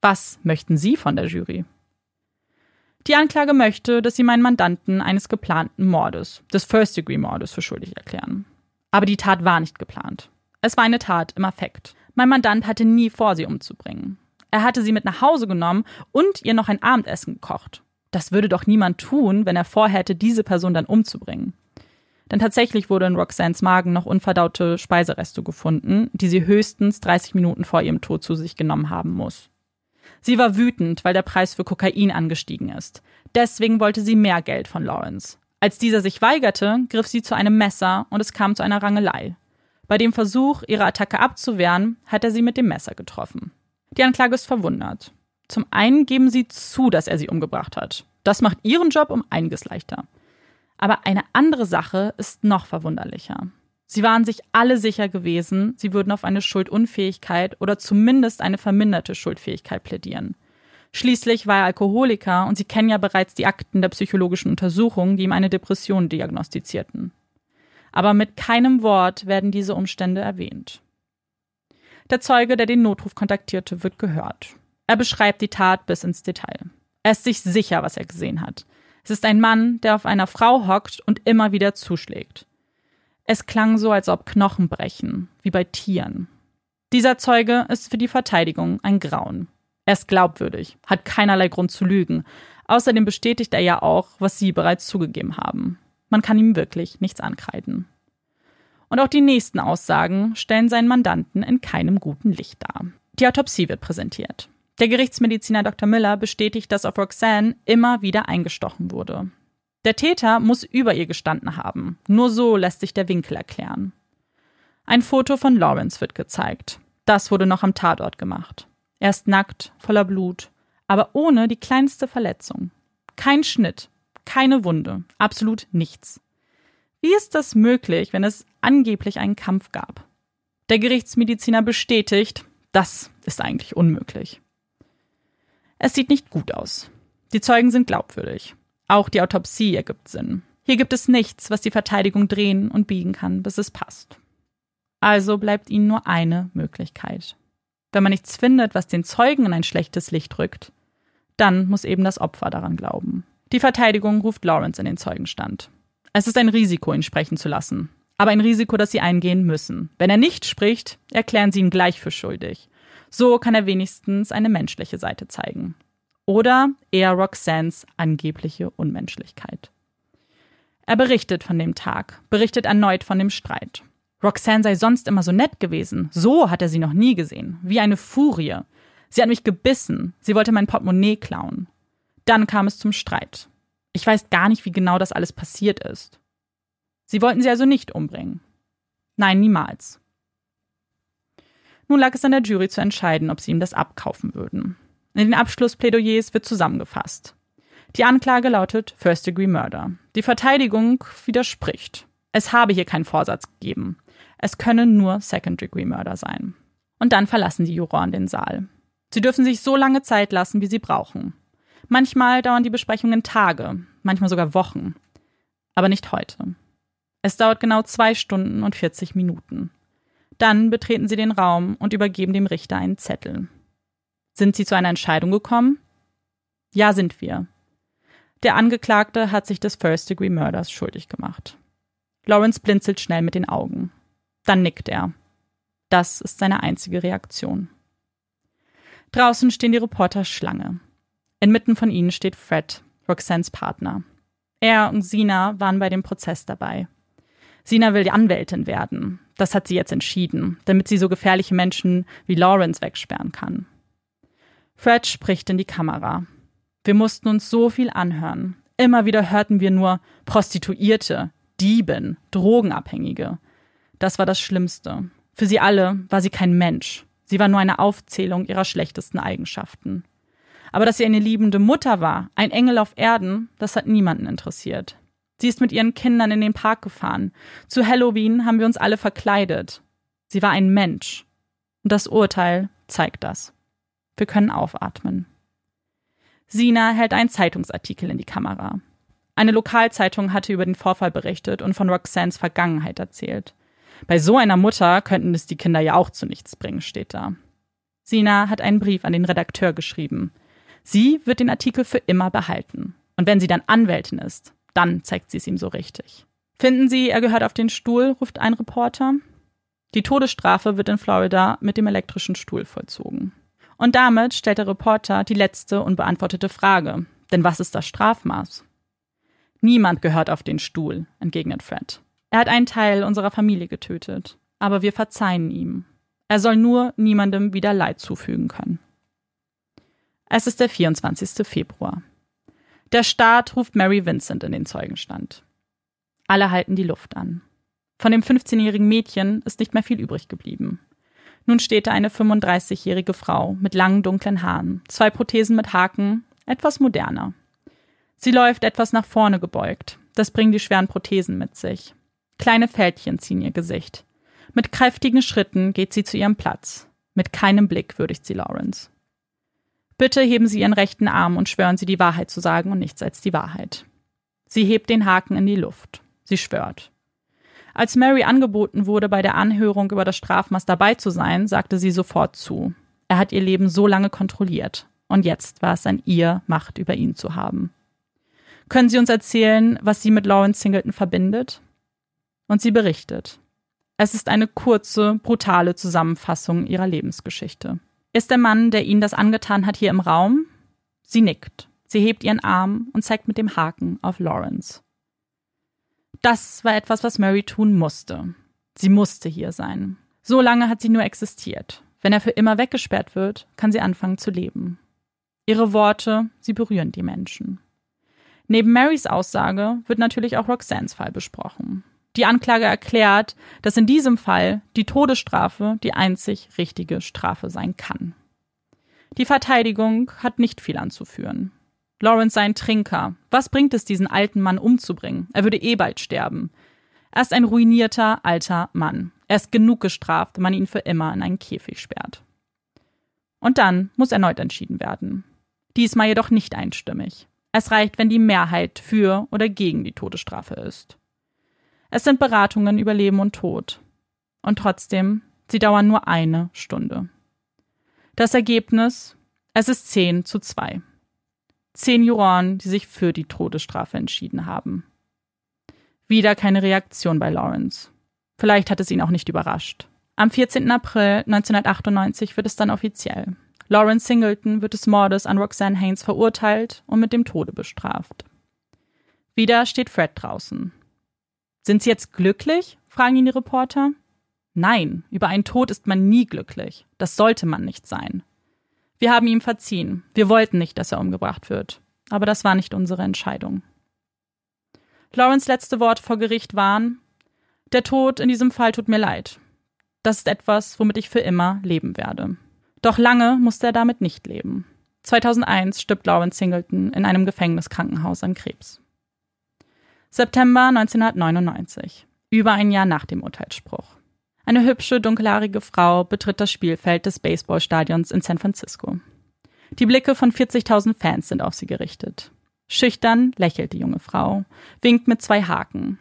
[0.01, 1.65] Was möchten Sie von der Jury?
[3.07, 8.43] Die Anklage möchte, dass Sie meinen Mandanten eines geplanten Mordes, des First-Degree-Mordes, für schuldig erklären.
[8.91, 10.29] Aber die Tat war nicht geplant.
[10.61, 11.95] Es war eine Tat im Affekt.
[12.15, 14.17] Mein Mandant hatte nie vor, sie umzubringen.
[14.51, 17.81] Er hatte sie mit nach Hause genommen und ihr noch ein Abendessen gekocht.
[18.11, 21.53] Das würde doch niemand tun, wenn er vorhätte, diese Person dann umzubringen.
[22.29, 27.63] Denn tatsächlich wurde in Roxannes Magen noch unverdaute Speisereste gefunden, die sie höchstens 30 Minuten
[27.63, 29.49] vor ihrem Tod zu sich genommen haben muss.
[30.21, 33.01] Sie war wütend, weil der Preis für Kokain angestiegen ist.
[33.35, 35.37] Deswegen wollte sie mehr Geld von Lawrence.
[35.59, 39.35] Als dieser sich weigerte, griff sie zu einem Messer und es kam zu einer Rangelei.
[39.87, 43.51] Bei dem Versuch, ihre Attacke abzuwehren, hat er sie mit dem Messer getroffen.
[43.91, 45.13] Die Anklage ist verwundert.
[45.47, 48.05] Zum einen geben sie zu, dass er sie umgebracht hat.
[48.23, 50.03] Das macht ihren Job um einiges leichter.
[50.77, 53.47] Aber eine andere Sache ist noch verwunderlicher.
[53.89, 59.15] Sie waren sich alle sicher gewesen, sie würden auf eine Schuldunfähigkeit oder zumindest eine verminderte
[59.15, 60.35] Schuldfähigkeit plädieren.
[60.91, 65.23] Schließlich war er Alkoholiker und sie kennen ja bereits die Akten der psychologischen Untersuchung, die
[65.23, 67.11] ihm eine Depression diagnostizierten.
[67.93, 70.81] Aber mit keinem Wort werden diese Umstände erwähnt.
[72.09, 74.55] Der Zeuge, der den Notruf kontaktierte, wird gehört.
[74.85, 76.69] Er beschreibt die Tat bis ins Detail.
[77.03, 78.65] Er ist sich sicher, was er gesehen hat.
[79.03, 82.45] Es ist ein Mann, der auf einer Frau hockt und immer wieder zuschlägt.
[83.29, 86.29] Es klang so, als ob Knochen brechen, wie bei Tieren.
[86.93, 89.49] Dieser Zeuge ist für die Verteidigung ein Grauen.
[89.85, 92.23] Er ist glaubwürdig, hat keinerlei Grund zu lügen.
[92.67, 95.77] Außerdem bestätigt er ja auch, was Sie bereits zugegeben haben.
[96.09, 97.85] Man kann ihm wirklich nichts ankreiden.
[98.87, 102.85] Und auch die nächsten Aussagen stellen seinen Mandanten in keinem guten Licht dar.
[103.19, 104.47] Die Autopsie wird präsentiert.
[104.79, 105.89] Der Gerichtsmediziner Dr.
[105.89, 109.29] Miller bestätigt, dass auf Roxanne immer wieder eingestochen wurde.
[109.87, 111.97] Der Täter muss über ihr gestanden haben.
[112.09, 113.93] Nur so lässt sich der Winkel erklären.
[114.85, 116.81] Ein Foto von Lawrence wird gezeigt.
[117.05, 118.67] Das wurde noch am Tatort gemacht.
[118.99, 120.51] Er ist nackt, voller Blut,
[120.87, 122.71] aber ohne die kleinste Verletzung.
[123.15, 123.89] Kein Schnitt,
[124.25, 126.19] keine Wunde, absolut nichts.
[126.99, 130.05] Wie ist das möglich, wenn es angeblich einen Kampf gab?
[130.67, 132.43] Der Gerichtsmediziner bestätigt,
[132.73, 134.41] das ist eigentlich unmöglich.
[135.79, 136.91] Es sieht nicht gut aus.
[137.31, 138.53] Die Zeugen sind glaubwürdig.
[138.87, 140.43] Auch die Autopsie ergibt Sinn.
[140.63, 144.17] Hier gibt es nichts, was die Verteidigung drehen und biegen kann, bis es passt.
[144.99, 147.35] Also bleibt ihnen nur eine Möglichkeit.
[147.91, 150.71] Wenn man nichts findet, was den Zeugen in ein schlechtes Licht rückt,
[151.37, 153.25] dann muss eben das Opfer daran glauben.
[153.51, 155.69] Die Verteidigung ruft Lawrence in den Zeugenstand.
[156.13, 157.89] Es ist ein Risiko, ihn sprechen zu lassen.
[158.17, 159.89] Aber ein Risiko, das sie eingehen müssen.
[159.99, 162.67] Wenn er nicht spricht, erklären sie ihn gleich für schuldig.
[163.09, 165.75] So kann er wenigstens eine menschliche Seite zeigen
[166.27, 169.71] oder eher Roxannes angebliche Unmenschlichkeit.
[170.85, 173.83] Er berichtet von dem Tag, berichtet erneut von dem Streit.
[174.23, 176.09] Roxanne sei sonst immer so nett gewesen.
[176.11, 177.59] So hat er sie noch nie gesehen.
[177.61, 178.57] Wie eine Furie.
[179.09, 180.13] Sie hat mich gebissen.
[180.19, 181.67] Sie wollte mein Portemonnaie klauen.
[182.25, 183.49] Dann kam es zum Streit.
[183.93, 186.19] Ich weiß gar nicht, wie genau das alles passiert ist.
[187.05, 188.41] Sie wollten sie also nicht umbringen.
[189.15, 189.99] Nein, niemals.
[191.87, 194.75] Nun lag es an der Jury zu entscheiden, ob sie ihm das abkaufen würden.
[195.17, 197.35] In den Abschlussplädoyers wird zusammengefasst.
[197.95, 199.93] Die Anklage lautet First Degree Murder.
[200.15, 202.07] Die Verteidigung widerspricht.
[202.33, 203.97] Es habe hier keinen Vorsatz gegeben.
[204.37, 206.53] Es könne nur Second Degree Murder sein.
[206.99, 208.67] Und dann verlassen die Juroren den Saal.
[209.11, 211.33] Sie dürfen sich so lange Zeit lassen, wie sie brauchen.
[211.87, 214.93] Manchmal dauern die Besprechungen Tage, manchmal sogar Wochen.
[215.73, 216.53] Aber nicht heute.
[217.23, 219.71] Es dauert genau zwei Stunden und 40 Minuten.
[220.37, 223.47] Dann betreten sie den Raum und übergeben dem Richter einen Zettel.
[224.37, 225.79] Sind Sie zu einer Entscheidung gekommen?
[226.71, 227.47] Ja, sind wir.
[228.43, 231.57] Der Angeklagte hat sich des First Degree Murders schuldig gemacht.
[232.23, 233.91] Lawrence blinzelt schnell mit den Augen.
[234.45, 235.11] Dann nickt er.
[235.89, 237.69] Das ist seine einzige Reaktion.
[239.11, 240.81] Draußen stehen die Reporter Schlange.
[241.39, 244.03] Inmitten von ihnen steht Fred, Roxannes Partner.
[244.59, 246.87] Er und Sina waren bei dem Prozess dabei.
[247.63, 249.19] Sina will die Anwältin werden.
[249.35, 253.65] Das hat sie jetzt entschieden, damit sie so gefährliche Menschen wie Lawrence wegsperren kann.
[254.77, 256.25] Fred spricht in die Kamera.
[256.83, 258.55] Wir mussten uns so viel anhören.
[258.77, 263.39] Immer wieder hörten wir nur Prostituierte, Dieben, Drogenabhängige.
[263.97, 265.09] Das war das Schlimmste.
[265.33, 267.05] Für sie alle war sie kein Mensch.
[267.25, 270.03] Sie war nur eine Aufzählung ihrer schlechtesten Eigenschaften.
[270.71, 274.97] Aber dass sie eine liebende Mutter war, ein Engel auf Erden, das hat niemanden interessiert.
[275.41, 277.31] Sie ist mit ihren Kindern in den Park gefahren.
[277.67, 279.81] Zu Halloween haben wir uns alle verkleidet.
[280.27, 281.25] Sie war ein Mensch.
[281.83, 283.53] Und das Urteil zeigt das.
[284.17, 285.27] Wir können aufatmen.
[286.47, 288.79] Sina hält einen Zeitungsartikel in die Kamera.
[289.35, 293.53] Eine Lokalzeitung hatte über den Vorfall berichtet und von Roxannes Vergangenheit erzählt.
[294.07, 297.33] Bei so einer Mutter könnten es die Kinder ja auch zu nichts bringen, steht da.
[298.03, 300.31] Sina hat einen Brief an den Redakteur geschrieben.
[300.83, 302.95] Sie wird den Artikel für immer behalten.
[303.17, 306.25] Und wenn sie dann Anwältin ist, dann zeigt sie es ihm so richtig.
[306.59, 309.13] Finden Sie, er gehört auf den Stuhl, ruft ein Reporter.
[309.93, 313.33] Die Todesstrafe wird in Florida mit dem elektrischen Stuhl vollzogen.
[313.77, 317.05] Und damit stellt der Reporter die letzte unbeantwortete Frage.
[317.31, 318.65] Denn was ist das Strafmaß?
[319.61, 322.01] Niemand gehört auf den Stuhl, entgegnet Fred.
[322.29, 325.85] Er hat einen Teil unserer Familie getötet, aber wir verzeihen ihm.
[326.27, 328.79] Er soll nur niemandem wieder Leid zufügen können.
[330.29, 331.47] Es ist der 24.
[331.47, 332.01] Februar.
[332.91, 335.43] Der Staat ruft Mary Vincent in den Zeugenstand.
[336.27, 337.41] Alle halten die Luft an.
[337.99, 340.79] Von dem 15-jährigen Mädchen ist nicht mehr viel übrig geblieben.
[341.47, 346.79] Nun steht da eine 35-jährige Frau mit langen dunklen Haaren, zwei Prothesen mit Haken, etwas
[346.79, 347.33] moderner.
[348.17, 349.97] Sie läuft etwas nach vorne gebeugt.
[350.13, 351.95] Das bringen die schweren Prothesen mit sich.
[352.37, 354.03] Kleine Fältchen ziehen ihr Gesicht.
[354.53, 356.87] Mit kräftigen Schritten geht sie zu ihrem Platz.
[357.15, 358.89] Mit keinem Blick würdigt sie Lawrence.
[359.97, 363.01] Bitte heben Sie Ihren rechten Arm und schwören Sie die Wahrheit zu sagen und nichts
[363.01, 363.85] als die Wahrheit.
[364.47, 366.03] Sie hebt den Haken in die Luft.
[366.23, 366.91] Sie schwört.
[367.77, 371.91] Als Mary angeboten wurde, bei der Anhörung über das Strafmaß dabei zu sein, sagte sie
[371.91, 372.73] sofort zu.
[373.07, 374.87] Er hat ihr Leben so lange kontrolliert.
[375.05, 377.71] Und jetzt war es an ihr, Macht über ihn zu haben.
[378.67, 381.61] Können Sie uns erzählen, was Sie mit Lawrence Singleton verbindet?
[382.47, 383.39] Und sie berichtet.
[383.95, 387.77] Es ist eine kurze, brutale Zusammenfassung ihrer Lebensgeschichte.
[388.11, 390.47] Ist der Mann, der Ihnen das angetan hat, hier im Raum?
[391.03, 391.69] Sie nickt.
[391.85, 394.81] Sie hebt ihren Arm und zeigt mit dem Haken auf Lawrence.
[396.21, 398.33] Das war etwas, was Mary tun musste.
[398.77, 399.97] Sie musste hier sein.
[400.21, 401.83] So lange hat sie nur existiert.
[402.01, 404.79] Wenn er für immer weggesperrt wird, kann sie anfangen zu leben.
[405.45, 407.59] Ihre Worte, sie berühren die Menschen.
[408.47, 411.83] Neben Marys Aussage wird natürlich auch Roxannes Fall besprochen.
[412.15, 418.15] Die Anklage erklärt, dass in diesem Fall die Todesstrafe die einzig richtige Strafe sein kann.
[419.17, 421.51] Die Verteidigung hat nicht viel anzuführen.
[421.99, 423.15] Lawrence sei ein Trinker.
[423.31, 425.27] Was bringt es, diesen alten Mann umzubringen?
[425.33, 426.51] Er würde eh bald sterben.
[427.11, 429.11] Er ist ein ruinierter, alter Mann.
[429.27, 432.23] Er ist genug gestraft, wenn man ihn für immer in einen Käfig sperrt.
[433.39, 435.23] Und dann muss erneut entschieden werden.
[435.75, 437.27] Diesmal jedoch nicht einstimmig.
[437.51, 440.97] Es reicht, wenn die Mehrheit für oder gegen die Todesstrafe ist.
[441.89, 443.79] Es sind Beratungen über Leben und Tod.
[444.41, 447.09] Und trotzdem, sie dauern nur eine Stunde.
[448.15, 449.15] Das Ergebnis?
[449.53, 450.81] Es ist 10 zu 2
[451.77, 454.83] zehn Juroren, die sich für die Todesstrafe entschieden haben.
[456.07, 457.89] Wieder keine Reaktion bei Lawrence.
[458.39, 459.87] Vielleicht hat es ihn auch nicht überrascht.
[460.15, 460.69] Am 14.
[460.71, 463.35] April 1998 wird es dann offiziell.
[463.67, 468.25] Lawrence Singleton wird des Mordes an Roxanne Haynes verurteilt und mit dem Tode bestraft.
[469.35, 470.71] Wieder steht Fred draußen.
[471.61, 472.77] Sind Sie jetzt glücklich?
[472.87, 473.91] fragen ihn die Reporter.
[474.53, 476.87] Nein, über einen Tod ist man nie glücklich.
[476.97, 478.23] Das sollte man nicht sein.
[478.99, 480.03] Wir haben ihm verziehen.
[480.13, 481.81] Wir wollten nicht, dass er umgebracht wird.
[482.09, 483.61] Aber das war nicht unsere Entscheidung.
[485.13, 486.99] Lawrence letzte Worte vor Gericht waren,
[487.71, 489.39] der Tod in diesem Fall tut mir leid.
[490.03, 492.37] Das ist etwas, womit ich für immer leben werde.
[492.81, 494.65] Doch lange musste er damit nicht leben.
[495.03, 498.81] 2001 stirbt Lawrence Singleton in einem Gefängniskrankenhaus an Krebs.
[500.09, 503.96] September 1999, über ein Jahr nach dem Urteilsspruch.
[504.47, 508.97] Eine hübsche, dunkelhaarige Frau betritt das Spielfeld des Baseballstadions in San Francisco.
[509.71, 512.31] Die Blicke von 40.000 Fans sind auf sie gerichtet.
[512.69, 514.45] Schüchtern lächelt die junge Frau,
[514.81, 515.99] winkt mit zwei Haken.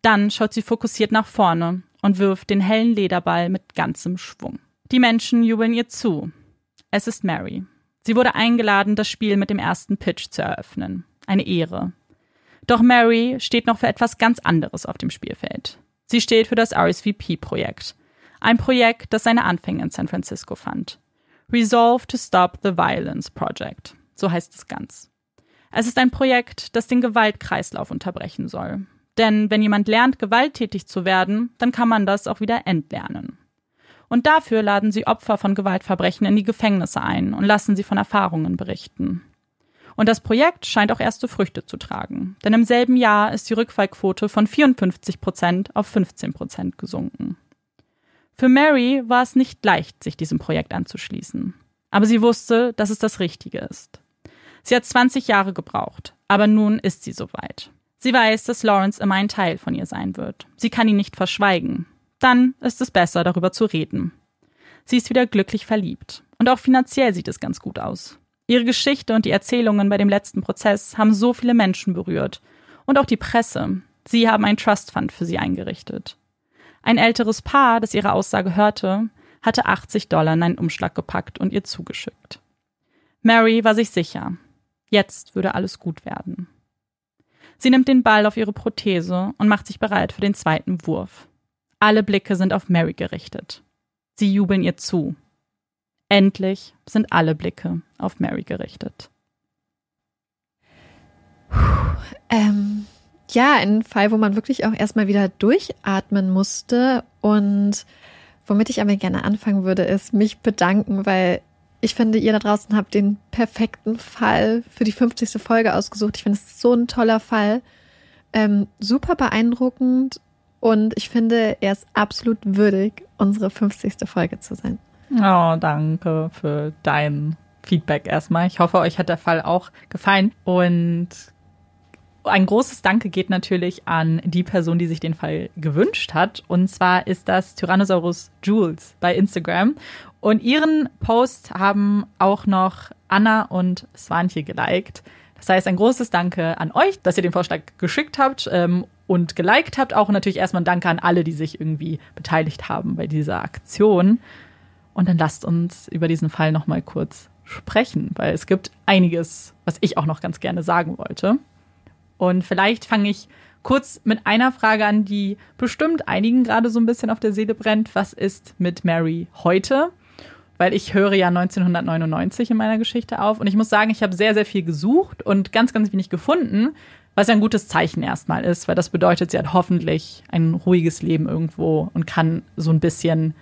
[0.00, 4.58] Dann schaut sie fokussiert nach vorne und wirft den hellen Lederball mit ganzem Schwung.
[4.90, 6.32] Die Menschen jubeln ihr zu.
[6.90, 7.62] Es ist Mary.
[8.06, 11.04] Sie wurde eingeladen, das Spiel mit dem ersten Pitch zu eröffnen.
[11.26, 11.92] Eine Ehre.
[12.66, 15.78] Doch Mary steht noch für etwas ganz anderes auf dem Spielfeld.
[16.12, 17.96] Sie steht für das RSVP-Projekt,
[18.38, 21.00] ein Projekt, das seine Anfänge in San Francisco fand.
[21.50, 25.10] Resolve to Stop the Violence Project, so heißt es ganz.
[25.70, 28.86] Es ist ein Projekt, das den Gewaltkreislauf unterbrechen soll.
[29.16, 33.38] Denn wenn jemand lernt, gewalttätig zu werden, dann kann man das auch wieder entlernen.
[34.10, 37.96] Und dafür laden sie Opfer von Gewaltverbrechen in die Gefängnisse ein und lassen sie von
[37.96, 39.22] Erfahrungen berichten.
[39.96, 42.36] Und das Projekt scheint auch erste Früchte zu tragen.
[42.44, 47.36] Denn im selben Jahr ist die Rückfallquote von 54 Prozent auf 15 Prozent gesunken.
[48.34, 51.54] Für Mary war es nicht leicht, sich diesem Projekt anzuschließen.
[51.90, 54.00] Aber sie wusste, dass es das Richtige ist.
[54.62, 57.70] Sie hat 20 Jahre gebraucht, aber nun ist sie soweit.
[57.98, 60.46] Sie weiß, dass Lawrence immer ein Teil von ihr sein wird.
[60.56, 61.86] Sie kann ihn nicht verschweigen.
[62.18, 64.12] Dann ist es besser, darüber zu reden.
[64.84, 66.24] Sie ist wieder glücklich verliebt.
[66.38, 68.18] Und auch finanziell sieht es ganz gut aus.
[68.46, 72.42] Ihre Geschichte und die Erzählungen bei dem letzten Prozess haben so viele Menschen berührt.
[72.84, 73.82] Und auch die Presse.
[74.06, 76.16] Sie haben ein Trust Fund für sie eingerichtet.
[76.82, 79.08] Ein älteres Paar, das ihre Aussage hörte,
[79.40, 82.40] hatte 80 Dollar in einen Umschlag gepackt und ihr zugeschickt.
[83.22, 84.36] Mary war sich sicher.
[84.90, 86.48] Jetzt würde alles gut werden.
[87.56, 91.28] Sie nimmt den Ball auf ihre Prothese und macht sich bereit für den zweiten Wurf.
[91.78, 93.62] Alle Blicke sind auf Mary gerichtet.
[94.14, 95.14] Sie jubeln ihr zu.
[96.08, 99.10] Endlich sind alle Blicke auf Mary gerichtet.
[102.28, 102.86] Ähm,
[103.30, 107.04] ja, ein Fall, wo man wirklich auch erstmal wieder durchatmen musste.
[107.20, 107.86] Und
[108.46, 111.40] womit ich aber gerne anfangen würde, ist mich bedanken, weil
[111.80, 115.42] ich finde, ihr da draußen habt den perfekten Fall für die 50.
[115.42, 116.16] Folge ausgesucht.
[116.16, 117.60] Ich finde es so ein toller Fall.
[118.32, 120.20] Ähm, super beeindruckend
[120.60, 123.94] und ich finde, er ist absolut würdig, unsere 50.
[124.06, 124.78] Folge zu sein.
[125.10, 128.46] Oh, danke für dein Feedback erstmal.
[128.46, 130.32] Ich hoffe, euch hat der Fall auch gefallen.
[130.44, 131.08] Und
[132.24, 136.42] ein großes Danke geht natürlich an die Person, die sich den Fall gewünscht hat.
[136.48, 139.74] Und zwar ist das Tyrannosaurus Jules bei Instagram.
[140.20, 145.02] Und ihren Post haben auch noch Anna und Swantje geliked.
[145.36, 149.34] Das heißt, ein großes Danke an euch, dass ihr den Vorschlag geschickt habt ähm, und
[149.34, 149.92] geliked habt.
[149.92, 154.20] Auch natürlich erstmal ein Danke an alle, die sich irgendwie beteiligt haben bei dieser Aktion.
[154.94, 159.76] Und dann lasst uns über diesen Fall nochmal kurz sprechen, weil es gibt einiges, was
[159.80, 161.38] ich auch noch ganz gerne sagen wollte.
[162.18, 163.28] Und vielleicht fange ich
[163.62, 167.54] kurz mit einer Frage an, die bestimmt einigen gerade so ein bisschen auf der Seele
[167.54, 167.94] brennt.
[167.94, 169.90] Was ist mit Mary heute?
[170.62, 174.14] weil ich höre ja 1999 in meiner Geschichte auf und ich muss sagen, ich habe
[174.14, 176.76] sehr, sehr viel gesucht und ganz, ganz wenig gefunden,
[177.16, 181.02] was ja ein gutes Zeichen erstmal ist, weil das bedeutet, sie hat hoffentlich ein ruhiges
[181.02, 183.34] Leben irgendwo und kann so ein bisschen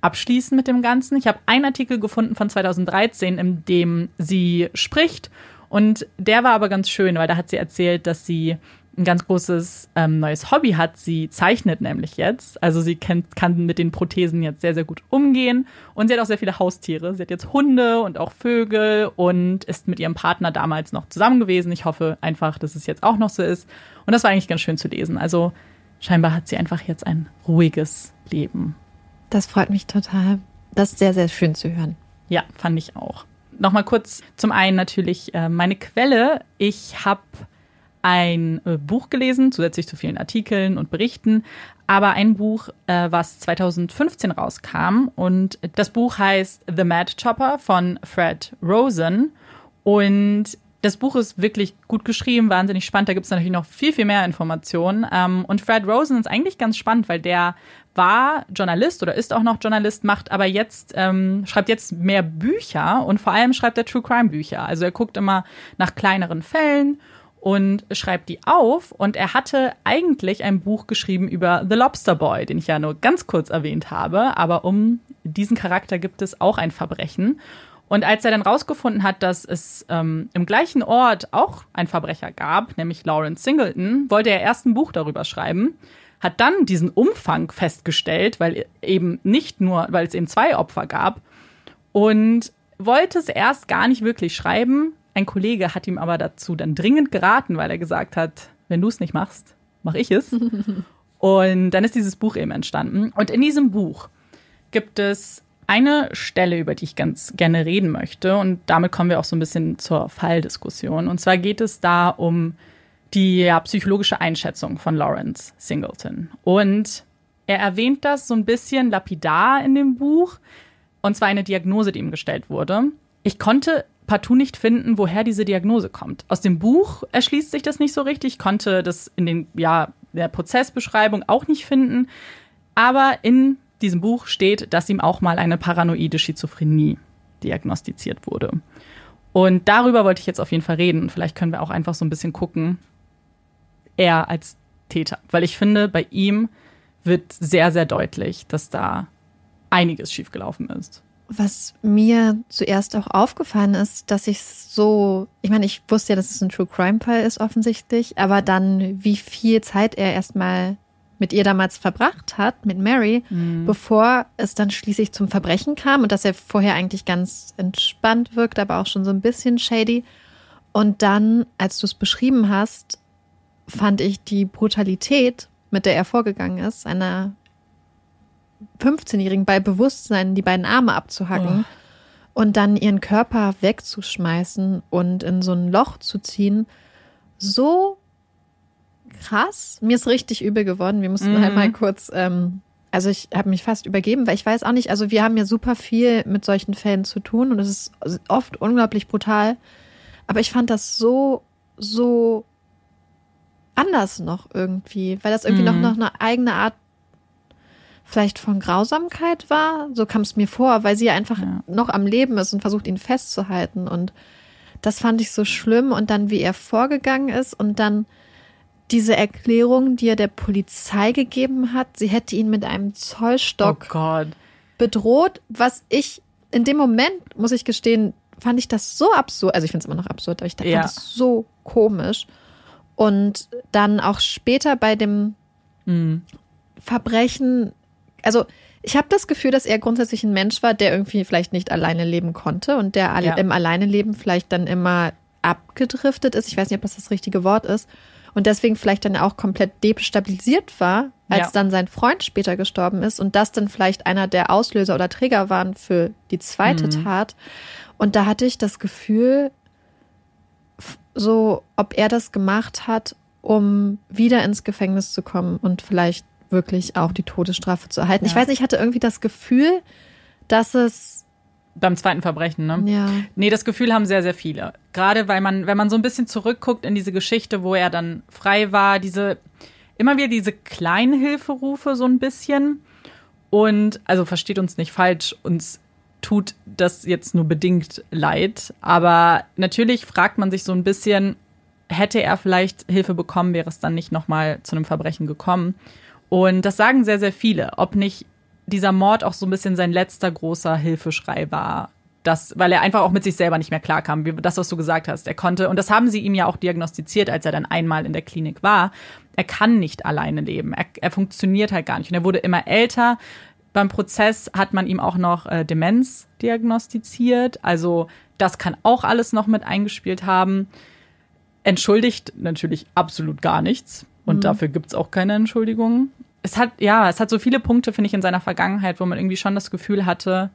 [0.00, 1.16] abschließen mit dem Ganzen.
[1.16, 5.30] Ich habe einen Artikel gefunden von 2013, in dem sie spricht
[5.70, 8.56] und der war aber ganz schön, weil da hat sie erzählt, dass sie
[8.98, 10.96] ein ganz großes ähm, neues Hobby hat.
[10.96, 12.60] Sie zeichnet nämlich jetzt.
[12.60, 15.68] Also sie kennt, kann mit den Prothesen jetzt sehr, sehr gut umgehen.
[15.94, 17.14] Und sie hat auch sehr viele Haustiere.
[17.14, 21.38] Sie hat jetzt Hunde und auch Vögel und ist mit ihrem Partner damals noch zusammen
[21.38, 21.70] gewesen.
[21.70, 23.68] Ich hoffe einfach, dass es jetzt auch noch so ist.
[24.06, 25.18] Und das war eigentlich ganz schön zu lesen.
[25.18, 25.52] Also
[26.00, 28.74] scheinbar hat sie einfach jetzt ein ruhiges Leben.
[29.30, 30.40] Das freut mich total.
[30.74, 31.96] Das ist sehr, sehr schön zu hören.
[32.28, 33.24] Ja, fand ich auch.
[33.58, 36.44] Nochmal kurz zum einen natürlich äh, meine Quelle.
[36.58, 37.22] Ich habe
[38.02, 41.44] ein äh, Buch gelesen, zusätzlich zu vielen Artikeln und Berichten,
[41.86, 45.10] aber ein Buch, äh, was 2015 rauskam.
[45.16, 49.32] Und das Buch heißt The Mad Chopper von Fred Rosen.
[49.82, 53.08] Und das Buch ist wirklich gut geschrieben, wahnsinnig spannend.
[53.08, 55.06] Da gibt es natürlich noch viel, viel mehr Informationen.
[55.12, 57.54] Ähm, und Fred Rosen ist eigentlich ganz spannend, weil der
[57.94, 63.04] war Journalist oder ist auch noch Journalist, macht aber jetzt, ähm, schreibt jetzt mehr Bücher
[63.04, 64.66] und vor allem schreibt er True Crime Bücher.
[64.66, 65.44] Also er guckt immer
[65.76, 67.00] nach kleineren Fällen
[67.40, 68.92] und schreibt die auf.
[68.92, 72.94] Und er hatte eigentlich ein Buch geschrieben über The Lobster Boy, den ich ja nur
[72.94, 74.36] ganz kurz erwähnt habe.
[74.36, 77.40] Aber um diesen Charakter gibt es auch ein Verbrechen.
[77.90, 82.30] Und als er dann rausgefunden hat, dass es ähm, im gleichen Ort auch ein Verbrecher
[82.30, 85.74] gab, nämlich Lawrence Singleton, wollte er erst ein Buch darüber schreiben,
[86.20, 91.20] hat dann diesen Umfang festgestellt, weil eben nicht nur, weil es eben zwei Opfer gab
[91.90, 96.76] und wollte es erst gar nicht wirklich schreiben, ein Kollege hat ihm aber dazu dann
[96.76, 100.32] dringend geraten, weil er gesagt hat, wenn du es nicht machst, mache ich es.
[101.18, 103.10] und dann ist dieses Buch eben entstanden.
[103.16, 104.08] Und in diesem Buch
[104.70, 108.36] gibt es eine Stelle, über die ich ganz gerne reden möchte.
[108.36, 111.06] Und damit kommen wir auch so ein bisschen zur Falldiskussion.
[111.06, 112.54] Und zwar geht es da um
[113.14, 116.28] die ja, psychologische Einschätzung von Lawrence Singleton.
[116.42, 117.04] Und
[117.46, 120.40] er erwähnt das so ein bisschen lapidar in dem Buch.
[121.02, 122.86] Und zwar eine Diagnose, die ihm gestellt wurde.
[123.22, 126.24] Ich konnte partout nicht finden, woher diese Diagnose kommt.
[126.26, 129.92] Aus dem Buch erschließt sich das nicht so richtig, ich konnte das in den, ja,
[130.12, 132.08] der Prozessbeschreibung auch nicht finden.
[132.74, 136.98] Aber in diesem Buch steht, dass ihm auch mal eine paranoide Schizophrenie
[137.42, 138.60] diagnostiziert wurde.
[139.32, 141.02] Und darüber wollte ich jetzt auf jeden Fall reden.
[141.02, 142.78] Und vielleicht können wir auch einfach so ein bisschen gucken,
[143.96, 144.56] er als
[144.88, 145.18] Täter.
[145.30, 146.48] Weil ich finde, bei ihm
[147.04, 149.06] wird sehr, sehr deutlich, dass da
[149.70, 155.80] einiges schiefgelaufen ist was mir zuerst auch aufgefallen ist, dass ich so, ich meine, ich
[155.88, 159.94] wusste ja, dass es ein True Crime Fall ist offensichtlich, aber dann, wie viel Zeit
[159.94, 160.76] er erstmal
[161.20, 163.66] mit ihr damals verbracht hat, mit Mary, mhm.
[163.66, 168.58] bevor es dann schließlich zum Verbrechen kam und dass er vorher eigentlich ganz entspannt wirkt,
[168.58, 170.02] aber auch schon so ein bisschen shady.
[170.72, 172.98] Und dann, als du es beschrieben hast,
[173.68, 177.32] fand ich die Brutalität, mit der er vorgegangen ist, einer
[178.80, 182.40] 15-Jährigen bei Bewusstsein die beiden Arme abzuhacken oh.
[182.40, 186.66] und dann ihren Körper wegzuschmeißen und in so ein Loch zu ziehen,
[187.38, 187.99] so
[189.18, 189.78] krass.
[189.80, 191.02] Mir ist richtig übel geworden.
[191.02, 191.40] Wir mussten mhm.
[191.40, 192.60] halt mal kurz, ähm,
[192.90, 195.44] also ich habe mich fast übergeben, weil ich weiß auch nicht, also wir haben ja
[195.44, 199.56] super viel mit solchen Fällen zu tun und es ist oft unglaublich brutal.
[200.26, 201.42] Aber ich fand das so,
[201.76, 202.44] so
[203.74, 205.80] anders noch irgendwie, weil das irgendwie mhm.
[205.80, 206.74] noch, noch eine eigene Art
[208.10, 209.88] vielleicht von Grausamkeit war.
[209.94, 211.62] So kam es mir vor, weil sie ja einfach ja.
[211.66, 213.86] noch am Leben ist und versucht, ihn festzuhalten.
[213.86, 214.12] Und
[214.82, 215.92] das fand ich so schlimm.
[215.92, 218.06] Und dann, wie er vorgegangen ist und dann
[218.90, 224.24] diese Erklärung, die er der Polizei gegeben hat, sie hätte ihn mit einem Zollstock oh
[224.78, 229.54] bedroht, was ich in dem Moment, muss ich gestehen, fand ich das so absurd.
[229.54, 230.80] Also ich finde es immer noch absurd, aber ich ja.
[230.80, 232.26] fand es so komisch.
[232.96, 235.34] Und dann auch später bei dem
[235.84, 236.22] mhm.
[236.80, 237.72] Verbrechen,
[238.22, 238.46] also
[238.82, 242.04] ich habe das Gefühl, dass er grundsätzlich ein Mensch war, der irgendwie vielleicht nicht alleine
[242.04, 243.34] leben konnte und der ja.
[243.34, 245.12] im Alleineleben vielleicht dann immer
[245.42, 246.48] abgedriftet ist.
[246.48, 247.88] Ich weiß nicht, ob das das richtige Wort ist
[248.34, 251.50] und deswegen vielleicht dann auch komplett destabilisiert war, als ja.
[251.52, 255.48] dann sein Freund später gestorben ist und das dann vielleicht einer der Auslöser oder Träger
[255.50, 257.04] waren für die zweite mhm.
[257.04, 257.36] Tat.
[257.98, 259.50] Und da hatte ich das Gefühl,
[261.14, 266.96] so, ob er das gemacht hat, um wieder ins Gefängnis zu kommen und vielleicht wirklich
[266.96, 268.24] auch die Todesstrafe zu erhalten.
[268.24, 268.30] Ja.
[268.30, 269.82] Ich weiß nicht, ich hatte irgendwie das Gefühl,
[270.48, 271.24] dass es
[271.80, 272.82] beim zweiten Verbrechen, ne?
[272.86, 273.08] Ja.
[273.36, 274.72] Nee, das Gefühl haben sehr, sehr viele.
[274.92, 278.22] Gerade weil man, wenn man so ein bisschen zurückguckt in diese Geschichte, wo er dann
[278.28, 279.38] frei war, diese,
[279.98, 282.80] immer wieder diese kleinen Hilferufe so ein bisschen.
[283.50, 285.80] Und, also versteht uns nicht falsch, uns
[286.22, 288.74] tut das jetzt nur bedingt leid.
[288.80, 291.36] Aber natürlich fragt man sich so ein bisschen,
[291.88, 295.74] hätte er vielleicht Hilfe bekommen, wäre es dann nicht nochmal zu einem Verbrechen gekommen.
[296.28, 298.24] Und das sagen sehr, sehr viele, ob nicht
[298.70, 301.90] dieser Mord auch so ein bisschen sein letzter großer Hilfeschrei war.
[302.22, 304.76] Das, weil er einfach auch mit sich selber nicht mehr klarkam, wie das, was du
[304.76, 305.26] gesagt hast.
[305.26, 308.12] Er konnte, und das haben sie ihm ja auch diagnostiziert, als er dann einmal in
[308.12, 308.92] der Klinik war.
[309.36, 310.74] Er kann nicht alleine leben.
[310.74, 312.10] Er, er funktioniert halt gar nicht.
[312.10, 313.16] Und er wurde immer älter.
[313.72, 317.64] Beim Prozess hat man ihm auch noch äh, Demenz diagnostiziert.
[317.64, 320.68] Also das kann auch alles noch mit eingespielt haben.
[321.64, 324.04] Entschuldigt natürlich absolut gar nichts.
[324.26, 324.40] Und mhm.
[324.42, 326.10] dafür gibt's auch keine Entschuldigung
[326.42, 329.18] es hat, ja, es hat so viele Punkte, finde ich, in seiner Vergangenheit, wo man
[329.18, 330.50] irgendwie schon das Gefühl hatte,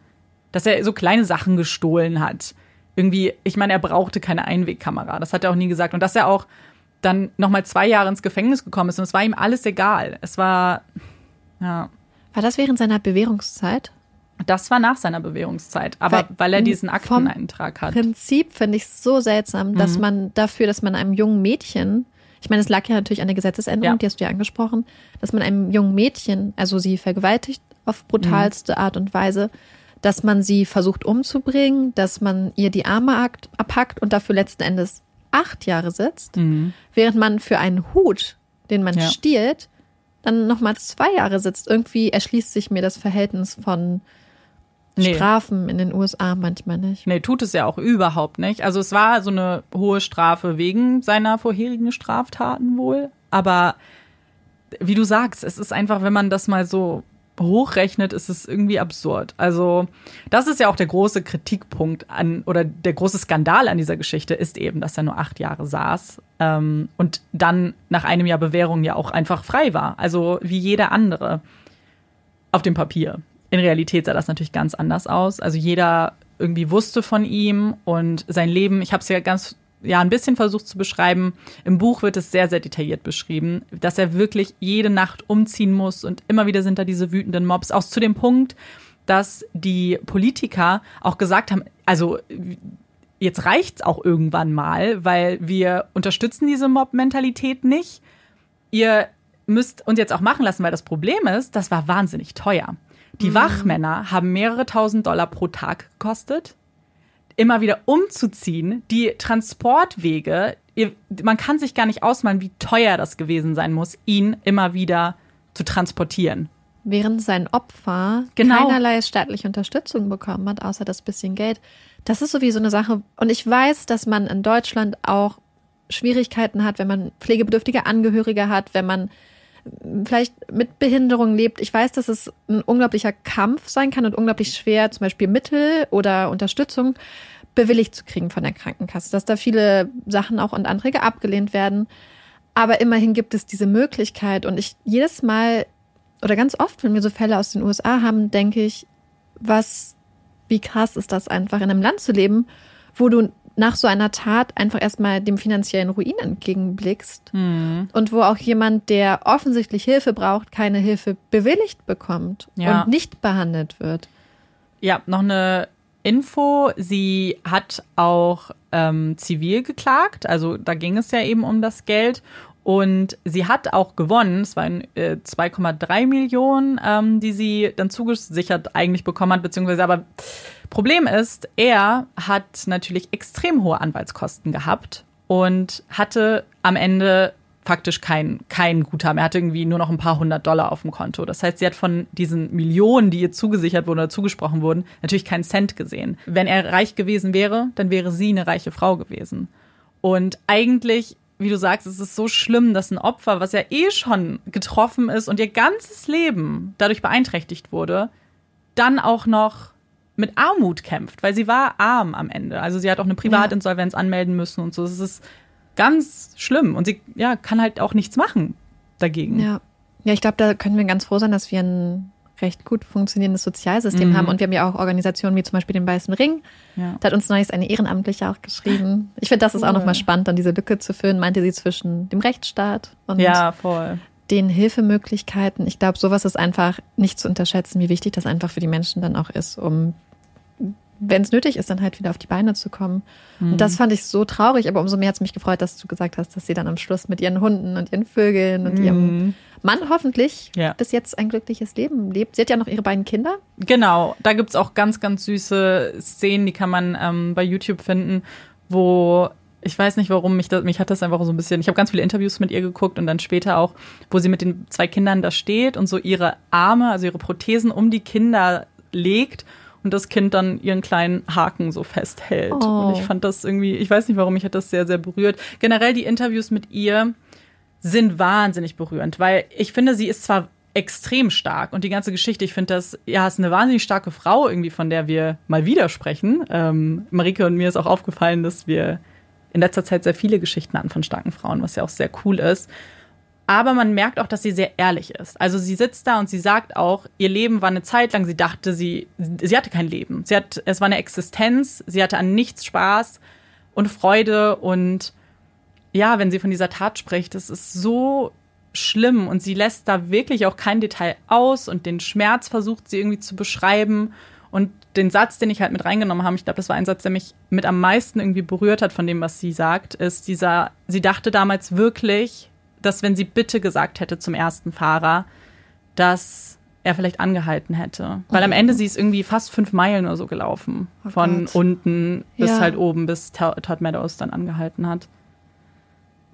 [0.51, 2.55] dass er so kleine Sachen gestohlen hat.
[2.95, 5.19] Irgendwie, ich meine, er brauchte keine Einwegkamera.
[5.19, 5.93] Das hat er auch nie gesagt.
[5.93, 6.47] Und dass er auch
[7.01, 10.17] dann nochmal zwei Jahre ins Gefängnis gekommen ist und es war ihm alles egal.
[10.21, 10.81] Es war,
[11.59, 11.89] ja.
[12.33, 13.91] War das während seiner Bewährungszeit?
[14.45, 17.93] Das war nach seiner Bewährungszeit, aber weil, weil er diesen Akteneintrag hat.
[17.93, 20.01] Prinzip finde ich so seltsam, dass mhm.
[20.01, 22.05] man dafür, dass man einem jungen Mädchen
[22.45, 23.97] ich meine, es lag ja natürlich an der Gesetzesänderung, ja.
[23.97, 24.85] die hast du ja angesprochen,
[25.19, 28.77] dass man einem jungen Mädchen, also sie vergewaltigt auf brutalste mhm.
[28.77, 29.49] Art und Weise,
[30.03, 33.17] dass man sie versucht umzubringen, dass man ihr die Arme
[33.57, 35.01] abhackt und dafür letzten Endes
[35.31, 36.73] acht Jahre sitzt, mhm.
[36.93, 38.37] während man für einen Hut,
[38.69, 39.07] den man ja.
[39.07, 39.67] stiehlt,
[40.21, 41.67] dann nochmal zwei Jahre sitzt.
[41.67, 44.01] Irgendwie erschließt sich mir das Verhältnis von
[44.95, 45.15] nee.
[45.15, 47.07] Strafen in den USA manchmal nicht.
[47.07, 48.63] Nee, tut es ja auch überhaupt nicht.
[48.63, 53.09] Also es war so eine hohe Strafe wegen seiner vorherigen Straftaten wohl.
[53.31, 53.75] Aber
[54.79, 57.03] wie du sagst, es ist einfach, wenn man das mal so
[57.39, 59.33] hochrechnet, ist es irgendwie absurd.
[59.37, 59.87] Also,
[60.29, 64.33] das ist ja auch der große Kritikpunkt an oder der große Skandal an dieser Geschichte
[64.33, 68.83] ist eben, dass er nur acht Jahre saß ähm, und dann nach einem Jahr Bewährung
[68.83, 69.99] ja auch einfach frei war.
[69.99, 71.41] Also wie jeder andere
[72.51, 73.19] auf dem Papier.
[73.49, 75.39] In Realität sah das natürlich ganz anders aus.
[75.39, 79.99] Also jeder irgendwie wusste von ihm und sein Leben, ich habe es ja ganz ja
[79.99, 81.33] ein bisschen versucht zu beschreiben.
[81.63, 86.03] Im Buch wird es sehr sehr detailliert beschrieben, dass er wirklich jede Nacht umziehen muss
[86.03, 88.55] und immer wieder sind da diese wütenden Mobs, auch zu dem Punkt,
[89.05, 92.19] dass die Politiker auch gesagt haben, also
[93.19, 98.01] jetzt reicht's auch irgendwann mal, weil wir unterstützen diese Mob-Mentalität nicht.
[98.71, 99.07] Ihr
[99.45, 102.75] müsst uns jetzt auch machen lassen, weil das Problem ist, das war wahnsinnig teuer.
[103.21, 103.35] Die mhm.
[103.35, 106.55] Wachmänner haben mehrere tausend Dollar pro Tag gekostet.
[107.37, 110.93] Immer wieder umzuziehen, die Transportwege, ihr,
[111.23, 115.15] man kann sich gar nicht ausmalen, wie teuer das gewesen sein muss, ihn immer wieder
[115.53, 116.49] zu transportieren.
[116.85, 118.67] Während sein Opfer genau.
[118.67, 121.59] keinerlei staatliche Unterstützung bekommen hat, außer das bisschen Geld.
[122.05, 123.01] Das ist sowieso eine Sache.
[123.17, 125.39] Und ich weiß, dass man in Deutschland auch
[125.89, 129.09] Schwierigkeiten hat, wenn man pflegebedürftige Angehörige hat, wenn man
[130.05, 131.59] vielleicht mit Behinderung lebt.
[131.59, 135.87] Ich weiß, dass es ein unglaublicher Kampf sein kann und unglaublich schwer, zum Beispiel Mittel
[135.89, 136.95] oder Unterstützung
[137.55, 141.87] bewilligt zu kriegen von der Krankenkasse, dass da viele Sachen auch und Anträge abgelehnt werden.
[142.53, 144.45] Aber immerhin gibt es diese Möglichkeit.
[144.45, 145.65] Und ich jedes Mal
[146.21, 148.87] oder ganz oft, wenn wir so Fälle aus den USA haben, denke ich,
[149.39, 149.95] was,
[150.47, 152.47] wie krass ist das einfach, in einem Land zu leben,
[152.93, 157.89] wo du nach so einer Tat einfach erstmal dem finanziellen Ruin entgegenblickst Mhm.
[157.93, 162.81] und wo auch jemand, der offensichtlich Hilfe braucht, keine Hilfe bewilligt bekommt Ja.
[162.83, 164.07] und nicht behandelt wird.
[164.81, 165.67] Ja, noch eine
[166.03, 166.71] Info.
[166.75, 170.27] Sie hat auch ähm, zivil geklagt.
[170.27, 172.21] Also da ging es ja eben um das Geld.
[172.63, 174.41] Und sie hat auch gewonnen.
[174.41, 180.03] Es waren äh, 2,3 Millionen, ähm, die sie dann zugesichert eigentlich bekommen hat, beziehungsweise aber
[180.69, 187.33] Problem ist, er hat natürlich extrem hohe Anwaltskosten gehabt und hatte am Ende
[187.65, 189.17] faktisch kein, kein Guthaben.
[189.17, 191.25] Er hatte irgendwie nur noch ein paar hundert Dollar auf dem Konto.
[191.25, 195.25] Das heißt, sie hat von diesen Millionen, die ihr zugesichert wurden oder zugesprochen wurden, natürlich
[195.25, 196.17] keinen Cent gesehen.
[196.27, 199.47] Wenn er reich gewesen wäre, dann wäre sie eine reiche Frau gewesen.
[200.01, 203.89] Und eigentlich, wie du sagst, es ist so schlimm, dass ein Opfer, was ja eh
[203.89, 208.09] schon getroffen ist und ihr ganzes Leben dadurch beeinträchtigt wurde,
[208.75, 209.71] dann auch noch
[210.15, 212.61] mit Armut kämpft, weil sie war arm am Ende.
[212.61, 214.83] Also sie hat auch eine Privatinsolvenz anmelden müssen und so.
[214.83, 215.23] Es ist
[215.75, 218.55] ganz schlimm und sie ja, kann halt auch nichts machen
[218.99, 219.39] dagegen.
[219.39, 219.59] Ja,
[220.05, 222.11] ja ich glaube, da können wir ganz froh sein, dass wir ein
[222.41, 224.17] recht gut funktionierendes Sozialsystem Mhm.
[224.17, 224.27] haben.
[224.27, 226.41] Und wir haben ja auch Organisationen wie zum Beispiel den Weißen Ring.
[226.75, 226.95] Ja.
[226.99, 229.11] Da hat uns neulich eine Ehrenamtliche auch geschrieben.
[229.21, 229.73] Ich finde, das ist auch Cool.
[229.79, 233.53] nochmal spannend, dann diese Lücke zu füllen, meinte sie zwischen dem Rechtsstaat und Ja,
[234.31, 235.67] den Hilfemöglichkeiten.
[235.67, 239.01] Ich glaube, sowas ist einfach nicht zu unterschätzen, wie wichtig das einfach für die Menschen
[239.01, 239.93] dann auch ist, um,
[240.99, 243.03] wenn es nötig ist, dann halt wieder auf die Beine zu kommen.
[243.39, 243.57] Und Mhm.
[243.57, 246.17] das fand ich so traurig, aber umso mehr hat es mich gefreut, dass du gesagt
[246.17, 249.79] hast, dass sie dann am Schluss mit ihren Hunden und ihren Vögeln und ihrem Mann
[249.89, 250.61] hoffentlich Mhm.
[250.61, 250.73] Ja.
[250.73, 252.35] bis jetzt ein glückliches Leben lebt.
[252.35, 253.37] Sie hat ja noch ihre beiden Kinder.
[253.57, 258.21] Genau, da gibt's auch ganz, ganz süße Szenen, die kann man ähm, bei YouTube finden,
[258.69, 259.29] wo
[259.67, 261.59] ich weiß nicht, warum mich das, mich hat das einfach so ein bisschen.
[261.59, 263.73] Ich habe ganz viele Interviews mit ihr geguckt und dann später auch,
[264.11, 267.71] wo sie mit den zwei Kindern da steht und so ihre Arme, also ihre Prothesen
[267.71, 269.43] um die Kinder legt
[269.85, 272.53] und das Kind dann ihren kleinen Haken so festhält.
[272.53, 272.87] Oh.
[272.87, 275.39] Und ich fand das irgendwie, ich weiß nicht warum, mich hat das sehr, sehr berührt.
[275.59, 277.13] Generell die Interviews mit ihr
[277.79, 282.43] sind wahnsinnig berührend, weil ich finde, sie ist zwar extrem stark und die ganze Geschichte,
[282.43, 285.87] ich finde das, ja, ist eine wahnsinnig starke Frau irgendwie, von der wir mal wieder
[285.87, 286.43] sprechen.
[286.49, 288.99] Ähm, Marike und mir ist auch aufgefallen, dass wir
[289.53, 292.39] in letzter Zeit sehr viele Geschichten hatten von starken Frauen, was ja auch sehr cool
[292.39, 292.69] ist.
[293.47, 295.39] Aber man merkt auch, dass sie sehr ehrlich ist.
[295.39, 298.35] Also sie sitzt da und sie sagt auch, ihr Leben war eine Zeit lang, sie
[298.35, 300.23] dachte, sie, sie hatte kein Leben.
[300.25, 303.19] Sie hat, es war eine Existenz, sie hatte an nichts Spaß
[303.75, 305.13] und Freude und
[305.93, 308.31] ja, wenn sie von dieser Tat spricht, das ist so
[308.73, 312.99] schlimm und sie lässt da wirklich auch kein Detail aus und den Schmerz versucht sie
[312.99, 314.13] irgendwie zu beschreiben
[314.51, 317.03] und den Satz, den ich halt mit reingenommen habe, ich glaube, das war ein Satz,
[317.03, 320.71] der mich mit am meisten irgendwie berührt hat von dem, was sie sagt, ist dieser,
[320.87, 322.49] sie dachte damals wirklich,
[322.85, 325.25] dass wenn sie bitte gesagt hätte zum ersten Fahrer,
[325.95, 328.21] dass er vielleicht angehalten hätte.
[328.29, 330.87] Weil am Ende sie ist irgendwie fast fünf Meilen oder so gelaufen.
[331.05, 331.55] Oh von Gott.
[331.55, 332.59] unten bis Ja.
[332.59, 335.07] halt oben, bis To- Todd Meadows dann angehalten hat.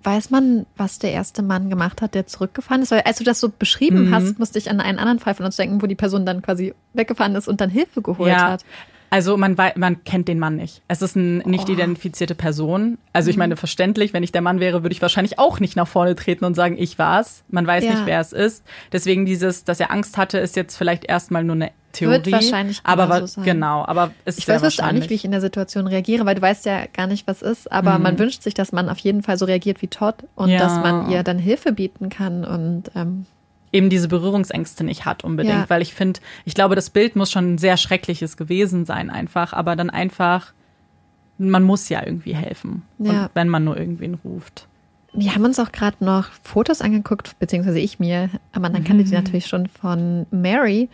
[0.03, 2.89] Weiß man, was der erste Mann gemacht hat, der zurückgefahren ist?
[2.91, 4.15] Weil als du das so beschrieben Mhm.
[4.15, 6.73] hast, musste ich an einen anderen Fall von uns denken, wo die Person dann quasi
[6.93, 8.49] weggefahren ist und dann Hilfe geholt Ja.
[8.51, 8.65] hat.
[9.13, 10.81] Also man wei- man kennt den Mann nicht.
[10.87, 11.73] Es ist eine nicht Oh.
[11.73, 12.97] identifizierte Person.
[13.13, 13.31] Also Mhm.
[13.31, 16.15] ich meine, verständlich, wenn ich der Mann wäre, würde ich wahrscheinlich auch nicht nach vorne
[16.15, 17.43] treten und sagen, ich war's.
[17.49, 17.91] Man weiß Ja.
[17.91, 18.63] nicht, wer es ist.
[18.91, 22.13] Deswegen dieses, dass er Angst hatte, ist jetzt vielleicht erstmal nur eine Theorie.
[22.13, 23.43] Wird wahrscheinlich aber genauso wa- sein.
[23.43, 26.35] genau, aber es ist Ich weiß auch nicht, wie ich in der Situation reagiere, weil
[26.35, 27.69] du weißt ja gar nicht, was ist.
[27.69, 30.53] Aber man wünscht sich, dass man auf jeden Fall so reagiert wie Todd und Mhm.
[30.53, 30.59] Ja.
[30.59, 32.45] dass man ihr dann Hilfe bieten kann.
[32.45, 33.25] Und ähm,
[33.71, 35.69] eben diese Berührungsängste nicht hat unbedingt, Ja.
[35.69, 39.53] weil ich finde, ich glaube, das Bild muss schon ein sehr schreckliches gewesen sein einfach,
[39.53, 40.53] aber dann einfach,
[41.37, 43.23] man muss ja irgendwie helfen, Ja.
[43.25, 44.67] und wenn man nur irgendwen ruft.
[45.13, 48.29] wir haben uns auch gerade noch Fotos angeguckt, beziehungsweise ich mir.
[48.53, 49.09] Aber dann kannte Mhm.
[49.09, 50.87] die natürlich schon von Mary.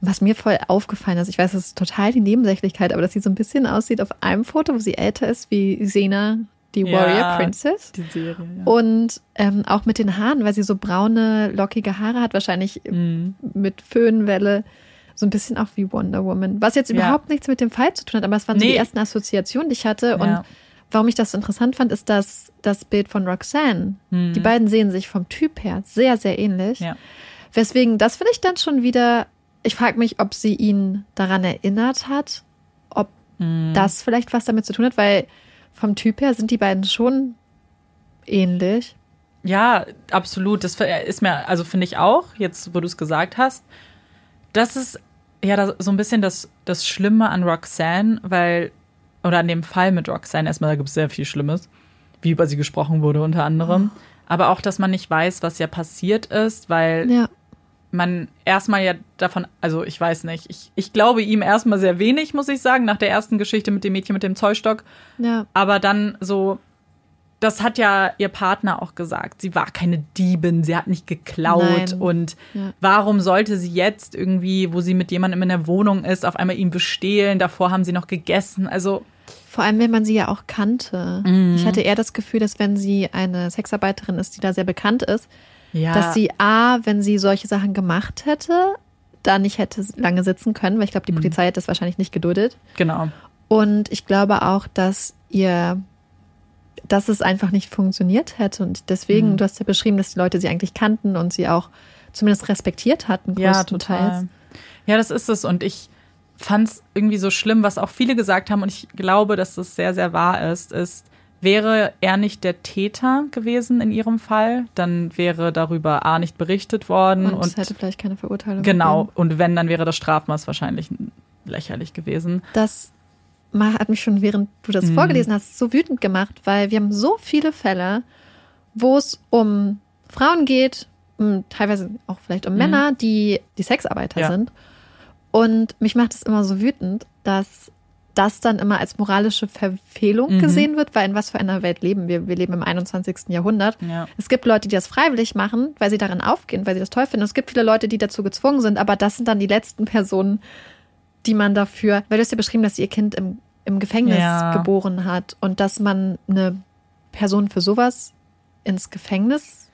[0.00, 3.20] Was mir voll aufgefallen ist, ich weiß, es ist total die Nebensächlichkeit, aber dass sie
[3.20, 6.38] so ein bisschen aussieht auf einem Foto, wo sie älter ist wie Sena,
[6.74, 6.92] die Ja.
[6.98, 7.92] Warrior Princess.
[7.92, 8.64] Die Serie, ja.
[8.64, 13.34] Und ähm, auch mit den Haaren, weil sie so braune, lockige Haare hat, wahrscheinlich Mhm.
[13.54, 14.64] mit Föhnwelle.
[15.14, 16.62] So ein bisschen auch wie Wonder Woman.
[16.62, 16.96] Was jetzt Ja.
[16.96, 18.72] überhaupt nichts mit dem Fall zu tun hat, aber es waren so Nee.
[18.72, 20.16] die ersten Assoziationen, die ich hatte.
[20.16, 20.44] Und Ja.
[20.90, 23.94] warum ich das so interessant fand, ist das, das Bild von Roxanne.
[24.10, 24.32] Mhm.
[24.32, 26.80] Die beiden sehen sich vom Typ her sehr, sehr ähnlich.
[26.80, 26.96] Ja.
[27.52, 29.26] Weswegen, das finde ich dann schon wieder,
[29.62, 32.44] ich frage mich, ob sie ihn daran erinnert hat,
[32.90, 33.72] ob Mhm.
[33.74, 35.26] das vielleicht was damit zu tun hat, weil
[35.72, 37.34] vom Typ her sind die beiden schon
[38.26, 38.96] ähnlich.
[39.42, 40.64] Ja, absolut.
[40.64, 40.76] Das
[41.06, 43.64] ist mir, also finde ich auch, jetzt wo du es gesagt hast,
[44.52, 45.00] das ist
[45.42, 48.72] ja das, so ein bisschen das, das Schlimme an Roxanne, weil,
[49.24, 51.68] oder an dem Fall mit Roxanne, erstmal, da gibt es sehr viel Schlimmes,
[52.20, 53.90] wie über sie gesprochen wurde unter anderem.
[54.26, 57.28] Aber auch, dass man nicht weiß, was ja passiert ist, weil Ja.
[57.92, 62.34] Man erstmal ja davon, also ich weiß nicht, ich, ich glaube ihm erstmal sehr wenig,
[62.34, 64.84] muss ich sagen, nach der ersten Geschichte mit dem Mädchen mit dem Zollstock.
[65.18, 65.46] Ja.
[65.54, 66.58] Aber dann so,
[67.40, 69.40] das hat ja ihr Partner auch gesagt.
[69.40, 71.62] Sie war keine Diebin, sie hat nicht geklaut.
[71.62, 72.00] Nein.
[72.00, 72.72] Und Ja.
[72.80, 76.56] warum sollte sie jetzt irgendwie, wo sie mit jemandem in der Wohnung ist, auf einmal
[76.56, 77.38] ihn bestehlen?
[77.38, 78.66] Davor haben sie noch gegessen.
[78.68, 79.04] Also,
[79.48, 81.22] Vor allem, wenn man sie ja auch kannte.
[81.26, 81.54] Mhm.
[81.56, 85.02] Ich hatte eher das Gefühl, dass wenn sie eine Sexarbeiterin ist, die da sehr bekannt
[85.02, 85.26] ist,
[85.72, 85.94] ja.
[85.94, 88.74] dass sie A, wenn sie solche Sachen gemacht hätte,
[89.22, 91.16] da nicht hätte lange sitzen können, weil ich glaube, die Mhm.
[91.16, 92.56] Polizei hätte das wahrscheinlich nicht geduldet.
[92.76, 93.08] Genau.
[93.48, 95.80] Und ich glaube auch, dass ihr,
[96.88, 98.62] dass es einfach nicht funktioniert hätte.
[98.62, 99.36] Und deswegen, Mhm.
[99.36, 101.68] du hast ja beschrieben, dass die Leute sie eigentlich kannten und sie auch
[102.12, 104.00] zumindest respektiert hatten, Ja, größtenteils.
[104.20, 104.28] total.
[104.86, 105.44] Ja, das ist es.
[105.44, 105.88] Und ich
[106.36, 108.62] fand es irgendwie so schlimm, was auch viele gesagt haben.
[108.62, 111.04] Und ich glaube, dass das sehr, sehr wahr ist, ist,
[111.40, 116.88] wäre er nicht der Täter gewesen in ihrem Fall, dann wäre darüber A nicht berichtet
[116.88, 117.26] worden.
[117.26, 119.04] Und, Und, es hätte vielleicht keine Verurteilung genau.
[119.04, 119.12] gegeben.
[119.16, 120.88] Und wenn, dann wäre das Strafmaß wahrscheinlich
[121.44, 122.42] lächerlich gewesen.
[122.52, 122.92] Das
[123.58, 124.94] hat mich schon, während du das Mhm.
[124.94, 128.02] vorgelesen hast, so wütend gemacht, weil wir haben so viele Fälle,
[128.74, 130.86] wo es um Frauen geht,
[131.16, 134.22] um, teilweise auch vielleicht um Männer, die die Sexarbeiter Mhm.
[134.22, 134.30] Ja.
[134.30, 134.52] sind.
[135.32, 137.70] Und mich macht es immer so wütend, dass
[138.20, 140.40] das dann immer als moralische Verfehlung Mhm.
[140.40, 142.28] gesehen wird, weil in was für einer Welt leben wir?
[142.28, 143.16] Wir leben im 21.
[143.28, 143.78] Jahrhundert.
[143.80, 144.06] Ja.
[144.18, 147.06] Es gibt Leute, die das freiwillig machen, weil sie darin aufgehen, weil sie das toll
[147.06, 147.22] finden.
[147.22, 149.84] Und es gibt viele Leute, die dazu gezwungen sind, aber das sind dann die letzten
[149.86, 150.40] Personen,
[151.26, 154.52] die man dafür, weil du hast ja beschrieben, dass ihr Kind im, im Gefängnis Ja.
[154.52, 156.56] geboren hat und dass man eine
[157.12, 158.12] Person für sowas
[158.64, 159.70] ins Gefängnis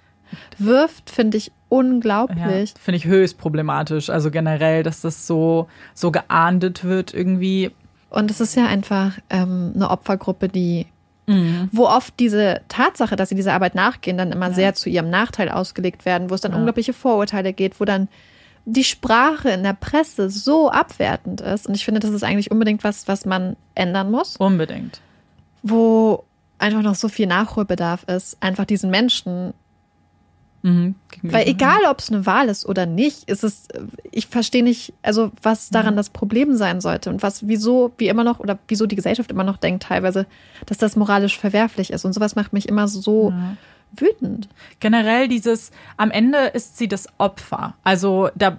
[0.59, 2.75] wirft, finde ich Ja, unglaublich.
[2.81, 4.09] Finde ich höchst problematisch.
[4.11, 7.73] Also generell, dass das so, so geahndet wird irgendwie.
[8.17, 10.87] Und es ist ja einfach ähm, eine Opfergruppe, die,
[11.73, 15.49] wo oft diese Tatsache, dass sie dieser Arbeit nachgehen, dann immer sehr zu ihrem Nachteil
[15.49, 16.59] ausgelegt werden, wo es dann Ja.
[16.59, 18.07] unglaubliche Vorurteile geht, wo dann
[18.65, 21.67] die Sprache in der Presse so abwertend ist.
[21.67, 25.01] Und ich finde, das ist eigentlich unbedingt was, was man ändern muss, Unbedingt.
[25.63, 26.25] wo
[26.59, 29.53] einfach noch so viel Nachholbedarf ist, einfach diesen Menschen
[30.67, 30.97] Mhm.
[31.23, 33.69] Weil egal, ob es eine Wahl ist oder nicht, ist es,
[34.11, 38.25] ich verstehe nicht, also was daran das Problem sein sollte und was, wieso, wie immer
[38.25, 40.27] noch, oder wieso die Gesellschaft immer noch denkt teilweise,
[40.67, 42.05] dass das moralisch verwerflich ist.
[42.05, 43.33] Und sowas macht mich immer so
[43.93, 44.49] wütend.
[44.81, 47.77] generell dieses, am Ende ist sie das Opfer.
[47.85, 48.59] Also da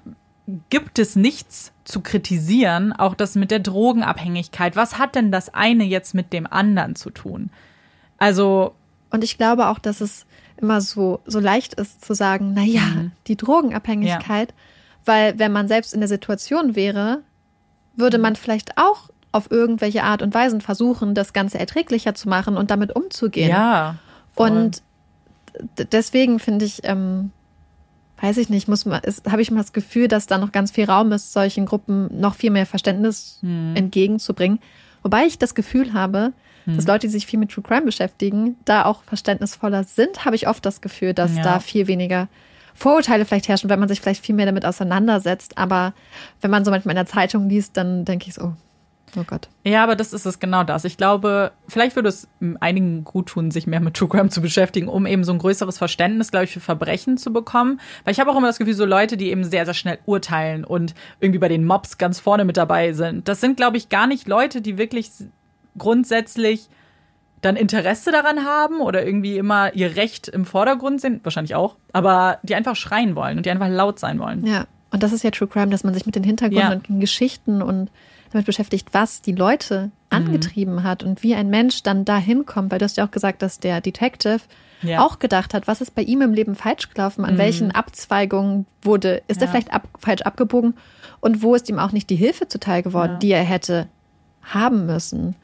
[0.70, 4.78] gibt es nichts zu kritisieren, auch das mit der Drogenabhängigkeit.
[4.78, 7.50] Was hat denn das eine jetzt mit dem anderen zu tun?
[8.18, 8.76] Also,
[9.12, 10.26] Und ich glaube auch, dass es
[10.62, 12.82] immer so, so leicht ist zu sagen, na ja,
[13.28, 14.54] die Drogenabhängigkeit,
[15.06, 17.22] weil wenn man selbst in der Situation wäre,
[17.96, 22.58] würde man vielleicht auch auf irgendwelche Art und Weisen versuchen, das Ganze erträglicher zu machen
[22.58, 23.50] und damit umzugehen.
[23.50, 23.96] ja.
[24.36, 24.52] voll.
[24.52, 24.82] Und
[25.92, 27.32] deswegen finde ich, ähm,
[28.22, 30.86] weiß ich nicht, muss man, habe ich mal das Gefühl, dass da noch ganz viel
[30.86, 33.76] Raum ist, solchen Gruppen noch viel mehr Verständnis Hm.
[33.76, 34.60] entgegenzubringen.
[35.04, 36.34] Wobei ich das Gefühl habe,
[36.68, 36.88] dass Hm.
[36.88, 40.66] Leute, die sich viel mit True Crime beschäftigen, da auch verständnisvoller sind, habe ich oft
[40.66, 41.42] das Gefühl, dass Ja.
[41.44, 42.28] da viel weniger
[42.76, 45.58] Vorurteile vielleicht herrschen, wenn man sich vielleicht viel mehr damit auseinandersetzt.
[45.58, 45.94] Aber
[46.42, 48.54] wenn man so manchmal in der Zeitung liest, dann denke ich so,
[49.18, 49.48] oh Gott.
[49.64, 50.86] Ja, aber das ist es genau das.
[50.86, 54.42] Ich glaube, vielleicht würde es m, einigen gut tun, sich mehr mit True Crime zu
[54.42, 57.80] beschäftigen, um eben so ein größeres Verständnis, glaube ich, für Verbrechen zu bekommen.
[58.04, 60.64] Weil ich habe auch immer das Gefühl, so Leute, die eben sehr, sehr schnell urteilen
[60.64, 64.06] und irgendwie bei den Mobs ganz vorne mit dabei sind, das sind, glaube ich, gar
[64.06, 65.10] nicht Leute, die wirklich
[65.78, 66.68] grundsätzlich
[67.42, 72.40] dann Interesse daran haben oder irgendwie immer ihr Recht im Vordergrund sind, wahrscheinlich auch, aber
[72.44, 74.46] die einfach schreien wollen und die einfach laut sein wollen.
[74.46, 76.76] Ja, und das ist ja True Crime, dass man sich mit den Hintergründen Ja.
[76.76, 77.92] und den Geschichten und
[78.32, 79.92] damit beschäftigt, was die Leute Mhm.
[80.10, 82.72] angetrieben hat und wie ein Mensch dann da hinkommt.
[82.72, 84.40] Weil du hast ja auch gesagt, dass der Detective
[84.82, 84.98] Ja.
[85.00, 85.04] Mhm.
[85.06, 89.22] auch gedacht hat, was ist bei ihm im Leben falsch gelaufen, an welchen Abzweigungen wurde,
[89.28, 89.52] ist er Ja.
[89.52, 90.74] vielleicht ab, falsch abgebogen
[91.20, 93.88] und wo ist ihm auch nicht die Hilfe zuteil geworden, die er hätte
[94.44, 95.36] haben müssen.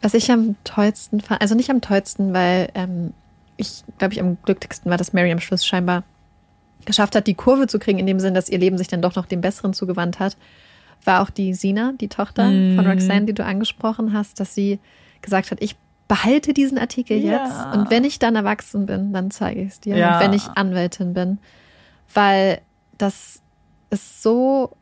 [0.00, 3.12] Was ich am tollsten fand, also nicht am tollsten, weil ähm,
[3.56, 6.04] ich glaube ich am glücklichsten war, dass Mary am Schluss scheinbar
[6.84, 9.16] geschafft hat, die Kurve zu kriegen, in dem Sinn, dass ihr Leben sich dann doch
[9.16, 10.36] noch dem Besseren zugewandt hat,
[11.04, 14.78] war auch die Sina, die Tochter von Roxanne, die du angesprochen hast, dass sie
[15.20, 15.76] gesagt hat, ich
[16.06, 17.44] behalte diesen Artikel Ja.
[17.44, 19.96] jetzt und wenn ich dann erwachsen bin, dann zeige ich es dir.
[19.96, 20.14] Ja.
[20.14, 21.38] Und wenn ich Anwältin bin,
[22.14, 22.60] weil
[22.96, 23.42] das
[23.90, 24.72] ist so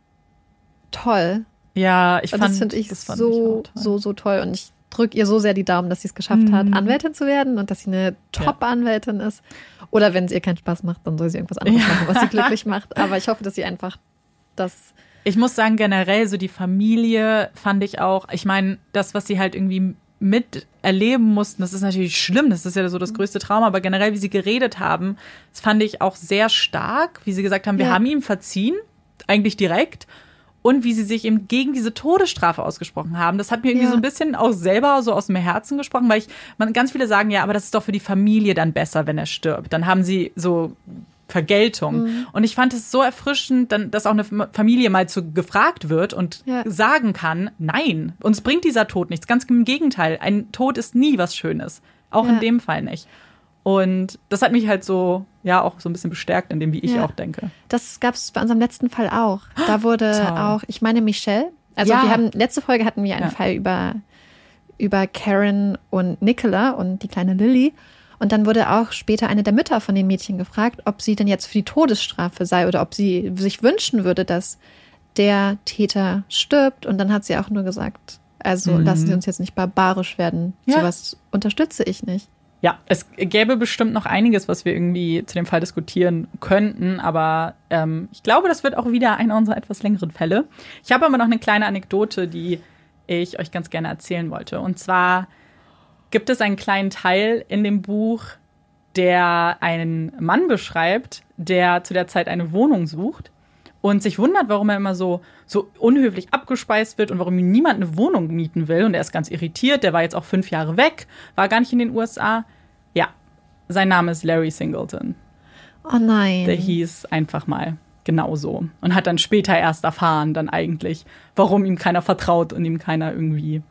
[0.91, 1.45] toll.
[1.75, 4.41] Ja, ich Und fand das finde ich das fand so, ich so, so toll.
[4.41, 6.75] Und ich drücke ihr so sehr die Daumen, dass sie es geschafft hat, Mhm.
[6.75, 9.43] Anwältin zu werden und dass sie eine Top-Anwältin ist.
[9.91, 11.89] Oder wenn es ihr keinen Spaß macht, dann soll sie irgendwas anderes Ja.
[11.95, 12.97] machen, was sie glücklich macht.
[12.97, 13.99] Aber ich hoffe, dass sie einfach
[14.57, 14.95] das.
[15.25, 19.39] Ich muss sagen, generell so die Familie fand ich auch, ich meine, das, was sie
[19.39, 23.67] halt irgendwie miterleben mussten, das ist natürlich schlimm, das ist ja so das größte Trauma,
[23.67, 25.17] aber generell, wie sie geredet haben,
[25.53, 27.93] das fand ich auch sehr stark, wie sie gesagt haben, wir Ja.
[27.95, 28.75] haben ihm verziehen,
[29.27, 30.07] eigentlich direkt.
[30.67, 33.91] Und wie sie sich eben gegen diese Todesstrafe ausgesprochen haben, das hat mir irgendwie Ja.
[33.91, 36.27] so ein bisschen auch selber so aus dem Herzen gesprochen, weil ich,
[36.59, 39.17] man, ganz viele sagen, ja, aber das ist doch für die Familie dann besser, wenn
[39.19, 39.73] er stirbt.
[39.73, 40.73] Dann haben sie so
[41.29, 42.03] Vergeltung.
[42.05, 42.27] Mhm.
[42.33, 46.15] Und ich fand es so erfrischend, dann, dass auch eine Familie mal zu gefragt wird
[46.15, 46.63] und Ja.
[46.67, 49.27] sagen kann, nein, uns bringt dieser Tod nichts.
[49.27, 51.83] Ganz im Gegenteil, ein Tod ist nie was Schönes.
[52.11, 52.33] Auch Ja.
[52.35, 53.09] in dem Fall nicht.
[53.67, 56.79] Und das hat mich halt so, ja, auch so ein bisschen bestärkt in dem, wie
[56.79, 57.05] ich Ja.
[57.05, 57.51] auch denke.
[57.69, 59.41] Das gab es bei unserem letzten Fall auch.
[59.67, 60.39] Da wurde Toll.
[60.39, 62.03] auch, ich meine Michelle, also Ja.
[62.05, 63.31] wir haben, letzte Folge hatten wir einen Ja.
[63.31, 63.97] Fall über,
[64.79, 67.75] über Karen und Nicola und die kleine Lilly.
[68.21, 71.27] Und dann wurde auch später eine der Mütter von den Mädchen gefragt, ob sie denn
[71.27, 74.59] jetzt für die Todesstrafe sei oder ob sie sich wünschen würde, dass
[75.17, 76.87] der Täter stirbt.
[76.87, 80.53] Und dann hat sie auch nur gesagt, also lassen Sie uns jetzt nicht barbarisch werden.
[80.67, 80.73] Mhm.
[80.73, 80.79] Ja.
[80.83, 82.29] Sowas unterstütze ich nicht.
[82.63, 87.55] Ja, es gäbe bestimmt noch einiges, was wir irgendwie zu dem Fall diskutieren könnten, aber
[87.69, 90.45] ähm, ich glaube, das wird auch wieder einer unserer etwas längeren Fälle.
[90.83, 92.61] Ich habe aber noch eine kleine Anekdote, die
[93.07, 94.61] ich euch ganz gerne erzählen wollte.
[94.61, 95.29] Und zwar
[96.11, 98.25] gibt es einen kleinen Teil in dem Buch,
[98.97, 103.31] der einen Mann beschreibt, der zu der Zeit eine Wohnung sucht
[103.91, 107.77] und sich wundert, warum er immer so, so unhöflich abgespeist wird und warum ihm niemand
[107.77, 108.85] eine Wohnung mieten will.
[108.85, 109.83] Und er ist ganz irritiert.
[109.83, 112.45] Der war jetzt auch fünf Jahre weg, war gar nicht in den USA.
[112.95, 113.09] Ja,
[113.69, 115.15] sein Name ist Larry Singleton.
[115.85, 116.47] Oh nein.
[116.47, 118.69] Der hieß einfach mal genauso.
[118.81, 121.05] Und hat dann später erst erfahren, dann eigentlich,
[121.35, 123.63] warum ihm keiner vertraut und ihm keiner irgendwie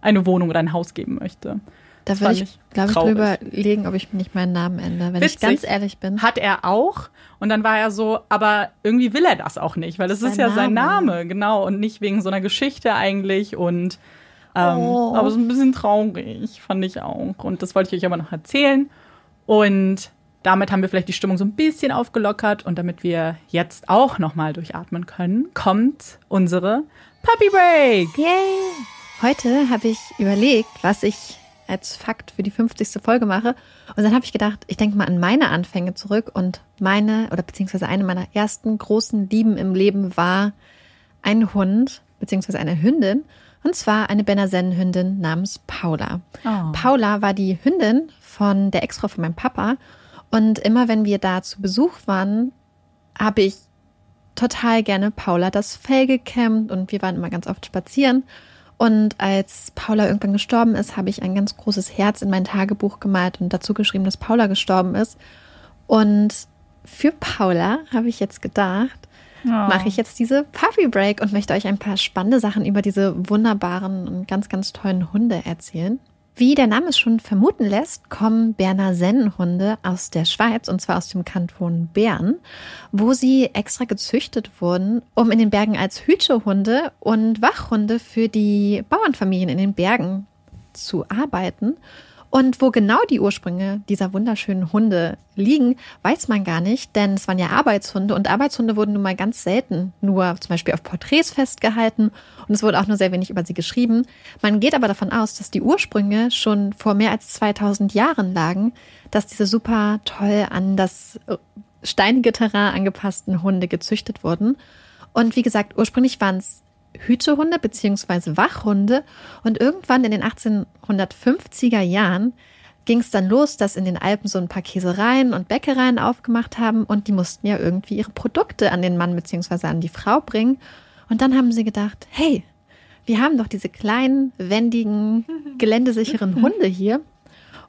[0.00, 1.60] eine Wohnung oder ein Haus geben möchte.
[2.08, 5.34] Da würde ich, glaube ich, drüber legen, ob ich nicht meinen Namen ändere, wenn ich
[5.34, 5.40] Witzig.
[5.40, 6.22] ganz ehrlich bin.
[6.22, 7.08] Hat er auch.
[7.38, 10.36] Und dann war er so, aber irgendwie will er das auch nicht, weil das ist
[10.36, 11.06] Sein ja sein Name.
[11.12, 11.66] Name, genau.
[11.66, 13.56] Und nicht wegen so einer Geschichte eigentlich.
[13.56, 13.98] Und
[14.54, 15.14] ähm, Oh.
[15.14, 17.34] aber so ein bisschen traurig, fand ich auch.
[17.44, 18.88] Und das wollte ich euch aber noch erzählen.
[19.46, 20.10] Und
[20.42, 22.64] damit haben wir vielleicht die Stimmung so ein bisschen aufgelockert.
[22.66, 26.82] Und damit wir jetzt auch nochmal durchatmen können, kommt unsere
[27.22, 28.16] Puppy Break.
[28.16, 28.26] Yay!
[29.20, 31.36] Heute habe ich überlegt, was ich
[31.68, 33.02] als Fakt für die 50.
[33.02, 33.54] Folge mache.
[33.96, 37.42] Und dann habe ich gedacht, ich denke mal an meine Anfänge zurück und meine oder
[37.42, 40.52] beziehungsweise eine meiner ersten großen Lieben im Leben war
[41.22, 43.24] ein Hund beziehungsweise eine Hündin.
[43.64, 46.20] Und zwar eine Benazen-Hündin namens Paula.
[46.44, 46.72] Oh.
[46.72, 49.76] Paula war die Hündin von der Ex-Frau von meinem Papa.
[50.30, 52.52] Und immer wenn wir da zu Besuch waren,
[53.18, 53.56] habe ich
[54.36, 58.22] total gerne Paula das Fell gekämmt und wir waren immer ganz oft spazieren.
[58.78, 63.00] Und als Paula irgendwann gestorben ist, habe ich ein ganz großes Herz in mein Tagebuch
[63.00, 65.18] gemalt und dazu geschrieben, dass Paula gestorben ist.
[65.88, 66.32] Und
[66.84, 69.08] für Paula habe ich jetzt gedacht,
[69.44, 73.14] mache ich jetzt diese Puppy Break und möchte euch ein paar spannende Sachen über diese
[73.28, 75.98] wunderbaren und ganz, ganz tollen Hunde erzählen.
[76.38, 80.96] Wie der Name es schon vermuten lässt, kommen Berner Sennenhunde aus der Schweiz und zwar
[80.96, 82.36] aus dem Kanton Bern,
[82.92, 88.84] wo sie extra gezüchtet wurden, um in den Bergen als Hütehunde und Wachhunde für die
[88.88, 90.28] Bauernfamilien in den Bergen
[90.74, 91.76] zu arbeiten.
[92.30, 97.26] Und wo genau die Ursprünge dieser wunderschönen Hunde liegen, weiß man gar nicht, denn es
[97.26, 101.30] waren ja Arbeitshunde und Arbeitshunde wurden nun mal ganz selten nur zum Beispiel auf Porträts
[101.30, 102.10] festgehalten
[102.46, 104.06] und es wurde auch nur sehr wenig über sie geschrieben.
[104.42, 108.74] Man geht aber davon aus, dass die Ursprünge schon vor mehr als 2000 Jahren lagen,
[109.10, 111.36] dass diese super toll an das äh,
[111.82, 114.58] steinige Terrain angepassten Hunde gezüchtet wurden.
[115.14, 116.62] Und wie gesagt, ursprünglich waren es
[116.98, 119.04] Hütehunde beziehungsweise Wachhunde.
[119.44, 122.32] Und irgendwann in den 1850er Jahren
[122.84, 126.58] ging es dann los, dass in den Alpen so ein paar Käsereien und Bäckereien aufgemacht
[126.58, 130.22] haben und die mussten ja irgendwie ihre Produkte an den Mann beziehungsweise an die Frau
[130.22, 130.58] bringen.
[131.10, 132.44] Und dann haben sie gedacht, hey,
[133.04, 135.26] wir haben doch diese kleinen, wendigen,
[135.58, 137.00] geländesicheren Hunde hier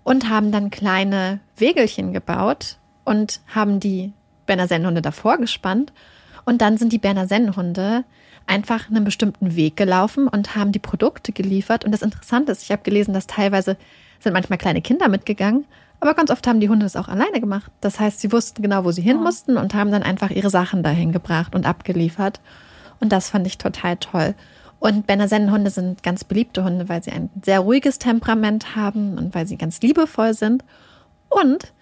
[0.04, 4.14] und haben dann kleine Wegelchen gebaut und haben die
[4.46, 5.92] Berner Sennenhunde davor gespannt.
[6.46, 8.06] Und dann sind die Berner Sennenhunde
[8.50, 11.86] einfach einen bestimmten Weg gelaufen und haben die Produkte geliefert.
[11.86, 13.78] Und das Interessante ist, ich habe gelesen, dass teilweise
[14.20, 15.66] sind manchmal kleine Kinder mitgegangen,
[16.00, 17.72] aber ganz oft haben die Hunde das auch alleine gemacht.
[17.82, 20.84] Das heißt, sie wussten genau, wo sie hin mussten und haben dann einfach ihre Sachen
[20.84, 22.42] dahin gebracht und abgeliefert.
[23.00, 24.36] Und das fand ich total toll.
[24.80, 29.36] Und Berner Sennenhunde sind ganz beliebte Hunde, weil sie ein sehr ruhiges Temperament haben und
[29.36, 30.64] weil sie ganz liebevoll sind.
[31.28, 31.74] Und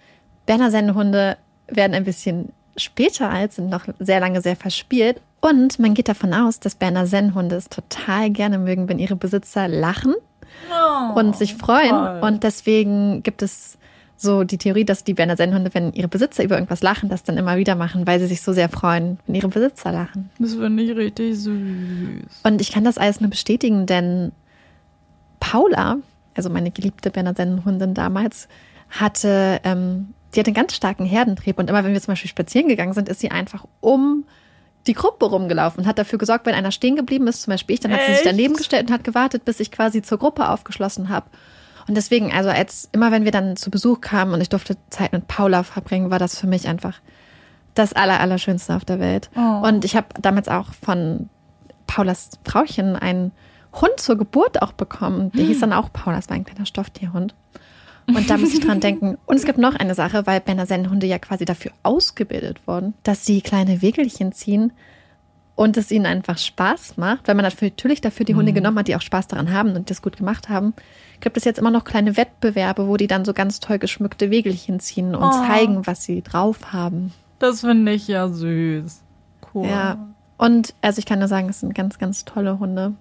[0.46, 1.36] Berner Sennenhunde
[1.68, 5.20] werden ein bisschen später alt, sind noch sehr lange sehr verspielt.
[5.40, 9.68] Und man geht davon aus, dass Berner Sennenhunde es total gerne mögen, wenn ihre Besitzer
[9.68, 10.14] lachen
[11.14, 11.90] und sich freuen.
[11.90, 12.20] toll.
[12.22, 13.78] Und deswegen gibt es
[14.16, 17.36] so die Theorie, dass die Berner Sennenhunde, wenn ihre Besitzer über irgendwas lachen, das dann
[17.36, 20.30] immer wieder machen, weil sie sich so sehr freuen, wenn ihre Besitzer lachen.
[20.40, 22.40] Das finde ich richtig süß.
[22.42, 24.32] Und ich kann das alles nur bestätigen, denn
[25.38, 25.98] Paula,
[26.34, 28.48] also meine geliebte Bernardinnenhundin damals,
[28.90, 32.68] hatte, ähm, die hatte einen ganz starken Herdentrieb und immer wenn wir zum Beispiel spazieren
[32.68, 34.24] gegangen sind, ist sie einfach um
[34.88, 37.80] die Gruppe rumgelaufen und hat dafür gesorgt, wenn einer stehen geblieben ist, zum Beispiel ich,
[37.80, 41.08] dann hat sie sich daneben gestellt und hat gewartet, bis ich quasi zur Gruppe aufgeschlossen
[41.08, 41.26] habe.
[41.86, 45.12] Und deswegen, also als immer wenn wir dann zu Besuch kamen und ich durfte Zeit
[45.12, 47.00] mit Paula verbringen, war das für mich einfach
[47.74, 49.30] das Aller, Allerschönste auf der Welt.
[49.36, 49.66] Oh.
[49.66, 51.30] Und ich habe damals auch von
[51.86, 53.32] Paulas Frauchen einen
[53.72, 55.30] Hund zur Geburt auch bekommen.
[55.32, 57.34] Der hieß dann auch Paula, das war ein kleiner Stofftierhund.
[58.08, 59.16] Und da muss ich dran denken.
[59.26, 63.24] Und es gibt noch eine Sache, weil Berner Sennenhunde ja quasi dafür ausgebildet wurden, dass
[63.26, 64.72] sie kleine Wegelchen ziehen
[65.54, 68.94] und es ihnen einfach Spaß macht, weil man natürlich dafür die Hunde genommen hat, die
[68.96, 70.72] auch Spaß daran haben und das gut gemacht haben.
[71.20, 74.78] Gibt es jetzt immer noch kleine Wettbewerbe, wo die dann so ganz toll geschmückte Wegelchen
[74.78, 75.30] ziehen und Oh.
[75.46, 77.12] zeigen, was sie drauf haben.
[77.40, 79.02] Das finde ich ja süß.
[79.52, 79.66] Cool.
[79.66, 79.98] Ja.
[80.36, 82.94] Und also ich kann nur sagen, es sind ganz, ganz tolle Hunde.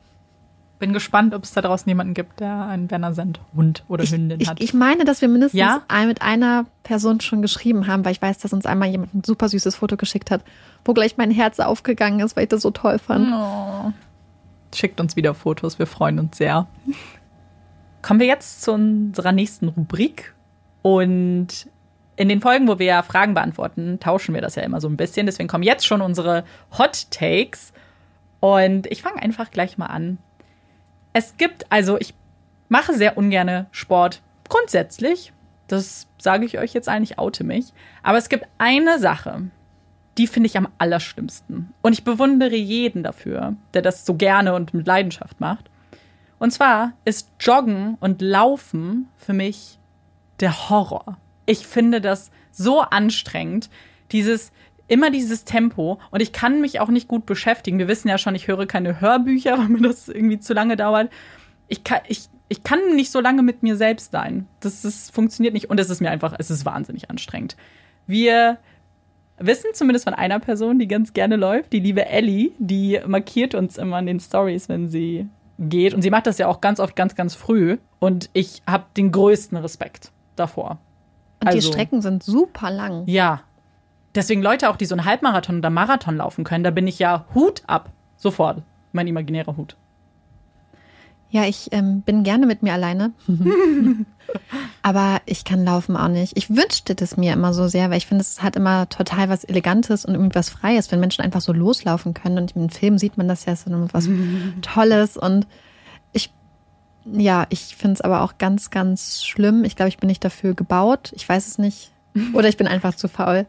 [0.80, 4.12] Bin gespannt, ob es da draußen jemanden gibt, der einen Werner Send Hund oder Ich,
[4.12, 4.62] Hündin ich, hat.
[4.62, 5.82] ich meine, dass wir mindestens Ja?
[6.06, 9.50] mit einer Person schon geschrieben haben, weil ich weiß, dass uns einmal jemand ein super
[9.50, 10.44] süßes Foto geschickt hat,
[10.86, 13.28] wo gleich mein Herz aufgegangen ist, weil ich das so toll fand.
[13.34, 13.92] Oh.
[14.76, 16.68] Schickt uns wieder Fotos, wir freuen uns sehr.
[18.04, 20.36] Kommen wir jetzt zu unserer nächsten Rubrik.
[20.84, 21.68] Und
[22.18, 25.26] in den Folgen, wo wir Fragen beantworten, tauschen wir das ja immer so ein bisschen.
[25.26, 26.44] Deswegen kommen jetzt schon unsere
[26.78, 27.74] Hot Takes.
[28.40, 30.20] Und ich fange einfach gleich mal an.
[31.18, 32.14] Es gibt, also ich
[32.70, 35.34] mache sehr ungerne Sport grundsätzlich.
[35.68, 37.74] Das sage ich euch jetzt eigentlich, oute mich.
[38.04, 39.50] Aber es gibt eine Sache,
[40.20, 41.74] die finde ich am allerschlimmsten.
[41.82, 45.72] Und ich bewundere jeden dafür, der das so gerne und mit Leidenschaft macht.
[46.38, 49.80] Und zwar ist Joggen und Laufen für mich
[50.40, 51.18] der Horror.
[51.48, 53.72] Ich finde das so anstrengend,
[54.12, 54.52] dieses
[54.88, 57.80] immer dieses Tempo und ich kann mich auch nicht gut beschäftigen.
[57.80, 61.10] Wir wissen ja schon, ich höre keine Hörbücher, weil mir das irgendwie zu lange dauert.
[61.68, 64.48] Ich kann, ich, ich kann nicht so lange mit mir selbst sein.
[64.62, 67.58] Das ist, funktioniert nicht und es ist mir einfach, es ist wahnsinnig anstrengend.
[68.06, 68.58] Wir
[69.38, 73.78] wissen zumindest von einer Person, die ganz gerne läuft, die liebe Ellie, die markiert uns
[73.78, 75.28] immer in den Stories, wenn sie
[75.60, 75.94] geht.
[75.94, 77.78] Und sie macht das ja auch ganz oft ganz, ganz früh.
[78.00, 80.80] Und ich habe den größten Respekt davor.
[81.42, 83.04] Und die Also- Strecken sind super lang.
[83.08, 83.42] Ja.
[84.18, 87.26] Deswegen Leute auch, die so einen Halbmarathon oder Marathon laufen können, da bin ich ja
[87.36, 87.92] Hut ab.
[88.16, 88.64] Sofort.
[88.92, 89.76] Mein imaginärer Hut.
[91.30, 93.12] Ja, ich ähm, bin gerne mit mir alleine.
[94.82, 96.36] Aber ich kann laufen auch nicht.
[96.36, 99.44] Ich wünschte das mir immer so sehr, weil ich finde, es hat immer total was
[99.44, 102.40] Elegantes und irgendwie was Freies, wenn Menschen einfach so loslaufen können.
[102.40, 104.10] Und im Film sieht man das ja, immer was
[104.64, 105.16] Tolles.
[105.16, 105.46] Und
[106.12, 106.34] ich,
[107.06, 109.64] ja, ich finde es aber auch ganz, ganz schlimm.
[109.64, 111.12] Ich glaube, ich bin nicht dafür gebaut.
[111.16, 111.92] Ich weiß es nicht.
[112.34, 113.46] Oder ich bin einfach zu faul.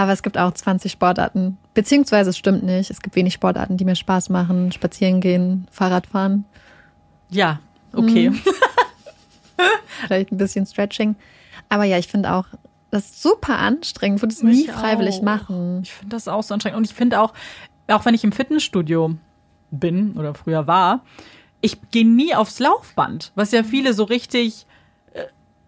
[0.00, 1.58] Aber es gibt auch 20 Sportarten.
[1.74, 2.90] Beziehungsweise es stimmt nicht.
[2.90, 4.72] Es gibt wenig Sportarten, die mir Spaß machen.
[4.72, 6.46] Spazieren gehen, Fahrrad fahren.
[7.28, 7.60] Ja,
[7.92, 8.32] okay.
[10.06, 11.16] vielleicht ein bisschen Stretching.
[11.68, 12.46] Aber ja, ich finde auch,
[12.90, 15.22] das ist super anstrengend, würde es nie freiwillig auch.
[15.22, 15.80] machen.
[15.82, 16.78] Ich finde das auch so anstrengend.
[16.78, 17.34] Und ich finde auch,
[17.88, 19.16] auch wenn ich im Fitnessstudio
[19.70, 21.04] bin oder früher war,
[21.60, 24.64] ich gehe nie aufs Laufband, was ja viele so richtig
[25.12, 25.24] äh,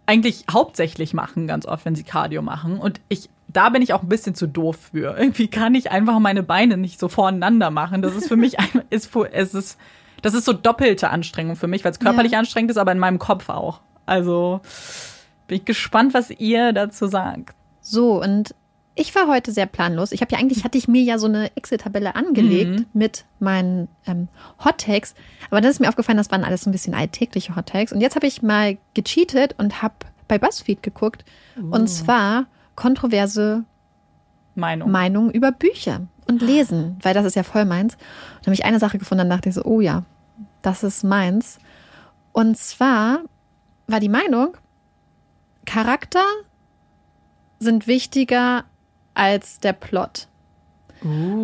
[0.07, 2.79] eigentlich hauptsächlich machen, ganz oft, wenn sie Cardio machen.
[2.79, 5.16] Und ich, da bin ich auch ein bisschen zu doof für.
[5.19, 8.03] Irgendwie kann ich einfach meine Beine nicht so voreinander machen.
[8.03, 9.79] Das ist für mich ein, ist, es ist,
[10.23, 12.39] das ist so doppelte Anstrengung für mich, weil es körperlich Ja.
[12.39, 13.81] anstrengend ist, aber in meinem Kopf auch.
[14.07, 14.61] Also
[15.49, 17.55] bin ich gespannt, was ihr dazu sagt.
[17.81, 18.55] So, und
[18.95, 20.12] ich war heute sehr planlos.
[20.12, 22.87] Ich habe ja eigentlich, hatte ich mir ja so eine Excel-Tabelle angelegt Mhm.
[22.93, 24.29] mit meinen ähm,
[24.65, 25.15] Hot Takes.
[25.51, 27.93] Aber dann ist mir aufgefallen, das waren alles so ein bisschen alltägliche Hot Takes.
[27.93, 29.95] Und jetzt habe ich mal gecheatet und habe
[30.29, 31.24] bei BuzzFeed geguckt.
[31.59, 31.74] Uh.
[31.74, 32.47] Und zwar
[32.77, 33.65] kontroverse
[34.55, 34.90] Meinung.
[34.90, 37.97] Meinungen über Bücher und Lesen, weil das ist ja voll meins.
[38.39, 40.05] Und habe ich eine Sache gefunden, dann dachte ich so, oh ja,
[40.62, 41.59] das ist meins.
[42.32, 43.20] Und zwar
[43.86, 44.57] war die Meinung,
[45.65, 46.24] Charakter
[47.59, 48.65] sind wichtiger
[49.15, 50.28] als der Plot.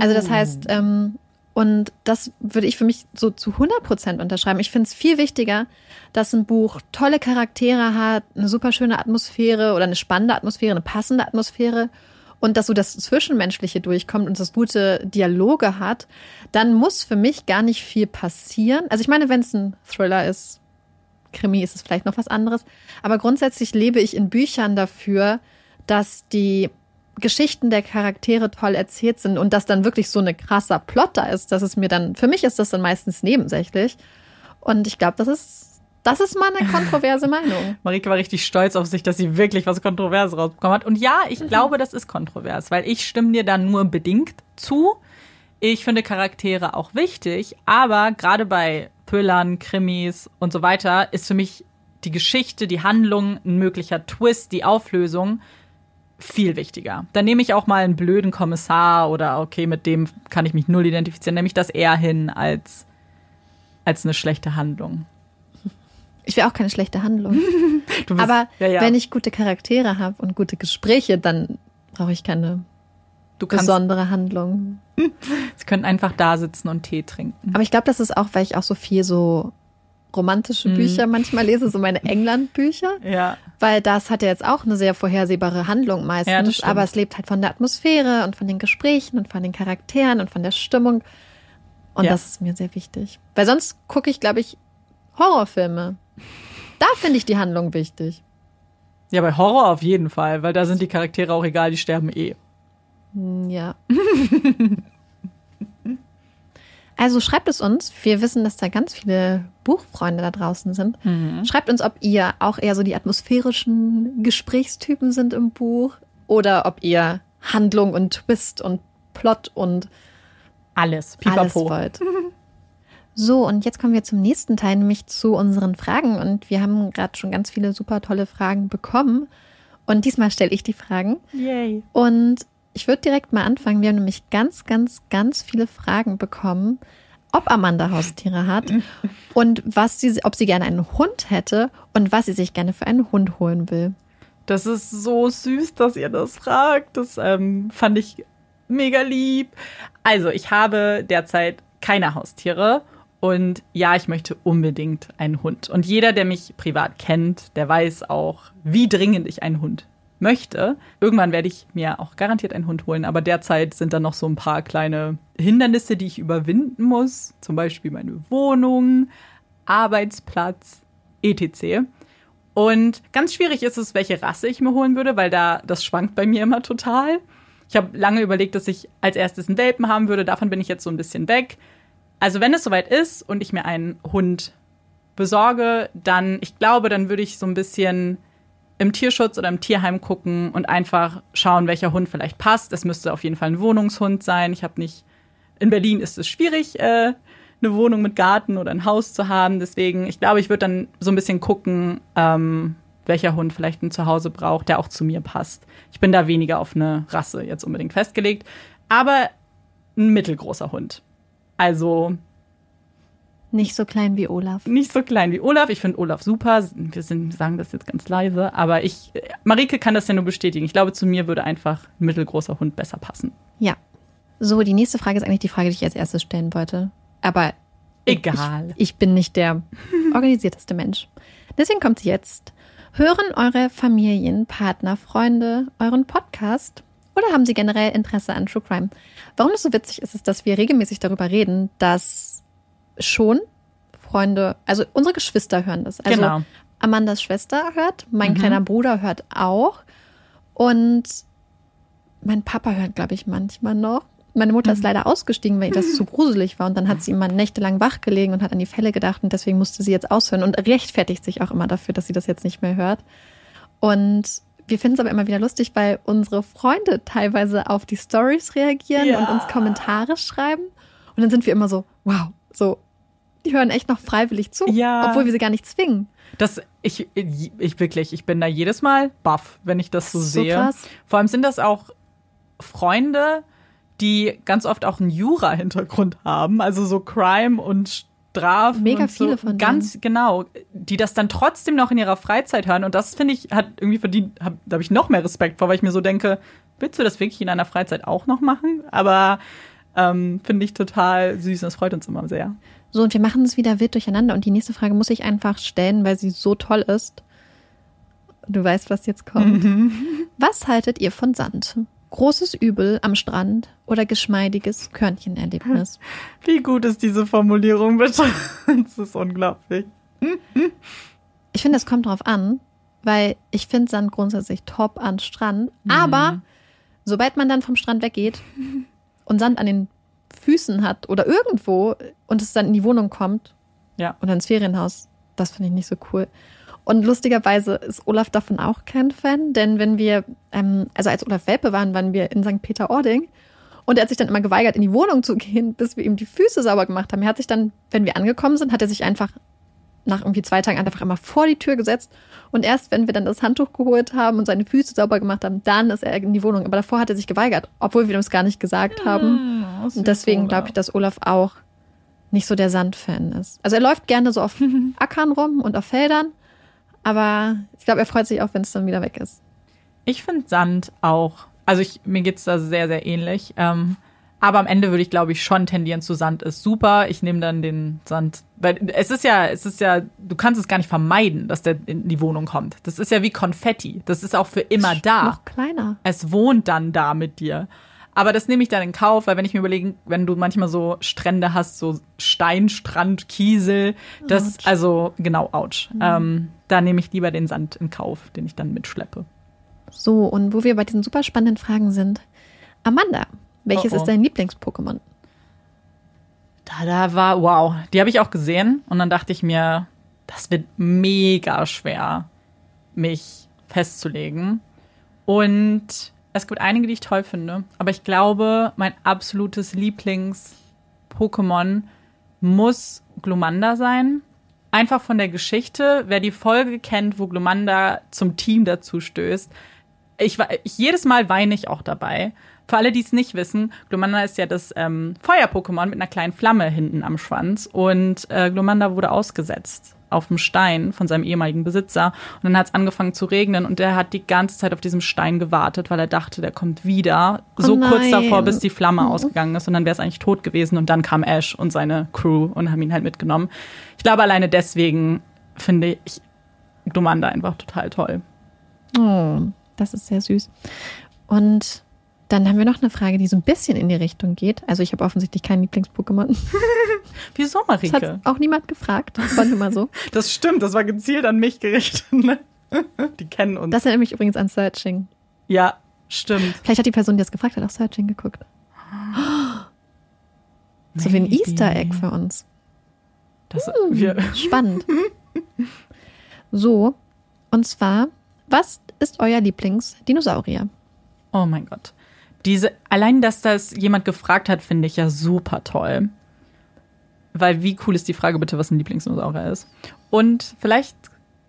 [0.01, 1.19] Also das heißt, ähm,
[1.59, 4.61] und das würde ich für mich so zu 100 Prozent unterschreiben.
[4.61, 5.67] Ich finde es viel wichtiger,
[6.13, 10.83] dass ein Buch tolle Charaktere hat, eine super schöne Atmosphäre oder eine spannende Atmosphäre, eine
[10.83, 11.91] passende Atmosphäre
[12.39, 16.07] und dass so das Zwischenmenschliche durchkommt und das gute Dialoge hat,
[16.53, 18.85] dann muss für mich gar nicht viel passieren.
[18.89, 20.61] Also ich meine, wenn es ein Thriller ist,
[21.33, 22.65] Krimi ist es vielleicht noch was anderes,
[23.03, 25.41] aber grundsätzlich lebe ich in Büchern dafür,
[25.89, 26.71] dass die
[27.19, 31.27] Geschichten der Charaktere toll erzählt sind und dass dann wirklich so eine krasser Plot da
[31.27, 33.97] ist, dass es mir dann, für mich ist das dann meistens nebensächlich.
[34.61, 37.77] Und ich glaube, das ist, das ist mal eine kontroverse Meinung.
[37.83, 40.85] Marike war richtig stolz auf sich, dass sie wirklich was Kontroverses rausbekommen hat.
[40.85, 44.97] Und ja, ich glaube, das ist kontrovers, weil ich stimme dir da nur bedingt zu.
[45.61, 51.35] Ich finde Charaktere auch wichtig, aber gerade bei Thrillern, Krimis und so weiter ist für
[51.35, 51.65] mich
[52.05, 55.41] die Geschichte, die Handlung, ein möglicher Twist, die Auflösung
[56.19, 57.07] viel wichtiger.
[57.13, 60.69] Dann nehme ich auch mal einen blöden Kommissar oder okay, mit dem kann ich mich
[60.69, 62.87] null identifizieren, nehme ich das eher hin als,
[63.85, 65.07] als eine schlechte Handlung.
[66.25, 67.39] Ich will auch keine schlechte Handlung.
[68.07, 68.81] Bist- Aber ja, ja.
[68.83, 71.59] wenn ich gute Charaktere habe und gute Gespräche, dann
[71.95, 72.65] brauche ich keine
[73.39, 74.79] kannst, besondere Handlung.
[75.57, 77.55] sie können einfach da sitzen und Tee trinken.
[77.55, 79.53] Aber ich glaube, das ist auch, weil ich auch so viel so
[80.17, 82.97] romantische Bücher manchmal lese, so meine England-Bücher.
[83.05, 83.37] Ja.
[83.61, 86.59] Weil das hat ja jetzt auch eine sehr vorhersehbare Handlung meistens.
[86.59, 89.53] Ja, aber es lebt halt von der Atmosphäre und von den Gesprächen und von den
[89.53, 91.03] Charakteren und von der Stimmung.
[91.95, 92.13] Und Ja.
[92.13, 93.19] das ist mir sehr wichtig.
[93.35, 94.57] Weil sonst gucke ich, glaube ich,
[95.19, 95.97] Horrorfilme.
[96.79, 98.23] Da finde ich die Handlung wichtig.
[99.11, 102.11] Ja, bei Horror auf jeden Fall, weil da sind die Charaktere auch egal, die sterben
[102.11, 102.37] eh.
[103.15, 103.75] Hm, Ja.
[106.99, 107.93] Also schreibt es uns.
[108.03, 110.99] Wir wissen, dass da ganz viele Buchfreunde da draußen sind.
[111.45, 115.95] Schreibt uns, ob ihr auch eher so die atmosphärischen Gesprächstypen sind im Buch
[116.27, 118.81] oder ob ihr Handlung und Twist und
[119.15, 119.89] Plot und
[120.75, 121.17] Alles.
[121.25, 121.71] alles Pipapo.
[121.71, 122.01] wollt.
[123.21, 126.19] So, und jetzt kommen wir zum nächsten Teil, nämlich zu unseren Fragen.
[126.19, 129.27] Und wir haben gerade schon ganz viele super tolle Fragen bekommen.
[129.87, 131.17] Und diesmal stelle ich die Fragen.
[131.33, 131.83] Yay.
[131.93, 132.47] Und
[132.79, 133.83] ich würde direkt mal anfangen.
[133.83, 136.79] Wir haben nämlich ganz, ganz, ganz viele Fragen bekommen,
[137.33, 138.73] ob Amanda Haustiere hat
[139.35, 142.87] und was sie, ob sie gerne einen Hund hätte und was sie sich gerne für
[142.87, 143.95] einen Hund holen will.
[144.47, 146.97] Das ist so süß, dass ihr das fragt.
[146.97, 148.25] Das ähm, fand ich
[148.69, 149.49] mega lieb.
[150.05, 152.83] Also, ich habe derzeit keine Haustiere.
[153.19, 155.69] Und ja, ich möchte unbedingt einen Hund.
[155.69, 159.89] Und jeder, der mich privat kennt, der weiß auch, wie dringend ich einen Hund
[160.21, 160.77] möchte.
[161.01, 164.27] Irgendwann werde ich mir auch garantiert einen Hund holen, aber derzeit sind da noch so
[164.27, 167.35] ein paar kleine Hindernisse, die ich überwinden muss.
[167.41, 169.09] Zum Beispiel meine Wohnung,
[169.67, 170.83] Arbeitsplatz,
[171.23, 171.87] etc.
[172.55, 176.15] Und ganz schwierig ist es, welche Rasse ich mir holen würde, weil da das schwankt
[176.15, 177.21] bei mir immer total.
[177.69, 180.25] Ich habe lange überlegt, dass ich als erstes einen Welpen haben würde.
[180.25, 181.59] Davon bin ich jetzt so ein bisschen weg.
[182.19, 184.55] Also wenn es soweit ist und ich mir einen Hund
[185.15, 188.19] besorge, dann, ich glaube, dann würde ich so ein bisschen
[188.79, 192.73] im Tierschutz oder im Tierheim gucken und einfach schauen, welcher Hund vielleicht passt.
[192.73, 194.53] Es müsste auf jeden Fall ein Wohnungshund sein.
[194.53, 195.05] Ich habe nicht,
[195.59, 197.13] in Berlin ist es schwierig, äh,
[197.61, 199.59] eine Wohnung mit Garten oder ein Haus zu haben.
[199.59, 203.91] Deswegen, ich glaube, ich würde dann so ein bisschen gucken, ähm, welcher Hund vielleicht ein
[203.91, 205.67] Zuhause braucht, der auch zu mir passt.
[205.91, 208.47] Ich bin da weniger auf eine Rasse jetzt unbedingt festgelegt,
[208.89, 209.31] aber
[209.97, 211.03] ein mittelgroßer Hund.
[211.57, 212.17] Also
[213.51, 214.67] Nicht so klein wie Olaf.
[214.67, 215.71] nicht so klein wie Olaf.
[215.71, 216.63] Ich finde Olaf super.
[216.75, 219.13] Wir sind, sagen das jetzt ganz leise, aber ich,
[219.45, 220.67] Marike kann das ja nur bestätigen.
[220.67, 223.33] Ich glaube, zu mir würde einfach ein mittelgroßer Hund besser passen.
[223.59, 223.77] Ja.
[224.41, 226.91] So, die nächste Frage ist eigentlich die Frage, die ich als erstes stellen wollte.
[227.23, 227.55] Aber
[228.09, 228.69] Egal.
[228.77, 229.63] Ich, ich bin nicht der
[230.15, 231.09] organisierteste Mensch.
[231.57, 232.53] Deswegen kommt sie jetzt.
[232.93, 236.83] Hören eure Familien, Partner, Freunde euren Podcast?
[237.15, 238.91] Oder haben sie generell Interesse an True Crime?
[239.37, 242.43] Warum das so witzig ist, ist, dass wir regelmäßig darüber reden, dass
[242.99, 243.41] schon
[244.01, 246.01] Freunde, also unsere Geschwister hören das.
[246.01, 246.43] Also Genau.
[246.81, 249.81] Amandas Schwester hört, mein kleiner Bruder hört auch.
[250.55, 251.03] Und
[252.23, 254.05] mein Papa hört, glaube ich, manchmal noch.
[254.35, 256.67] Meine Mutter ist leider ausgestiegen, weil ihr das zu gruselig war.
[256.69, 259.23] Und dann hat sie immer nächtelang wach gelegen und hat an die Fälle gedacht.
[259.25, 262.27] Und deswegen musste sie jetzt aushören und rechtfertigt sich auch immer dafür, dass sie das
[262.27, 263.01] jetzt nicht mehr hört.
[263.81, 264.25] Und
[264.69, 269.07] wir finden es aber immer wieder lustig, weil unsere Freunde teilweise auf die Stories reagieren
[269.07, 269.19] Ja.
[269.19, 270.63] und uns Kommentare schreiben.
[271.17, 272.79] Und dann sind wir immer so, wow, so,
[273.49, 275.09] die hören echt noch freiwillig zu, Ja.
[275.09, 276.07] obwohl wir sie gar nicht zwingen.
[276.37, 280.43] Das, ich, ich wirklich, ich bin da jedes Mal baff, wenn ich das so, So
[280.43, 280.55] sehe.
[280.55, 280.83] krass.
[281.07, 281.85] Vor allem sind das auch
[282.61, 283.43] Freunde,
[284.01, 288.07] die ganz oft auch einen Jura-Hintergrund haben, also so Crime und
[288.37, 288.83] Strafen.
[288.85, 289.25] Mega und so.
[289.25, 289.59] viele von denen.
[289.59, 292.85] Ganz genau, die das dann trotzdem noch in ihrer Freizeit hören.
[292.85, 295.69] Und das finde ich, hat irgendwie verdient, hab, da habe ich noch mehr Respekt vor,
[295.69, 296.39] weil ich mir so denke,
[296.79, 298.83] willst du das wirklich in deiner Freizeit auch noch machen?
[298.93, 299.41] Aber
[299.97, 302.55] ähm, finde ich total süß und das freut uns immer sehr.
[302.91, 304.35] So, und wir machen es wieder wild durcheinander.
[304.35, 307.23] Und die nächste Frage muss ich einfach stellen, weil sie so toll ist.
[308.49, 309.65] Du weißt, was jetzt kommt.
[310.39, 311.77] Was haltet ihr von Sand?
[312.11, 315.99] Großes Übel am Strand oder geschmeidiges Körnchenerlebnis?
[316.45, 318.23] Wie gut ist diese Formulierung bitte?
[318.67, 319.85] Das ist unglaublich.
[321.53, 322.61] Ich finde, es kommt drauf an,
[323.03, 325.71] weil ich finde Sand grundsätzlich top an Strand.
[325.89, 326.41] Aber
[327.05, 328.41] sobald man dann vom Strand weggeht
[329.27, 329.89] und Sand an den
[330.43, 331.95] Füßen hat oder irgendwo
[332.27, 333.55] und es dann in die Wohnung kommt
[333.97, 334.17] Ja.
[334.23, 336.27] oder ins Ferienhaus, das finde ich nicht so cool.
[336.85, 341.47] Und lustigerweise ist Olaf davon auch kein Fan, denn wenn wir, ähm, also als Olaf
[341.47, 342.63] Welpe waren, waren wir in St.
[342.63, 343.29] Peter-Ording
[343.85, 346.17] und er hat sich dann immer geweigert, in die Wohnung zu gehen, bis wir ihm
[346.17, 347.23] die Füße sauber gemacht haben.
[347.23, 349.29] Er hat sich dann, wenn wir angekommen sind, hat er sich einfach
[350.09, 352.11] nach irgendwie zwei Tagen einfach immer vor die Tür gesetzt.
[352.51, 355.63] Und erst wenn wir dann das Handtuch geholt haben und seine Füße sauber gemacht haben,
[355.65, 356.65] dann ist er in die Wohnung.
[356.65, 359.65] Aber davor hat er sich geweigert, obwohl wir uns gar nicht gesagt haben.
[359.95, 361.53] Und deswegen glaube ich, dass Olaf auch
[362.31, 363.61] nicht so der Sandfan ist.
[363.63, 364.57] Also er läuft gerne so auf
[364.99, 366.27] Ackern rum und auf Feldern,
[367.03, 369.41] aber ich glaube, er freut sich auch, wenn es dann wieder weg ist.
[370.05, 373.55] Ich finde Sand auch, also ich, mir geht's da sehr, sehr ähnlich.
[373.57, 373.97] Ähm,
[374.41, 377.09] aber am Ende würde ich, glaube ich, schon tendieren zu Sand ist super.
[377.09, 380.69] Ich nehme dann den Sand, weil es ist ja, es ist ja, du kannst es
[380.69, 382.77] gar nicht vermeiden, dass der in die Wohnung kommt.
[382.85, 384.03] Das ist ja wie Konfetti.
[384.05, 385.25] Das ist auch für immer da.
[385.25, 385.97] Noch kleiner.
[386.05, 387.67] Es wohnt dann da mit dir.
[388.15, 390.69] Aber das nehme ich dann in Kauf, weil wenn ich mir überlege, wenn du manchmal
[390.69, 393.95] so Strände hast, so Steinstrand, Kiesel,
[394.27, 394.67] das, Autsch.
[394.67, 395.89] also genau, ouch.
[396.01, 399.25] Ähm, da nehme ich lieber den Sand in Kauf, den ich dann mitschleppe.
[399.91, 402.21] So, und wo wir bei diesen super spannenden Fragen sind.
[402.83, 403.27] Amanda,
[403.69, 403.99] welches Oh, oh.
[403.99, 405.01] ist dein Lieblings-Pokémon?
[406.65, 409.87] Da, da war, wow, die habe ich auch gesehen und dann dachte ich mir,
[410.27, 412.29] das wird mega schwer,
[412.95, 414.61] mich festzulegen.
[415.25, 421.83] Und es gibt einige, die ich toll finde, aber ich glaube, mein absolutes Lieblings-Pokémon
[422.41, 424.21] muss Glumanda sein.
[424.71, 429.51] Einfach von der Geschichte, wer die Folge kennt, wo Glumanda zum Team dazu stößt.
[430.19, 432.33] Ich, ich, jedes Mal weine ich auch dabei.
[432.69, 436.35] Für alle, die es nicht wissen, Glumanda ist ja das ähm, Feuer-Pokémon mit einer kleinen
[436.35, 437.67] Flamme hinten am Schwanz.
[437.73, 442.13] Und äh, Glumanda wurde ausgesetzt auf dem Stein von seinem ehemaligen Besitzer.
[442.37, 445.01] Und dann hat es angefangen zu regnen und der hat die ganze Zeit auf diesem
[445.01, 447.43] Stein gewartet, weil er dachte, der kommt wieder.
[447.57, 448.11] so kurz nein.
[448.11, 449.67] davor, bis die Flamme ausgegangen ist.
[449.67, 450.77] Und dann wäre es eigentlich tot gewesen.
[450.77, 453.49] Und dann kam Ash und seine Crew und haben ihn halt mitgenommen.
[453.97, 455.23] Ich glaube, alleine deswegen
[455.57, 456.21] finde ich
[456.87, 458.21] Glumanda einfach total toll.
[458.99, 459.41] Oh,
[459.77, 460.51] das ist sehr süß.
[461.27, 461.83] Und
[462.29, 464.63] dann haben wir noch eine Frage, die so ein bisschen in die Richtung geht.
[464.69, 466.37] Also ich habe offensichtlich kein Lieblings-Pokémon.
[467.35, 468.21] Wieso, Das hat Marike?
[468.25, 469.19] auch niemand gefragt.
[469.37, 469.89] War nur mal so.
[470.13, 472.05] Das stimmt, das war gezielt an mich gerichtet.
[472.13, 472.39] Ne?
[473.19, 473.73] Die kennen uns.
[473.73, 475.09] Das erinnert mich übrigens an Searching.
[475.49, 475.79] ja,
[476.11, 476.55] stimmt.
[476.63, 478.41] Vielleicht hat die Person, die das gefragt hat, auch Searching geguckt.
[480.95, 481.31] So wie ein.
[481.31, 482.45] Easter Egg für uns.
[483.51, 484.85] Das, wir, Spannend.
[486.51, 486.95] So,
[487.51, 488.09] und zwar,
[488.49, 490.69] was ist euer Lieblingsdinosaurier?
[491.33, 491.93] oh mein Gott.
[492.45, 496.09] Diese, allein, dass das jemand gefragt hat, finde ich ja super toll.
[497.35, 499.69] Weil wie cool ist die Frage bitte, was ein Lieblingsdinosaurier ist?
[500.11, 500.97] Und vielleicht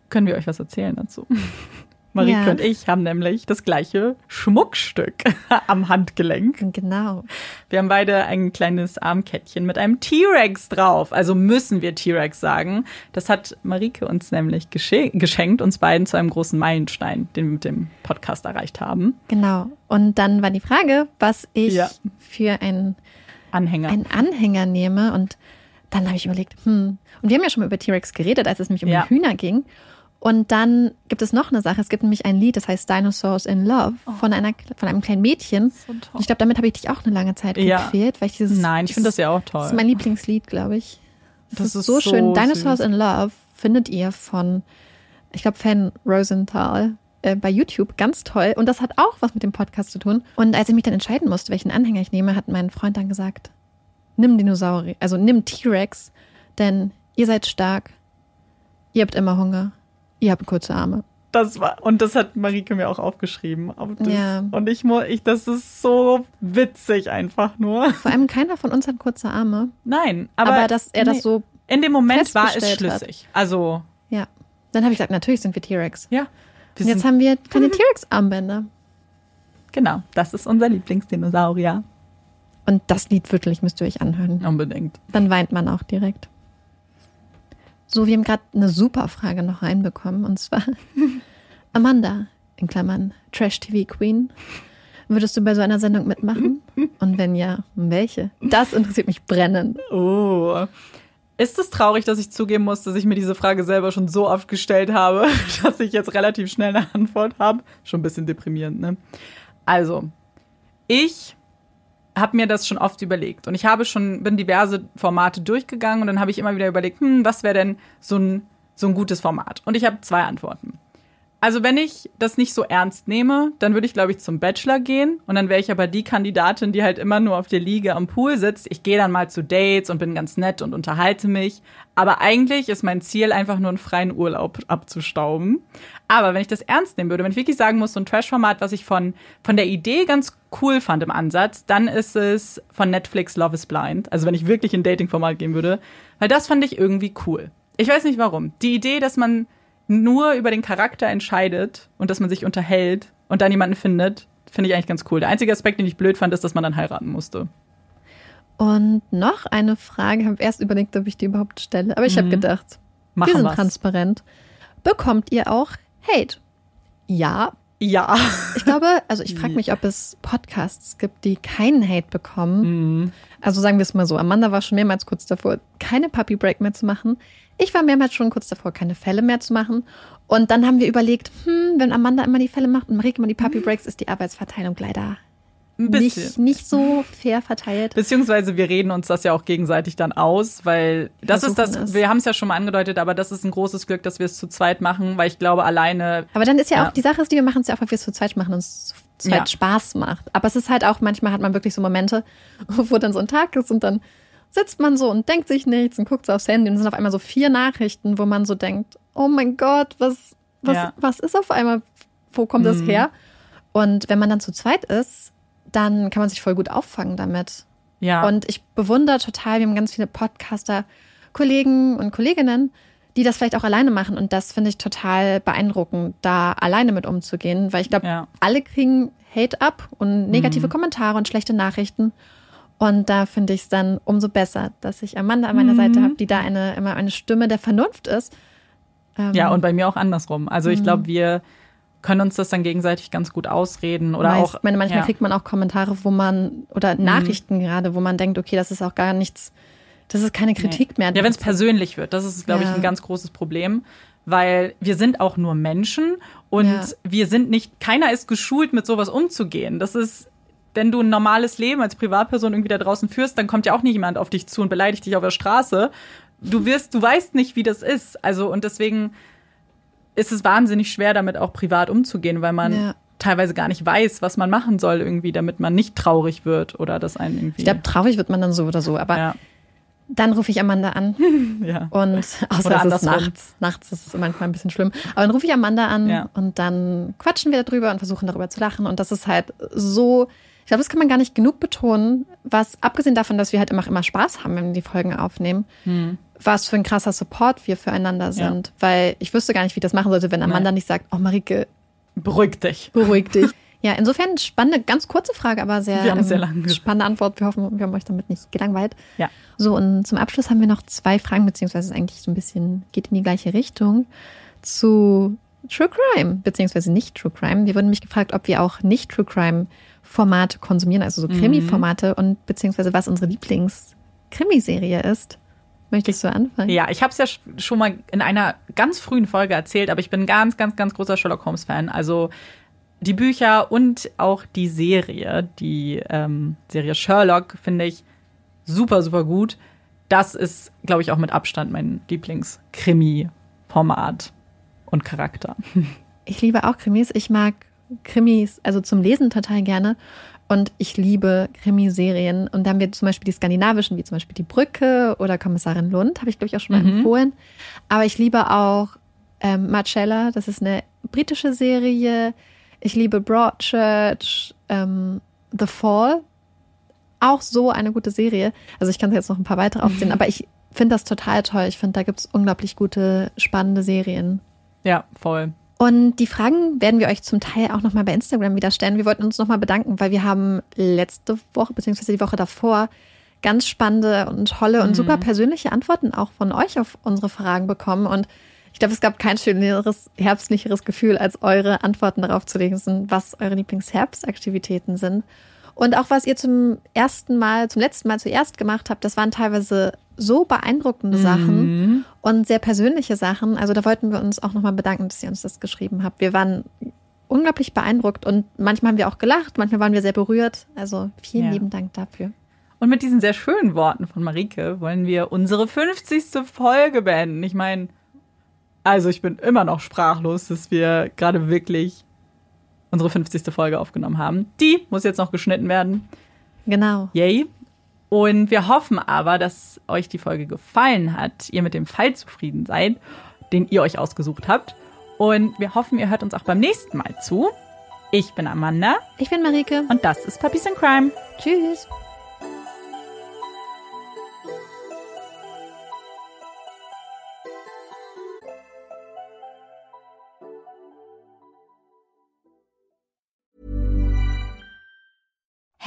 [0.10, 1.26] können wir euch was erzählen dazu.
[2.14, 2.49] Marike Ja.
[2.52, 5.23] und ich haben nämlich das gleiche Schmuckstück
[5.68, 6.73] am Handgelenk.
[6.73, 7.23] Genau.
[7.69, 11.14] Wir haben beide ein kleines Armkettchen mit einem T-Rex drauf.
[11.14, 12.86] Also müssen wir T-Rex sagen.
[13.14, 17.52] Das hat Marike uns nämlich gesche- geschenkt, uns beiden zu einem großen Meilenstein, den wir
[17.53, 19.15] mit dem Podcast erreicht haben.
[19.27, 19.68] Genau.
[19.88, 21.90] Und dann war die Frage, was ich Ja.
[22.18, 22.95] für ein,
[23.52, 23.90] Anhänger.
[23.90, 25.14] einen Anhänger nehme.
[25.14, 25.38] Und
[25.91, 26.98] dann habe ich überlegt, hm.
[27.22, 29.06] Und wir haben ja schon mal über T-Rex geredet, als es nämlich um Ja.
[29.10, 29.64] die Hühner ging.
[30.22, 31.80] Und dann gibt es noch eine Sache.
[31.80, 35.22] Es gibt nämlich ein Lied, das heißt Dinosaurs in Love von, einer, von einem kleinen
[35.22, 35.70] Mädchen.
[35.72, 36.10] So toll.
[36.14, 37.86] Und ich glaube, damit habe ich dich auch eine lange Zeit Ja.
[37.86, 38.60] gequält, weil ich dieses.
[38.60, 39.76] Nein, ich finde das ja auch Das ist toll.
[39.78, 41.00] mein Lieblingslied, glaube ich.
[41.52, 42.34] Das, Das ist, ist so, so schön.
[42.34, 42.86] Dinosaurs süß.
[42.88, 44.62] in Love findet ihr von,
[45.32, 47.96] ich glaube, Fan Rosenthal äh, bei YouTube.
[47.98, 48.54] Ganz toll.
[48.58, 50.24] Und das hat auch was mit dem Podcast zu tun.
[50.36, 53.08] Und als ich mich dann entscheiden musste, welchen Anhänger ich nehme, hat mein Freund dann
[53.08, 53.52] gesagt,
[54.18, 56.12] nimm Dinosaurier, also nimm T-Rex,
[56.58, 57.91] denn ihr seid stark,
[58.91, 59.72] ihr habt immer Hunger,
[60.20, 61.04] ihr habt kurze Arme.
[61.32, 63.70] Das war, und das hat Marike mir auch aufgeschrieben.
[63.78, 64.44] Auf das, Ja.
[64.52, 67.94] Und ich muss, ich, das ist so witzig einfach nur.
[67.94, 71.22] Vor allem keiner von uns hat kurze Arme, Nein, aber, aber, dass er das nee,
[71.22, 73.00] so, in dem Moment war es festgestellt hat.
[73.02, 73.28] schlüssig.
[73.34, 74.28] Also, ja.
[74.72, 76.08] Dann habe ich gesagt, natürlich sind wir T-Rex.
[76.10, 76.22] ja.
[76.22, 76.28] Und
[76.86, 78.64] Wir jetzt sind, haben wir kleine T-Rex-Armbänder.
[79.72, 81.84] genau, das ist unser Lieblingsdinosaurier.
[82.66, 84.46] Und das Lied wirklich müsst ihr euch anhören.
[84.46, 85.00] Unbedingt.
[85.12, 86.30] Dann weint man auch direkt.
[87.91, 90.24] So, wir haben gerade eine super Frage noch reinbekommen.
[90.24, 90.61] Und zwar,
[91.74, 94.32] Amanda, in Klammern, Trash TV Queen,
[95.07, 96.61] würdest du bei so einer Sendung mitmachen?
[96.99, 98.30] Und wenn ja, welche?
[98.41, 99.80] Das interessiert mich brennend.
[99.91, 100.68] Oh.
[101.38, 104.30] Ist es traurig, dass ich zugeben muss, dass ich mir diese Frage selber schon so
[104.30, 105.26] oft gestellt habe,
[105.64, 107.64] dass ich jetzt relativ schnell eine Antwort habe?
[107.84, 108.98] Schon ein bisschen deprimierend, ne?
[109.66, 110.03] Also,
[110.88, 111.36] ich
[112.20, 116.08] habe mir das schon oft überlegt und ich habe schon bin diverse Formate durchgegangen und
[116.08, 118.44] dann habe ich immer wieder überlegt, hm, was wäre denn so ein
[118.76, 119.62] so ein gutes Format?
[119.66, 120.80] Und ich habe zwei Antworten.
[121.41, 124.82] Also wenn ich das nicht so ernst nehme, dann würde ich, glaube ich, zum Bachelor
[124.82, 127.95] gehen und dann wäre ich aber die Kandidatin, die halt immer nur auf der Liege
[127.95, 128.68] am Pool sitzt.
[128.70, 131.61] Ich gehe dann mal zu Dates und bin ganz nett und unterhalte mich.
[131.95, 135.61] Aber eigentlich ist mein Ziel einfach nur einen freien Urlaub abzustauben.
[136.10, 138.60] Aber wenn ich das ernst nehmen würde, wenn ich wirklich sagen muss, so ein Trash-Format,
[138.60, 142.90] was ich von, von der Idee ganz cool fand im Ansatz, dann ist es von
[142.90, 144.11] Netflix Love is Blind.
[144.11, 145.80] Also wenn ich wirklich in Dating-Format gehen würde,
[146.20, 147.49] weil das fand ich irgendwie cool.
[147.78, 148.52] Ich weiß nicht warum.
[148.61, 149.48] Die Idee, dass man
[149.90, 154.70] nur über den Charakter entscheidet und dass man sich unterhält und dann jemanden findet, finde
[154.70, 155.20] ich eigentlich ganz cool.
[155.20, 157.48] Der einzige Aspekt, den ich blöd fand, ist, dass man dann heiraten musste.
[158.57, 162.18] Und noch eine Frage, ich habe erst überlegt, ob ich die überhaupt stelle, aber ich
[162.18, 162.32] habe Mhm.
[162.32, 162.80] gedacht,
[163.16, 163.56] Machen wir sind wir's.
[163.56, 164.24] transparent.
[164.84, 165.72] Bekommt ihr auch
[166.07, 166.38] Hate?
[167.07, 167.53] Ja.
[167.82, 168.18] Ja.
[168.57, 172.61] Ich glaube, also ich frage mich, ob es Podcasts gibt, die keinen Hate bekommen.
[173.02, 173.11] Mhm.
[173.41, 176.61] Also sagen wir es mal so, Amanda war schon mehrmals kurz davor, keine Puppy Break
[176.61, 177.18] mehr zu machen.
[177.57, 179.84] Ich war mehrmals schon kurz davor, keine Fälle mehr zu machen.
[180.28, 183.28] Und dann haben wir überlegt, hm, wenn Amanda immer die Fälle macht und Marike immer
[183.28, 185.18] die Puppy Breaks, ist die Arbeitsverteilung leider
[185.80, 187.95] nicht, nicht so fair verteilt.
[187.95, 191.94] Beziehungsweise wir reden uns das ja auch gegenseitig dann aus, weil das ist das, es.
[191.94, 194.26] wir haben es ja schon mal angedeutet, aber das ist ein großes Glück, dass wir
[194.26, 196.91] es zu zweit machen, weil ich glaube, alleine, Aber dann ist ja auch, Ja.
[196.91, 198.53] die Sache ist, die wir machen es ja auch, weil wir es zu zweit machen
[198.53, 199.46] und es zu zweit Ja.
[199.46, 200.26] Spaß macht.
[200.34, 202.24] Aber es ist halt auch, manchmal hat man wirklich so Momente,
[202.68, 204.02] wo dann so ein Tag ist und dann
[204.52, 206.88] sitzt man so und denkt sich nichts und guckt so aufs Handy und es sind
[206.88, 210.94] auf einmal so vier Nachrichten, wo man so denkt, oh mein Gott, was, was, Ja.
[210.98, 211.82] was ist auf einmal,
[212.34, 212.86] wo kommt das Mhm.
[212.86, 213.10] her?
[213.74, 215.32] Und wenn man dann zu zweit ist,
[215.72, 217.66] dann kann man sich voll gut auffangen damit.
[218.00, 220.86] ja, Und ich bewundere total, wir haben ganz viele Podcaster,
[221.34, 222.72] Kollegen und Kolleginnen,
[223.20, 224.18] die das vielleicht auch alleine machen.
[224.18, 228.28] Und das finde ich total beeindruckend, da alleine mit umzugehen, weil ich glaube, Ja.
[228.40, 230.72] alle kriegen Hate ab und negative Mhm.
[230.72, 232.14] Kommentare und schlechte Nachrichten.
[232.78, 235.78] Und da finde ich es dann umso besser, dass ich Amanda an meiner Mhm.
[235.78, 238.34] Seite habe, die da eine, immer eine Stimme der Vernunft ist.
[239.18, 240.48] Ähm, ja, und bei mir auch andersrum.
[240.48, 240.84] Also ich Mhm.
[240.84, 241.41] glaube, wir
[242.02, 244.64] können uns das dann gegenseitig ganz gut ausreden oder meist, auch.
[244.64, 245.04] meine, manchmal ja.
[245.04, 245.08] Mhm.
[245.08, 248.82] kriegt man auch Kommentare, wo man, oder Nachrichten gerade, wo man denkt, okay, das ist
[248.82, 249.52] auch gar nichts,
[250.10, 251.14] das ist keine Kritik mehr.
[251.15, 252.76] Ja, wenn es persönlich wird, das ist, glaube ich, Ja.
[252.76, 253.84] ein ganz großes Problem,
[254.26, 256.18] weil wir sind auch nur Menschen
[256.49, 256.81] und Ja.
[257.03, 259.80] wir sind nicht, keiner ist geschult, mit sowas umzugehen.
[259.80, 260.27] Das ist,
[260.76, 263.81] wenn du ein normales Leben als Privatperson irgendwie da draußen führst, dann kommt ja auch
[263.84, 265.90] nicht jemand auf dich zu und beleidigt dich auf der Straße.
[266.41, 268.23] Du wirst, du weißt nicht, wie das ist.
[268.23, 269.11] Also, und deswegen
[270.15, 272.95] ist es wahnsinnig schwer, damit auch privat umzugehen, weil man Ja.
[273.19, 276.99] teilweise gar nicht weiß, was man machen soll irgendwie, damit man nicht traurig wird oder
[276.99, 277.61] das einen irgendwie.
[277.61, 279.36] Ich glaube, traurig wird man dann so oder so, aber ja,
[280.11, 281.15] dann rufe ich Amanda an
[281.64, 281.88] ja.
[281.91, 282.15] und
[282.49, 283.56] außer es ist nachts.
[283.60, 284.91] Nachts ist es manchmal ein bisschen schlimm.
[285.11, 286.30] Aber dann rufe ich Amanda an Ja.
[286.34, 288.86] und dann quatschen wir darüber und versuchen darüber zu lachen.
[288.88, 290.27] Und das ist halt so,
[290.61, 293.69] ich glaube, das kann man gar nicht genug betonen, was abgesehen davon, dass wir halt
[293.69, 295.65] immer, immer Spaß haben, wenn wir die Folgen aufnehmen,
[296.41, 298.72] was für ein krasser Support wir füreinander sind.
[298.80, 300.76] Weil ich wüsste gar nicht, wie ich das machen sollte, wenn Amanda Nein.
[300.76, 301.68] nicht sagt, oh Marike,
[302.15, 302.90] Beruhig dich.
[302.94, 303.52] beruhig dich.
[303.81, 307.06] Ja, insofern spannende, ganz kurze Frage, aber sehr, Wir haben ähm, sehr lange ge- spannende
[307.06, 307.39] Antwort.
[307.39, 308.95] Wir hoffen, wir haben euch damit nicht gelangweilt.
[309.18, 309.30] Ja.
[309.57, 312.84] So, und zum Abschluss haben wir noch zwei Fragen, beziehungsweise es eigentlich so ein bisschen,
[312.91, 314.06] geht in die gleiche Richtung,
[314.61, 315.38] zu
[315.69, 317.65] True Crime, beziehungsweise nicht True Crime.
[317.65, 319.68] Wir wurden nämlich gefragt, ob wir auch nicht True Crime
[320.01, 321.39] Formate konsumieren, also so Mhm.
[321.39, 325.38] Krimi-Formate und beziehungsweise was unsere Lieblings-Krimiserie ist.
[325.91, 326.69] Möchtest du anfangen?
[326.69, 329.99] Ja, ich habe es ja sch- schon mal in einer ganz frühen Folge erzählt, aber
[329.99, 331.89] ich bin ein ganz, ganz, ganz großer Sherlock Holmes-Fan.
[331.89, 332.30] Also
[333.01, 338.03] die Bücher und auch die Serie, die ähm, Serie Sherlock, finde ich
[338.65, 339.57] super, super gut.
[340.09, 344.34] Das ist, glaube ich, auch mit Abstand mein Lieblings-Krimi-Format
[344.88, 345.55] und Charakter.
[346.26, 347.11] Ich liebe auch Krimis.
[347.13, 347.53] Ich mag
[348.03, 349.95] Krimis, also zum Lesen total gerne.
[350.47, 352.47] Und ich liebe Krimiserien.
[352.47, 355.91] Und da haben wir zum Beispiel die skandinavischen, wie zum Beispiel Die Brücke oder Kommissarin
[355.91, 356.97] Lund, habe ich, glaube ich, auch schon mal Mhm.
[356.97, 357.34] empfohlen.
[357.88, 358.89] Aber ich liebe auch
[359.41, 362.34] ähm, Marcella, das ist eine britische Serie.
[362.80, 366.22] Ich liebe Broadchurch, ähm, The Fall.
[367.19, 368.53] Auch so eine gute Serie.
[368.80, 371.65] Also ich kann jetzt noch ein paar weitere aufzählen, aber ich finde das total toll.
[371.68, 374.39] Ich finde, da gibt es unglaublich gute, spannende Serien.
[374.84, 375.51] Ja, voll.
[375.77, 378.97] Und die Fragen werden wir euch zum Teil auch nochmal bei Instagram wieder stellen.
[378.97, 382.89] Wir wollten uns nochmal bedanken, weil wir haben letzte Woche, beziehungsweise die Woche davor,
[383.41, 388.07] ganz spannende und tolle und super persönliche Antworten auch von euch auf unsere Fragen bekommen.
[388.07, 388.27] Und
[388.80, 393.35] ich glaube, es gab kein schöneres, herbstlicheres Gefühl, als eure Antworten darauf zu lesen, was
[393.41, 395.26] eure Lieblingsherbstaktivitäten sind.
[395.76, 399.31] Und auch was ihr zum ersten Mal, zum letzten Mal zuerst gemacht habt, das waren
[399.31, 403.57] teilweise so beeindruckende Sachen und sehr persönliche Sachen.
[403.57, 406.22] Also da wollten wir uns auch nochmal bedanken, dass ihr uns das geschrieben habt.
[406.22, 406.64] Wir waren
[407.27, 410.68] unglaublich beeindruckt und manchmal haben wir auch gelacht, manchmal waren wir sehr berührt.
[410.76, 411.51] Also vielen Ja.
[411.51, 412.31] lieben Dank dafür.
[412.80, 416.45] Und mit diesen sehr schönen Worten von Marike wollen wir unsere 50.
[416.45, 417.43] Folge beenden.
[417.43, 417.89] Ich meine,
[418.84, 422.06] also ich bin immer noch sprachlos, dass wir gerade wirklich
[422.91, 423.53] unsere 50.
[423.53, 424.51] Folge aufgenommen haben.
[424.60, 426.07] Die muss jetzt noch geschnitten werden.
[426.65, 427.10] Genau.
[427.14, 427.45] Yay.
[428.10, 432.65] Und wir hoffen aber, dass euch die Folge gefallen hat, ihr mit dem Fall zufrieden
[432.65, 432.97] seid,
[433.53, 434.76] den ihr euch ausgesucht habt.
[435.19, 437.49] Und wir hoffen, ihr hört uns auch beim nächsten Mal zu.
[438.11, 439.84] Ich bin Amanda Ich bin Marike.
[439.89, 441.11] und das ist Puppies in Crime.
[441.38, 441.88] Tschüss.